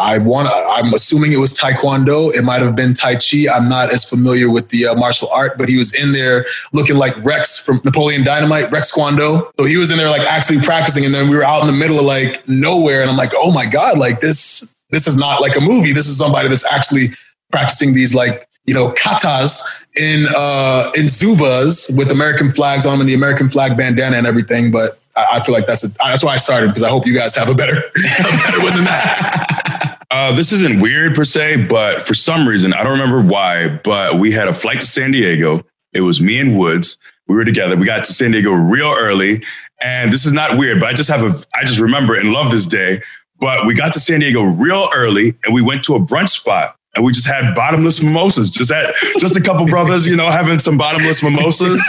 I 0.00 0.18
want. 0.18 0.48
I'm 0.50 0.92
assuming 0.94 1.32
it 1.32 1.38
was 1.38 1.52
Taekwondo. 1.58 2.34
It 2.34 2.42
might 2.42 2.62
have 2.62 2.74
been 2.74 2.94
Tai 2.94 3.16
Chi. 3.16 3.46
I'm 3.52 3.68
not 3.68 3.92
as 3.92 4.08
familiar 4.08 4.50
with 4.50 4.70
the 4.70 4.86
uh, 4.86 4.94
martial 4.94 5.28
art, 5.28 5.58
but 5.58 5.68
he 5.68 5.76
was 5.76 5.94
in 5.94 6.12
there 6.12 6.46
looking 6.72 6.96
like 6.96 7.14
Rex 7.24 7.62
from 7.64 7.80
Napoleon 7.84 8.24
Dynamite, 8.24 8.72
Rex 8.72 8.92
Kwon 8.94 9.16
Do. 9.16 9.48
So 9.58 9.66
he 9.66 9.76
was 9.76 9.90
in 9.90 9.98
there 9.98 10.08
like 10.08 10.22
actually 10.22 10.60
practicing, 10.60 11.04
and 11.04 11.14
then 11.14 11.28
we 11.28 11.36
were 11.36 11.44
out 11.44 11.60
in 11.60 11.66
the 11.66 11.78
middle 11.78 11.98
of 11.98 12.06
like 12.06 12.42
nowhere, 12.48 13.02
and 13.02 13.10
I'm 13.10 13.16
like, 13.16 13.32
oh 13.36 13.52
my 13.52 13.66
god, 13.66 13.98
like 13.98 14.20
this. 14.20 14.74
This 14.92 15.06
is 15.06 15.16
not 15.16 15.40
like 15.40 15.54
a 15.54 15.60
movie. 15.60 15.92
This 15.92 16.08
is 16.08 16.18
somebody 16.18 16.48
that's 16.48 16.64
actually 16.64 17.10
practicing 17.52 17.94
these 17.94 18.12
like 18.12 18.48
you 18.66 18.74
know, 18.74 18.92
katas 18.92 19.62
in 19.96 20.26
uh, 20.36 20.92
in 20.94 21.06
Zubaz 21.06 21.96
with 21.96 22.10
American 22.10 22.50
flags 22.50 22.86
on 22.86 22.92
them 22.92 23.00
and 23.00 23.08
the 23.08 23.14
American 23.14 23.50
flag 23.50 23.76
bandana 23.76 24.16
and 24.16 24.26
everything. 24.26 24.70
But 24.70 24.99
I, 25.16 25.26
I 25.34 25.44
feel 25.44 25.54
like 25.54 25.66
that's 25.66 25.84
a, 25.84 25.88
that's 25.98 26.24
why 26.24 26.34
I 26.34 26.36
started 26.36 26.68
because 26.68 26.82
I 26.82 26.90
hope 26.90 27.06
you 27.06 27.14
guys 27.14 27.34
have 27.36 27.48
a 27.48 27.54
better 27.54 27.76
a 27.78 28.22
better 28.22 28.60
one 28.62 28.74
than 28.74 28.84
that. 28.84 29.96
Uh, 30.12 30.34
this 30.34 30.50
isn't 30.50 30.80
weird 30.80 31.14
per 31.14 31.24
se, 31.24 31.68
but 31.68 32.02
for 32.02 32.14
some 32.14 32.48
reason, 32.48 32.72
I 32.72 32.82
don't 32.82 32.98
remember 32.98 33.22
why, 33.22 33.68
but 33.68 34.18
we 34.18 34.32
had 34.32 34.48
a 34.48 34.52
flight 34.52 34.80
to 34.80 34.86
San 34.88 35.12
Diego. 35.12 35.64
It 35.92 36.00
was 36.00 36.20
me 36.20 36.40
and 36.40 36.58
Woods. 36.58 36.98
We 37.28 37.36
were 37.36 37.44
together. 37.44 37.76
We 37.76 37.86
got 37.86 38.02
to 38.02 38.12
San 38.12 38.32
Diego 38.32 38.50
real 38.50 38.92
early. 38.98 39.44
And 39.80 40.12
this 40.12 40.26
is 40.26 40.32
not 40.32 40.58
weird, 40.58 40.80
but 40.80 40.88
I 40.88 40.94
just 40.94 41.08
have 41.08 41.22
a, 41.22 41.40
I 41.54 41.64
just 41.64 41.78
remember 41.78 42.16
and 42.16 42.32
love 42.32 42.50
this 42.50 42.66
day. 42.66 43.02
But 43.38 43.66
we 43.66 43.74
got 43.74 43.92
to 43.92 44.00
San 44.00 44.18
Diego 44.18 44.42
real 44.42 44.88
early 44.96 45.34
and 45.44 45.54
we 45.54 45.62
went 45.62 45.84
to 45.84 45.94
a 45.94 46.00
brunch 46.00 46.30
spot 46.30 46.76
and 46.94 47.04
we 47.04 47.12
just 47.12 47.26
had 47.26 47.54
bottomless 47.54 48.02
mimosas. 48.02 48.50
Just 48.50 48.72
had 48.72 48.92
just 49.18 49.36
a 49.36 49.40
couple 49.40 49.64
brothers, 49.68 50.08
you 50.08 50.16
know, 50.16 50.30
having 50.30 50.58
some 50.58 50.76
bottomless 50.76 51.22
mimosas. 51.22 51.82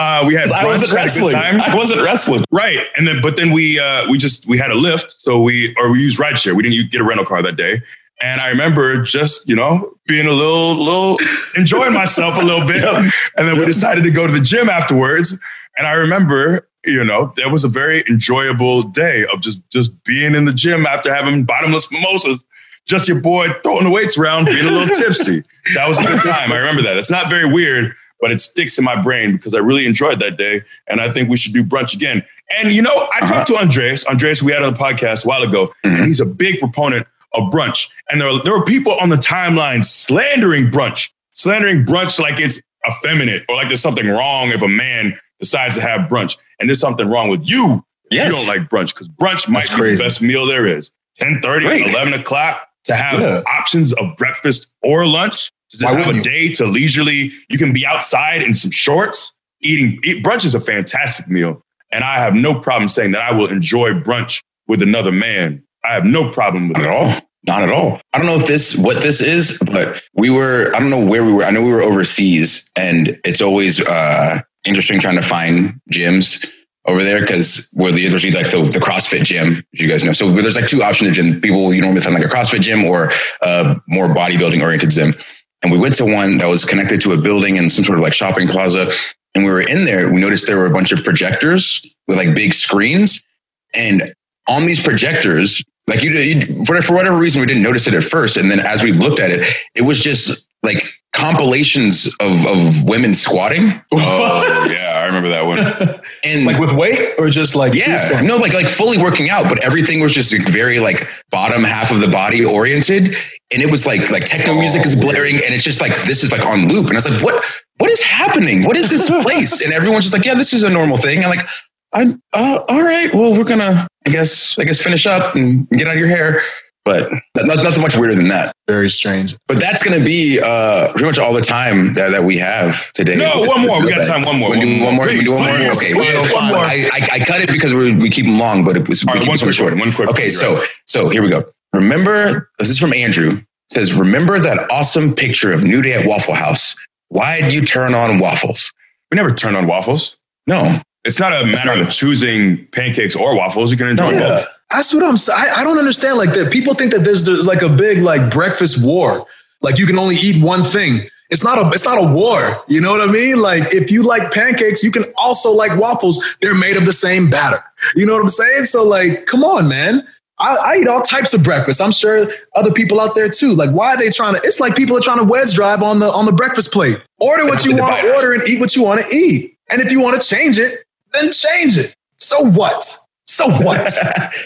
Uh, 0.00 0.24
we 0.26 0.34
had 0.34 0.50
I 0.50 0.64
wasn't 0.64 0.92
wrestling. 0.92 1.36
I 1.36 1.76
wasn't 1.76 2.00
wrestling. 2.00 2.44
Right, 2.50 2.86
and 2.96 3.06
then 3.06 3.20
but 3.20 3.36
then 3.36 3.50
we 3.50 3.78
uh, 3.78 4.08
we 4.08 4.16
just 4.16 4.46
we 4.46 4.56
had 4.56 4.70
a 4.70 4.74
Lyft, 4.74 5.12
so 5.12 5.42
we 5.42 5.74
or 5.76 5.92
we 5.92 6.00
used 6.00 6.18
rideshare. 6.18 6.54
We 6.54 6.62
didn't 6.62 6.90
get 6.90 7.02
a 7.02 7.04
rental 7.04 7.26
car 7.26 7.42
that 7.42 7.56
day. 7.56 7.82
And 8.22 8.40
I 8.40 8.48
remember 8.48 9.02
just, 9.02 9.48
you 9.48 9.56
know, 9.56 9.94
being 10.06 10.26
a 10.26 10.32
little, 10.32 10.74
little 10.74 11.16
enjoying 11.56 11.94
myself 11.94 12.36
a 12.36 12.44
little 12.44 12.66
bit. 12.66 12.84
And 13.36 13.48
then 13.48 13.58
we 13.58 13.64
decided 13.64 14.04
to 14.04 14.10
go 14.10 14.26
to 14.26 14.32
the 14.32 14.40
gym 14.40 14.68
afterwards. 14.68 15.38
And 15.78 15.86
I 15.86 15.92
remember, 15.92 16.68
you 16.84 17.02
know, 17.02 17.32
that 17.36 17.50
was 17.50 17.64
a 17.64 17.68
very 17.68 18.04
enjoyable 18.10 18.82
day 18.82 19.24
of 19.32 19.40
just, 19.40 19.66
just 19.70 20.04
being 20.04 20.34
in 20.34 20.44
the 20.44 20.52
gym 20.52 20.84
after 20.84 21.14
having 21.14 21.44
bottomless 21.44 21.90
mimosas. 21.90 22.44
Just 22.84 23.08
your 23.08 23.20
boy 23.20 23.48
throwing 23.62 23.84
the 23.84 23.90
weights 23.90 24.18
around, 24.18 24.46
being 24.46 24.66
a 24.66 24.70
little 24.70 24.94
tipsy. 24.94 25.42
That 25.74 25.88
was 25.88 25.98
a 25.98 26.02
good 26.02 26.20
time. 26.20 26.52
I 26.52 26.58
remember 26.58 26.82
that. 26.82 26.98
It's 26.98 27.10
not 27.10 27.30
very 27.30 27.50
weird, 27.50 27.94
but 28.20 28.30
it 28.30 28.40
sticks 28.40 28.78
in 28.78 28.84
my 28.84 29.00
brain 29.00 29.32
because 29.32 29.54
I 29.54 29.58
really 29.58 29.86
enjoyed 29.86 30.20
that 30.20 30.36
day. 30.36 30.62
And 30.88 31.00
I 31.00 31.10
think 31.10 31.28
we 31.28 31.36
should 31.36 31.54
do 31.54 31.64
brunch 31.64 31.94
again. 31.94 32.24
And, 32.58 32.72
you 32.72 32.82
know, 32.82 33.08
I 33.14 33.26
talked 33.26 33.46
to 33.48 33.56
Andreas. 33.56 34.06
Andreas, 34.06 34.42
we 34.42 34.52
had 34.52 34.62
on 34.62 34.74
the 34.74 34.78
podcast 34.78 35.24
a 35.24 35.28
while 35.28 35.42
ago, 35.42 35.72
and 35.84 35.94
mm-hmm. 35.94 36.04
he's 36.04 36.20
a 36.20 36.26
big 36.26 36.58
proponent 36.58 37.06
of 37.34 37.52
brunch. 37.52 37.88
And 38.10 38.20
there, 38.20 38.30
there 38.42 38.52
were 38.52 38.64
people 38.64 38.96
on 39.00 39.08
the 39.08 39.16
timeline 39.16 39.84
slandering 39.84 40.70
brunch, 40.70 41.10
slandering 41.32 41.84
brunch 41.84 42.18
like 42.18 42.40
it's 42.40 42.60
effeminate 42.88 43.44
or 43.48 43.56
like 43.56 43.68
there's 43.68 43.80
something 43.80 44.08
wrong 44.08 44.48
if 44.48 44.62
a 44.62 44.68
man 44.68 45.16
decides 45.38 45.74
to 45.76 45.80
have 45.80 46.08
brunch. 46.08 46.36
And 46.58 46.68
there's 46.68 46.80
something 46.80 47.08
wrong 47.08 47.28
with 47.28 47.48
you 47.48 47.84
Yes. 48.10 48.32
you 48.32 48.46
don't 48.46 48.60
like 48.60 48.68
brunch 48.68 48.92
because 48.92 49.08
brunch 49.08 49.48
might 49.48 49.68
be 49.68 49.74
crazy. 49.76 49.96
the 49.98 50.04
best 50.04 50.20
meal 50.20 50.46
there 50.46 50.66
is. 50.66 50.90
10 51.20 51.40
30, 51.42 51.90
11 51.90 52.14
o'clock 52.14 52.68
to 52.84 52.94
have 52.94 53.20
Yeah. 53.20 53.42
options 53.46 53.92
of 53.92 54.16
breakfast 54.16 54.70
or 54.82 55.06
lunch. 55.06 55.52
Just 55.70 55.84
Why 55.84 55.94
have 55.98 56.14
a 56.14 56.16
you? 56.16 56.22
day 56.22 56.48
to 56.54 56.66
leisurely, 56.66 57.30
you 57.48 57.58
can 57.58 57.72
be 57.72 57.86
outside 57.86 58.42
in 58.42 58.54
some 58.54 58.70
shorts. 58.70 59.32
Eating 59.60 60.00
eat, 60.04 60.24
brunch 60.24 60.44
is 60.44 60.54
a 60.54 60.60
fantastic 60.60 61.28
meal. 61.28 61.62
And 61.92 62.04
I 62.04 62.18
have 62.18 62.34
no 62.34 62.54
problem 62.58 62.88
saying 62.88 63.12
that 63.12 63.22
I 63.22 63.32
will 63.32 63.48
enjoy 63.48 63.92
brunch 63.94 64.40
with 64.68 64.82
another 64.82 65.12
man. 65.12 65.62
I 65.84 65.92
have 65.94 66.04
no 66.04 66.30
problem 66.30 66.68
with 66.68 66.78
it. 66.78 66.84
at 66.84 66.90
all. 66.90 67.20
Not 67.44 67.62
at 67.62 67.70
all. 67.70 68.00
I 68.12 68.18
don't 68.18 68.26
know 68.26 68.36
if 68.36 68.46
this 68.46 68.76
what 68.76 69.00
this 69.02 69.20
is, 69.22 69.58
but 69.64 70.02
we 70.14 70.28
were. 70.28 70.70
I 70.74 70.78
don't 70.80 70.90
know 70.90 71.04
where 71.04 71.24
we 71.24 71.32
were. 71.32 71.42
I 71.42 71.50
know 71.50 71.62
we 71.62 71.72
were 71.72 71.80
overseas, 71.80 72.68
and 72.76 73.18
it's 73.24 73.40
always 73.40 73.80
uh, 73.80 74.40
interesting 74.66 75.00
trying 75.00 75.16
to 75.16 75.22
find 75.22 75.80
gyms 75.90 76.46
over 76.86 77.02
there 77.02 77.20
because 77.20 77.68
where 77.72 77.92
the, 77.92 78.06
there's 78.08 78.24
like 78.34 78.50
the, 78.50 78.62
the 78.62 78.78
CrossFit 78.78 79.24
gym, 79.24 79.64
as 79.74 79.80
you 79.80 79.88
guys 79.88 80.04
know. 80.04 80.12
So 80.12 80.30
there's 80.30 80.56
like 80.56 80.68
two 80.68 80.82
options 80.82 81.10
of 81.10 81.14
gym. 81.14 81.40
People 81.40 81.72
you 81.72 81.80
normally 81.80 82.02
find 82.02 82.14
like 82.14 82.24
a 82.24 82.28
CrossFit 82.28 82.60
gym 82.60 82.84
or 82.84 83.10
a 83.42 83.76
more 83.88 84.08
bodybuilding 84.08 84.62
oriented 84.62 84.90
gym. 84.90 85.14
And 85.62 85.70
we 85.70 85.78
went 85.78 85.94
to 85.96 86.04
one 86.04 86.38
that 86.38 86.46
was 86.46 86.64
connected 86.64 87.00
to 87.02 87.12
a 87.12 87.18
building 87.18 87.58
and 87.58 87.70
some 87.70 87.84
sort 87.84 87.98
of 87.98 88.02
like 88.02 88.14
shopping 88.14 88.48
plaza. 88.48 88.90
And 89.34 89.44
we 89.44 89.50
were 89.50 89.60
in 89.60 89.84
there. 89.84 90.12
We 90.12 90.20
noticed 90.20 90.46
there 90.46 90.56
were 90.56 90.66
a 90.66 90.70
bunch 90.70 90.92
of 90.92 91.04
projectors 91.04 91.86
with 92.08 92.16
like 92.16 92.34
big 92.34 92.52
screens, 92.52 93.22
and 93.74 94.12
on 94.48 94.64
these 94.64 94.82
projectors, 94.82 95.62
like 95.86 96.02
you, 96.02 96.10
you 96.10 96.64
for, 96.64 96.80
for 96.82 96.94
whatever 96.94 97.16
reason, 97.16 97.40
we 97.40 97.46
didn't 97.46 97.62
notice 97.62 97.86
it 97.86 97.94
at 97.94 98.02
first. 98.02 98.36
And 98.36 98.50
then 98.50 98.60
as 98.60 98.82
we 98.82 98.92
looked 98.92 99.20
at 99.20 99.30
it, 99.30 99.46
it 99.76 99.82
was 99.82 100.00
just 100.00 100.48
like 100.62 100.84
compilations 101.12 102.06
of, 102.20 102.46
of 102.46 102.84
women 102.84 103.14
squatting. 103.14 103.80
Oh, 103.92 104.66
yeah, 104.66 105.00
I 105.00 105.06
remember 105.06 105.28
that 105.30 105.44
one. 105.46 105.58
And 106.24 106.44
like 106.44 106.58
with 106.58 106.72
weight 106.72 107.14
or 107.18 107.28
just 107.30 107.56
like 107.56 107.74
yeah, 107.74 108.20
no, 108.22 108.36
like 108.36 108.52
like 108.52 108.68
fully 108.68 108.98
working 108.98 109.30
out, 109.30 109.48
but 109.48 109.62
everything 109.64 110.00
was 110.00 110.14
just 110.14 110.32
like 110.32 110.46
very 110.48 110.78
like 110.80 111.08
bottom 111.30 111.64
half 111.64 111.90
of 111.90 112.00
the 112.00 112.08
body 112.08 112.44
oriented, 112.44 113.14
and 113.50 113.62
it 113.62 113.70
was 113.70 113.86
like 113.86 114.10
like 114.10 114.26
techno 114.26 114.54
music 114.54 114.84
is 114.84 114.94
blaring, 114.94 115.36
and 115.36 115.54
it's 115.54 115.64
just 115.64 115.80
like 115.80 115.96
this 116.02 116.22
is 116.22 116.30
like 116.30 116.44
on 116.46 116.68
loop, 116.68 116.86
and 116.86 116.92
I 116.92 116.96
was 116.96 117.08
like, 117.08 117.22
what 117.22 117.42
what 117.78 117.90
is 117.90 118.02
happening? 118.02 118.64
What 118.64 118.76
is 118.76 118.90
this 118.90 119.08
place? 119.22 119.62
and 119.62 119.72
everyone's 119.72 120.04
just 120.04 120.14
like, 120.14 120.26
yeah, 120.26 120.34
this 120.34 120.52
is 120.52 120.62
a 120.62 120.70
normal 120.70 120.98
thing. 120.98 121.24
I'm 121.24 121.30
like, 121.30 121.46
I 121.94 122.14
uh, 122.34 122.64
all 122.68 122.82
right, 122.82 123.12
well, 123.14 123.32
we're 123.32 123.44
gonna 123.44 123.88
I 124.06 124.10
guess 124.10 124.58
I 124.58 124.64
guess 124.64 124.80
finish 124.80 125.06
up 125.06 125.34
and 125.34 125.68
get 125.70 125.88
out 125.88 125.94
of 125.94 125.98
your 125.98 126.08
hair, 126.08 126.42
but 126.84 127.10
not, 127.36 127.62
nothing 127.62 127.82
much 127.82 127.96
weirder 127.96 128.14
than 128.14 128.28
that. 128.28 128.54
very 128.66 128.88
strange. 128.90 129.36
But 129.48 129.60
that's 129.60 129.82
gonna 129.82 130.02
be 130.04 130.40
uh 130.40 130.90
pretty 130.92 131.04
much 131.06 131.18
all 131.18 131.32
the 131.34 131.40
time 131.40 131.92
that, 131.94 132.10
that 132.10 132.24
we 132.24 132.38
have 132.38 132.92
today. 132.92 133.16
No, 133.16 133.40
This- 133.40 133.48
one 133.48 133.62
more. 133.66 133.80
We 133.84 133.90
got 133.94 134.06
time. 134.06 134.22
One 134.22 134.38
more. 134.38 134.50
We 134.50 134.60
do 134.60 134.82
one 134.82 134.94
more. 134.96 135.06
we 135.06 135.22
do 135.24 135.32
one 135.32 135.42
more. 135.42 135.56
Please, 135.58 135.76
Okay, 135.76 135.92
please, 135.94 136.32
one 136.32 136.46
more. 136.48 136.58
I, 136.58 136.88
I, 136.92 137.08
I 137.14 137.18
cut 137.20 137.40
it 137.40 137.48
because 137.50 137.72
we 137.74 137.94
we 137.94 138.08
keep 138.10 138.24
them 138.26 138.38
long, 138.38 138.64
but 138.64 138.76
it 138.76 138.88
was 138.88 139.04
we 139.04 139.12
right, 139.12 139.18
keep 139.20 139.28
one 139.28 139.36
it 139.36 139.42
quick 139.42 139.54
short. 139.54 139.72
one. 139.72 139.80
One 139.80 139.92
quick. 139.92 140.08
Okay, 140.10 140.24
one. 140.24 140.30
so 140.30 140.62
so 140.86 141.08
here 141.08 141.22
we 141.22 141.28
go. 141.30 141.44
Remember, 141.74 142.50
this 142.58 142.68
is 142.70 142.78
from 142.78 142.92
Andrew. 142.92 143.32
It 143.38 143.44
says, 143.74 143.94
remember 143.94 144.40
that 144.40 144.68
awesome 144.72 145.14
picture 145.14 145.52
of 145.52 145.62
New 145.62 145.80
Day 145.82 145.92
at 145.92 146.04
Waffle 146.04 146.34
House. 146.34 146.74
Why 147.08 147.40
did 147.40 147.54
you 147.54 147.64
turn 147.64 147.94
on 147.94 148.18
waffles? 148.18 148.72
we 149.10 149.16
never 149.16 149.32
turn 149.32 149.54
on 149.56 149.66
waffles. 149.68 150.16
No, 150.48 150.80
It's 151.04 151.20
not 151.20 151.32
a 151.32 151.46
matter 151.46 151.66
not 151.66 151.78
of 151.80 151.88
a- 151.88 151.92
choosing 151.92 152.66
pancakes 152.72 153.14
or 153.14 153.36
waffles. 153.36 153.70
You 153.70 153.76
can 153.76 153.86
enjoy 153.88 154.10
No, 154.12 154.18
yeah. 154.18 154.44
That's 154.70 154.94
what 154.94 155.02
I'm 155.02 155.16
saying. 155.16 155.50
I 155.56 155.64
don't 155.64 155.78
understand. 155.78 156.16
Like 156.16 156.32
that, 156.34 156.52
people 156.52 156.74
think 156.74 156.92
that 156.92 157.00
there's 157.00 157.24
there's 157.24 157.46
like 157.46 157.62
a 157.62 157.68
big 157.68 158.02
like 158.02 158.32
breakfast 158.32 158.84
war. 158.84 159.26
Like 159.62 159.78
you 159.78 159.86
can 159.86 159.98
only 159.98 160.16
eat 160.16 160.42
one 160.42 160.62
thing. 160.62 161.08
It's 161.30 161.44
not 161.44 161.58
a 161.58 161.68
it's 161.70 161.84
not 161.84 161.98
a 161.98 162.06
war. 162.06 162.62
You 162.68 162.80
know 162.80 162.90
what 162.90 163.08
I 163.08 163.10
mean? 163.10 163.40
Like 163.40 163.74
if 163.74 163.90
you 163.90 164.02
like 164.02 164.32
pancakes, 164.32 164.82
you 164.82 164.90
can 164.92 165.04
also 165.16 165.50
like 165.50 165.78
waffles. 165.78 166.24
They're 166.40 166.54
made 166.54 166.76
of 166.76 166.86
the 166.86 166.92
same 166.92 167.30
batter. 167.30 167.62
You 167.94 168.06
know 168.06 168.12
what 168.12 168.22
I'm 168.22 168.28
saying? 168.28 168.64
So 168.64 168.82
like, 168.84 169.26
come 169.26 169.44
on, 169.44 169.68
man. 169.68 170.06
I, 170.38 170.56
I 170.56 170.76
eat 170.78 170.88
all 170.88 171.02
types 171.02 171.34
of 171.34 171.44
breakfast. 171.44 171.82
I'm 171.82 171.92
sure 171.92 172.26
other 172.54 172.72
people 172.72 172.98
out 172.98 173.14
there 173.14 173.28
too. 173.28 173.54
Like, 173.54 173.70
why 173.70 173.90
are 173.90 173.98
they 173.98 174.08
trying 174.08 174.34
to? 174.34 174.40
It's 174.42 174.58
like 174.58 174.74
people 174.74 174.96
are 174.96 175.00
trying 175.00 175.18
to 175.18 175.24
wedge 175.24 175.54
drive 175.54 175.82
on 175.82 175.98
the 175.98 176.10
on 176.10 176.24
the 176.24 176.32
breakfast 176.32 176.72
plate. 176.72 176.98
Order 177.18 177.46
what 177.46 177.64
you 177.64 177.76
want 177.76 178.04
order 178.04 178.32
and 178.32 178.42
eat 178.48 178.60
what 178.60 178.74
you 178.74 178.82
want 178.82 179.00
to 179.00 179.14
eat. 179.14 179.56
And 179.68 179.80
if 179.80 179.92
you 179.92 180.00
want 180.00 180.20
to 180.20 180.26
change 180.26 180.58
it, 180.58 180.84
then 181.12 181.30
change 181.30 181.76
it. 181.76 181.94
So 182.16 182.40
what? 182.40 182.98
So 183.30 183.48
what? 183.48 183.96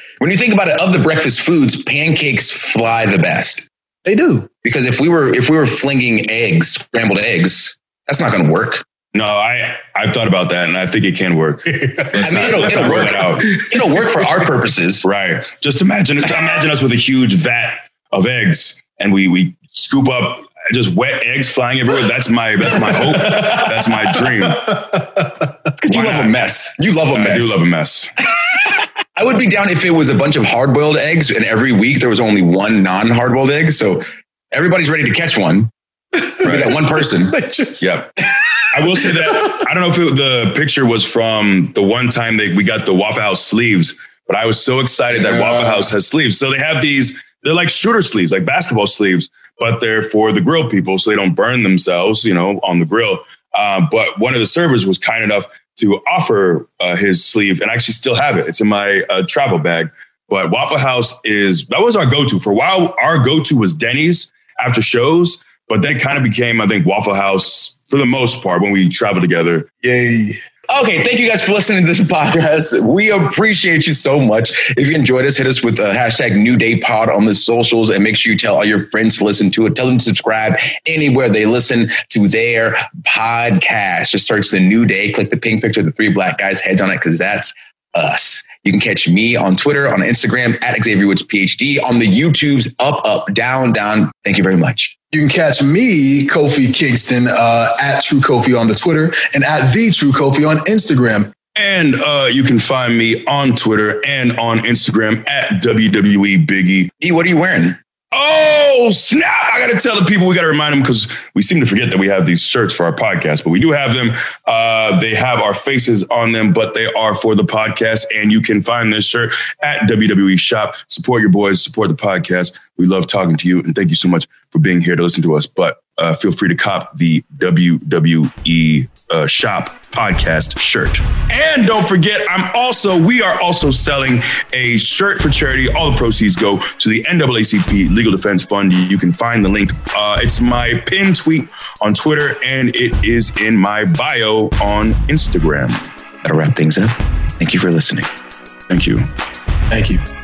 when 0.18 0.30
you 0.30 0.37
think 0.37 0.53
about 0.53 0.68
it, 0.68 0.78
of 0.78 0.93
the 0.93 0.99
breakfast 0.99 1.41
foods, 1.41 1.82
pancakes 1.85 2.51
fly 2.51 3.07
the 3.07 3.18
best. 3.18 3.66
they 4.05 4.14
do. 4.14 4.51
Because 4.62 4.85
if 4.85 5.01
we 5.01 5.09
were 5.09 5.35
if 5.35 5.49
we 5.49 5.57
were 5.57 5.66
flinging 5.66 6.30
eggs, 6.30 6.72
scrambled 6.72 7.18
eggs, 7.18 7.78
that's 8.07 8.20
not 8.20 8.30
going 8.30 8.45
to 8.45 8.53
work. 8.53 8.85
No, 9.14 9.24
I 9.24 9.76
I've 9.95 10.12
thought 10.12 10.28
about 10.28 10.51
that, 10.51 10.68
and 10.68 10.76
I 10.76 10.87
think 10.87 11.07
it 11.07 11.16
can 11.16 11.37
work. 11.37 11.62
I 11.66 11.70
mean, 11.70 11.78
it'll, 11.78 12.62
it'll 12.62 12.91
work. 12.91 13.09
It'll 13.72 13.95
work 13.95 14.11
for 14.11 14.20
our 14.20 14.45
purposes. 14.45 15.03
Right. 15.03 15.43
Just 15.61 15.80
imagine 15.80 16.18
imagine 16.18 16.70
us 16.70 16.82
with 16.82 16.93
a 16.93 16.97
huge 16.97 17.35
vat 17.35 17.89
of 18.12 18.26
eggs, 18.26 18.82
and 18.99 19.14
we 19.14 19.28
we 19.28 19.57
scoop 19.70 20.11
up 20.11 20.41
just 20.73 20.95
wet 20.95 21.25
eggs 21.25 21.51
flying 21.51 21.81
everywhere. 21.81 22.07
That's 22.09 22.29
my 22.29 22.57
that's 22.57 22.81
my 22.81 22.93
hope. 22.93 23.17
That's 23.17 23.89
my 23.89 24.11
dream. 24.12 24.41
Because 25.65 25.95
you 25.95 26.01
Why 26.01 26.07
love 26.07 26.17
not? 26.17 26.25
a 26.25 26.29
mess. 26.29 26.75
You 26.79 26.95
love 26.95 27.09
a 27.09 27.15
I 27.15 27.25
mess. 27.25 27.31
I 27.31 27.39
do 27.39 27.51
love 27.51 27.62
a 27.62 27.67
mess. 27.67 28.09
I 29.17 29.23
would 29.23 29.39
be 29.39 29.47
down 29.47 29.69
if 29.69 29.85
it 29.85 29.91
was 29.91 30.09
a 30.09 30.15
bunch 30.15 30.37
of 30.37 30.45
hard 30.45 30.75
boiled 30.75 30.97
eggs 30.97 31.31
and 31.31 31.45
every 31.45 31.71
week 31.73 32.01
there 32.01 32.09
was 32.09 32.19
only 32.21 32.43
one 32.43 32.83
non 32.83 33.09
hard 33.11 33.33
boiled 33.33 33.51
egg. 33.51 33.73
So 33.73 34.03
everybody's 34.53 34.91
ready 34.91 35.05
to 35.05 35.12
catch 35.12 35.39
one. 35.39 35.71
Maybe 36.12 36.59
that 36.59 36.73
one 36.73 36.87
person. 36.87 37.31
Yep. 37.83 38.12
I 38.77 38.81
will 38.85 38.97
say 38.97 39.12
that 39.12 39.67
I 39.69 39.75
don't 39.75 39.83
know 39.83 39.91
if 39.91 40.12
it, 40.12 40.17
the 40.17 40.53
picture 40.57 40.85
was 40.85 41.05
from 41.05 41.73
the 41.75 41.83
one 41.83 42.09
time 42.09 42.37
they 42.37 42.53
we 42.55 42.65
got 42.65 42.87
the 42.87 42.95
Waffle 42.95 43.23
House 43.23 43.41
sleeves, 43.45 43.95
but 44.27 44.37
I 44.37 44.47
was 44.47 44.62
so 44.65 44.81
excited 44.81 45.23
that 45.23 45.41
Waffle 45.41 45.65
House 45.67 45.91
has 45.91 46.07
sleeves. 46.09 46.39
So 46.39 46.51
they 46.51 46.59
have 46.59 46.83
these. 46.83 47.23
They're 47.45 47.55
like 47.55 47.68
shooter 47.68 48.03
sleeves, 48.03 48.32
like 48.32 48.45
basketball 48.45 48.86
sleeves, 48.86 49.30
but 49.59 49.80
they're 49.80 50.03
for 50.03 50.32
the 50.32 50.40
grill 50.40 50.68
people, 50.68 50.99
so 50.99 51.11
they 51.11 51.16
don't 51.16 51.34
burn 51.34 51.62
themselves, 51.62 52.24
you 52.24 52.34
know, 52.34 52.59
on 52.62 52.80
the 52.80 52.86
grill. 52.86 53.20
Uh, 53.53 53.86
but 53.90 54.18
one 54.18 54.34
of 54.34 54.40
the 54.40 54.47
servers 54.47 54.86
was 54.86 54.99
kind 54.99 55.22
enough 55.22 55.47
to 55.76 56.01
offer 56.09 56.68
uh, 56.80 56.97
his 56.97 57.24
sleeve, 57.24 57.61
and 57.61 57.70
I 57.70 57.74
actually 57.74 57.95
still 57.95 58.14
have 58.14 58.36
it. 58.36 58.49
It's 58.49 58.61
in 58.61 58.68
my 58.68 59.03
uh, 59.11 59.24
travel 59.28 59.59
bag. 59.59 59.90
But 60.28 60.51
Waffle 60.51 60.78
House 60.78 61.14
is 61.22 61.66
that 61.66 61.80
was 61.80 61.97
our 61.97 62.07
go-to 62.07 62.40
for 62.40 62.51
a 62.51 62.55
while. 62.55 62.95
Our 63.01 63.22
go-to 63.22 63.57
was 63.57 63.74
Denny's 63.74 64.32
after 64.59 64.80
shows, 64.80 65.42
but 65.68 65.82
then 65.82 65.97
it 65.97 66.03
kind 66.03 66.16
of 66.16 66.24
became, 66.24 66.61
I 66.61 66.66
think, 66.66 66.86
Waffle 66.86 67.14
House 67.14 67.78
for 67.90 67.99
the 67.99 68.07
most 68.07 68.42
part 68.42 68.62
when 68.62 68.72
we 68.72 68.88
traveled 68.88 69.22
together. 69.22 69.68
Yay. 69.82 70.38
Okay, 70.81 71.05
thank 71.05 71.21
you 71.21 71.29
guys 71.29 71.45
for 71.45 71.53
listening 71.53 71.83
to 71.83 71.87
this 71.87 72.01
podcast. 72.01 72.81
We 72.81 73.11
appreciate 73.11 73.87
you 73.87 73.93
so 73.93 74.19
much. 74.19 74.73
If 74.77 74.89
you 74.89 74.95
enjoyed 74.95 75.27
us, 75.27 75.37
hit 75.37 75.47
us 75.47 75.62
with 75.62 75.77
the 75.77 75.93
hashtag 75.93 76.37
New 76.37 76.57
Day 76.57 76.81
Pod 76.81 77.11
on 77.11 77.27
the 77.27 77.35
socials 77.35 77.91
and 77.91 78.03
make 78.03 78.17
sure 78.17 78.33
you 78.33 78.39
tell 78.39 78.57
all 78.57 78.65
your 78.65 78.81
friends 78.81 79.19
to 79.19 79.25
listen 79.25 79.51
to 79.53 79.67
it. 79.67 79.77
Tell 79.77 79.87
them 79.87 79.99
to 79.99 80.05
subscribe 80.05 80.55
anywhere 80.87 81.29
they 81.29 81.45
listen 81.47 81.91
to 82.11 82.29
their 82.29 82.77
podcast. 83.03 84.11
Just 84.11 84.27
search 84.27 84.51
the 84.51 84.61
New 84.61 84.85
Day, 84.87 85.12
click 85.12 85.31
the 85.31 85.37
pink 85.37 85.62
picture 85.62 85.81
of 85.81 85.87
the 85.87 85.93
three 85.93 86.11
black 86.11 86.39
guys' 86.39 86.61
heads 86.61 86.81
on 86.81 86.91
it 86.91 86.97
because 86.97 87.19
that's 87.19 87.53
us. 87.95 88.42
You 88.64 88.72
can 88.72 88.80
catch 88.80 89.09
me 89.09 89.36
on 89.36 89.57
Twitter, 89.57 89.92
on 89.92 90.01
Instagram 90.01 90.62
at 90.62 90.82
Xavier 90.82 91.07
Woods 91.07 91.22
PhD, 91.22 91.82
on 91.82 91.99
the 91.99 92.07
YouTubes 92.07 92.74
up, 92.78 93.05
up, 93.05 93.32
down, 93.34 93.72
down. 93.72 94.11
Thank 94.24 94.38
you 94.38 94.42
very 94.42 94.57
much. 94.57 94.97
You 95.12 95.20
can 95.20 95.28
catch 95.28 95.62
me, 95.62 96.26
Kofi 96.26 96.74
Kingston, 96.74 97.28
uh, 97.28 97.68
at 97.80 98.03
True 98.03 98.20
Kofi 98.20 98.59
on 98.59 98.66
the 98.66 98.74
Twitter 98.74 99.12
and 99.34 99.45
at 99.45 99.72
the 99.72 99.90
True 99.90 100.12
Kofi 100.12 100.49
on 100.49 100.57
Instagram. 100.64 101.32
And 101.57 101.95
uh, 102.03 102.28
you 102.32 102.42
can 102.42 102.59
find 102.59 102.99
me 102.99 103.24
on 103.26 103.55
Twitter 103.55 104.05
and 104.05 104.36
on 104.38 104.59
Instagram 104.61 105.28
at 105.28 105.62
WWE 105.62 106.45
Biggie. 106.47 106.88
E, 107.05 107.12
what 107.12 107.26
are 107.26 107.28
you 107.28 107.36
wearing? 107.36 107.76
Oh, 108.17 108.91
snap. 108.93 109.53
I 109.53 109.59
got 109.59 109.73
to 109.73 109.79
tell 109.79 109.99
the 109.99 110.07
people, 110.07 110.27
we 110.29 110.35
got 110.35 110.43
to 110.43 110.49
remind 110.49 110.73
them 110.73 110.83
because 110.83 111.09
we 111.35 111.43
seem 111.43 111.61
to 111.61 111.67
forget 111.67 111.91
that 111.91 111.99
we 111.99 112.07
have 112.09 112.27
these 112.27 112.43
shirts 112.43 112.73
for 112.73 112.85
our 112.85 112.95
podcast, 112.95 113.45
but 113.45 113.51
we 113.51 113.61
do 113.61 113.73
have 113.73 113.95
them. 113.95 114.11
Uh, 114.47 114.99
they 115.01 115.15
have 115.15 115.41
our 115.41 115.55
faces 115.55 116.05
on 116.05 116.33
them, 116.33 116.53
but 116.53 116.75
they 116.75 116.87
are 116.93 117.15
for 117.15 117.35
the 117.35 117.43
podcast. 117.43 118.05
And 118.15 118.31
you 118.31 118.41
can 118.41 118.62
find 118.62 118.93
this 118.93 119.05
shirt 119.05 119.35
at 119.62 119.83
WWE 119.83 120.39
Shop. 120.39 120.77
Support 120.89 121.23
your 121.23 121.31
boys, 121.31 121.62
support 121.62 121.89
the 121.89 121.95
podcast. 121.95 122.59
We 122.77 122.87
love 122.87 123.07
talking 123.07 123.37
to 123.37 123.49
you. 123.49 123.61
And 123.61 123.75
thank 123.75 123.91
you 123.91 123.97
so 123.97 124.09
much 124.09 124.27
for 124.51 124.59
being 124.59 124.81
here 124.81 124.97
to 124.97 125.03
listen 125.03 125.23
to 125.25 125.35
us. 125.35 125.47
But 125.47 125.84
uh, 125.99 126.14
feel 126.14 126.32
free 126.32 126.49
to 126.49 126.55
cop 126.55 126.97
the 126.97 127.22
WWE 127.36 128.88
uh, 129.11 129.26
Shop 129.26 129.68
podcast 129.92 130.59
shirt. 130.59 131.01
And 131.30 131.66
don't 131.66 131.86
forget, 131.86 132.26
I'm 132.28 132.51
also, 132.55 133.01
we 133.01 133.22
are 133.22 133.40
also 133.40 133.70
selling 133.70 134.20
a 134.53 134.76
shirt 134.78 135.20
for 135.20 135.28
charity. 135.28 135.68
All 135.68 135.90
the 135.90 135.97
proceeds 135.97 136.36
go 136.36 136.59
to 136.59 136.88
the 136.88 137.05
NAACP 137.05 137.95
Legal 137.95 138.12
Defense 138.12 138.45
Fund. 138.45 138.72
You 138.72 138.99
can 138.99 139.12
find 139.12 139.45
the 139.45 139.49
link. 139.49 139.72
Uh, 139.95 140.18
it's 140.20 140.40
my 140.40 140.74
pin 140.86 141.14
tweet 141.14 141.49
on 141.80 141.95
Twitter 141.95 142.42
and 142.45 142.74
it 142.74 142.92
is 143.05 143.36
in 143.40 143.57
my 143.57 143.84
bio 143.84 144.47
on 144.62 144.95
Instagram. 145.09 145.68
That'll 146.22 146.38
wrap 146.38 146.57
things 146.57 146.78
up. 146.78 146.90
Thank 147.38 147.55
you 147.55 147.61
for 147.61 147.70
listening. 147.70 148.05
Thank 148.68 148.86
you. 148.86 148.99
Thank 149.68 149.90
you. 149.90 150.24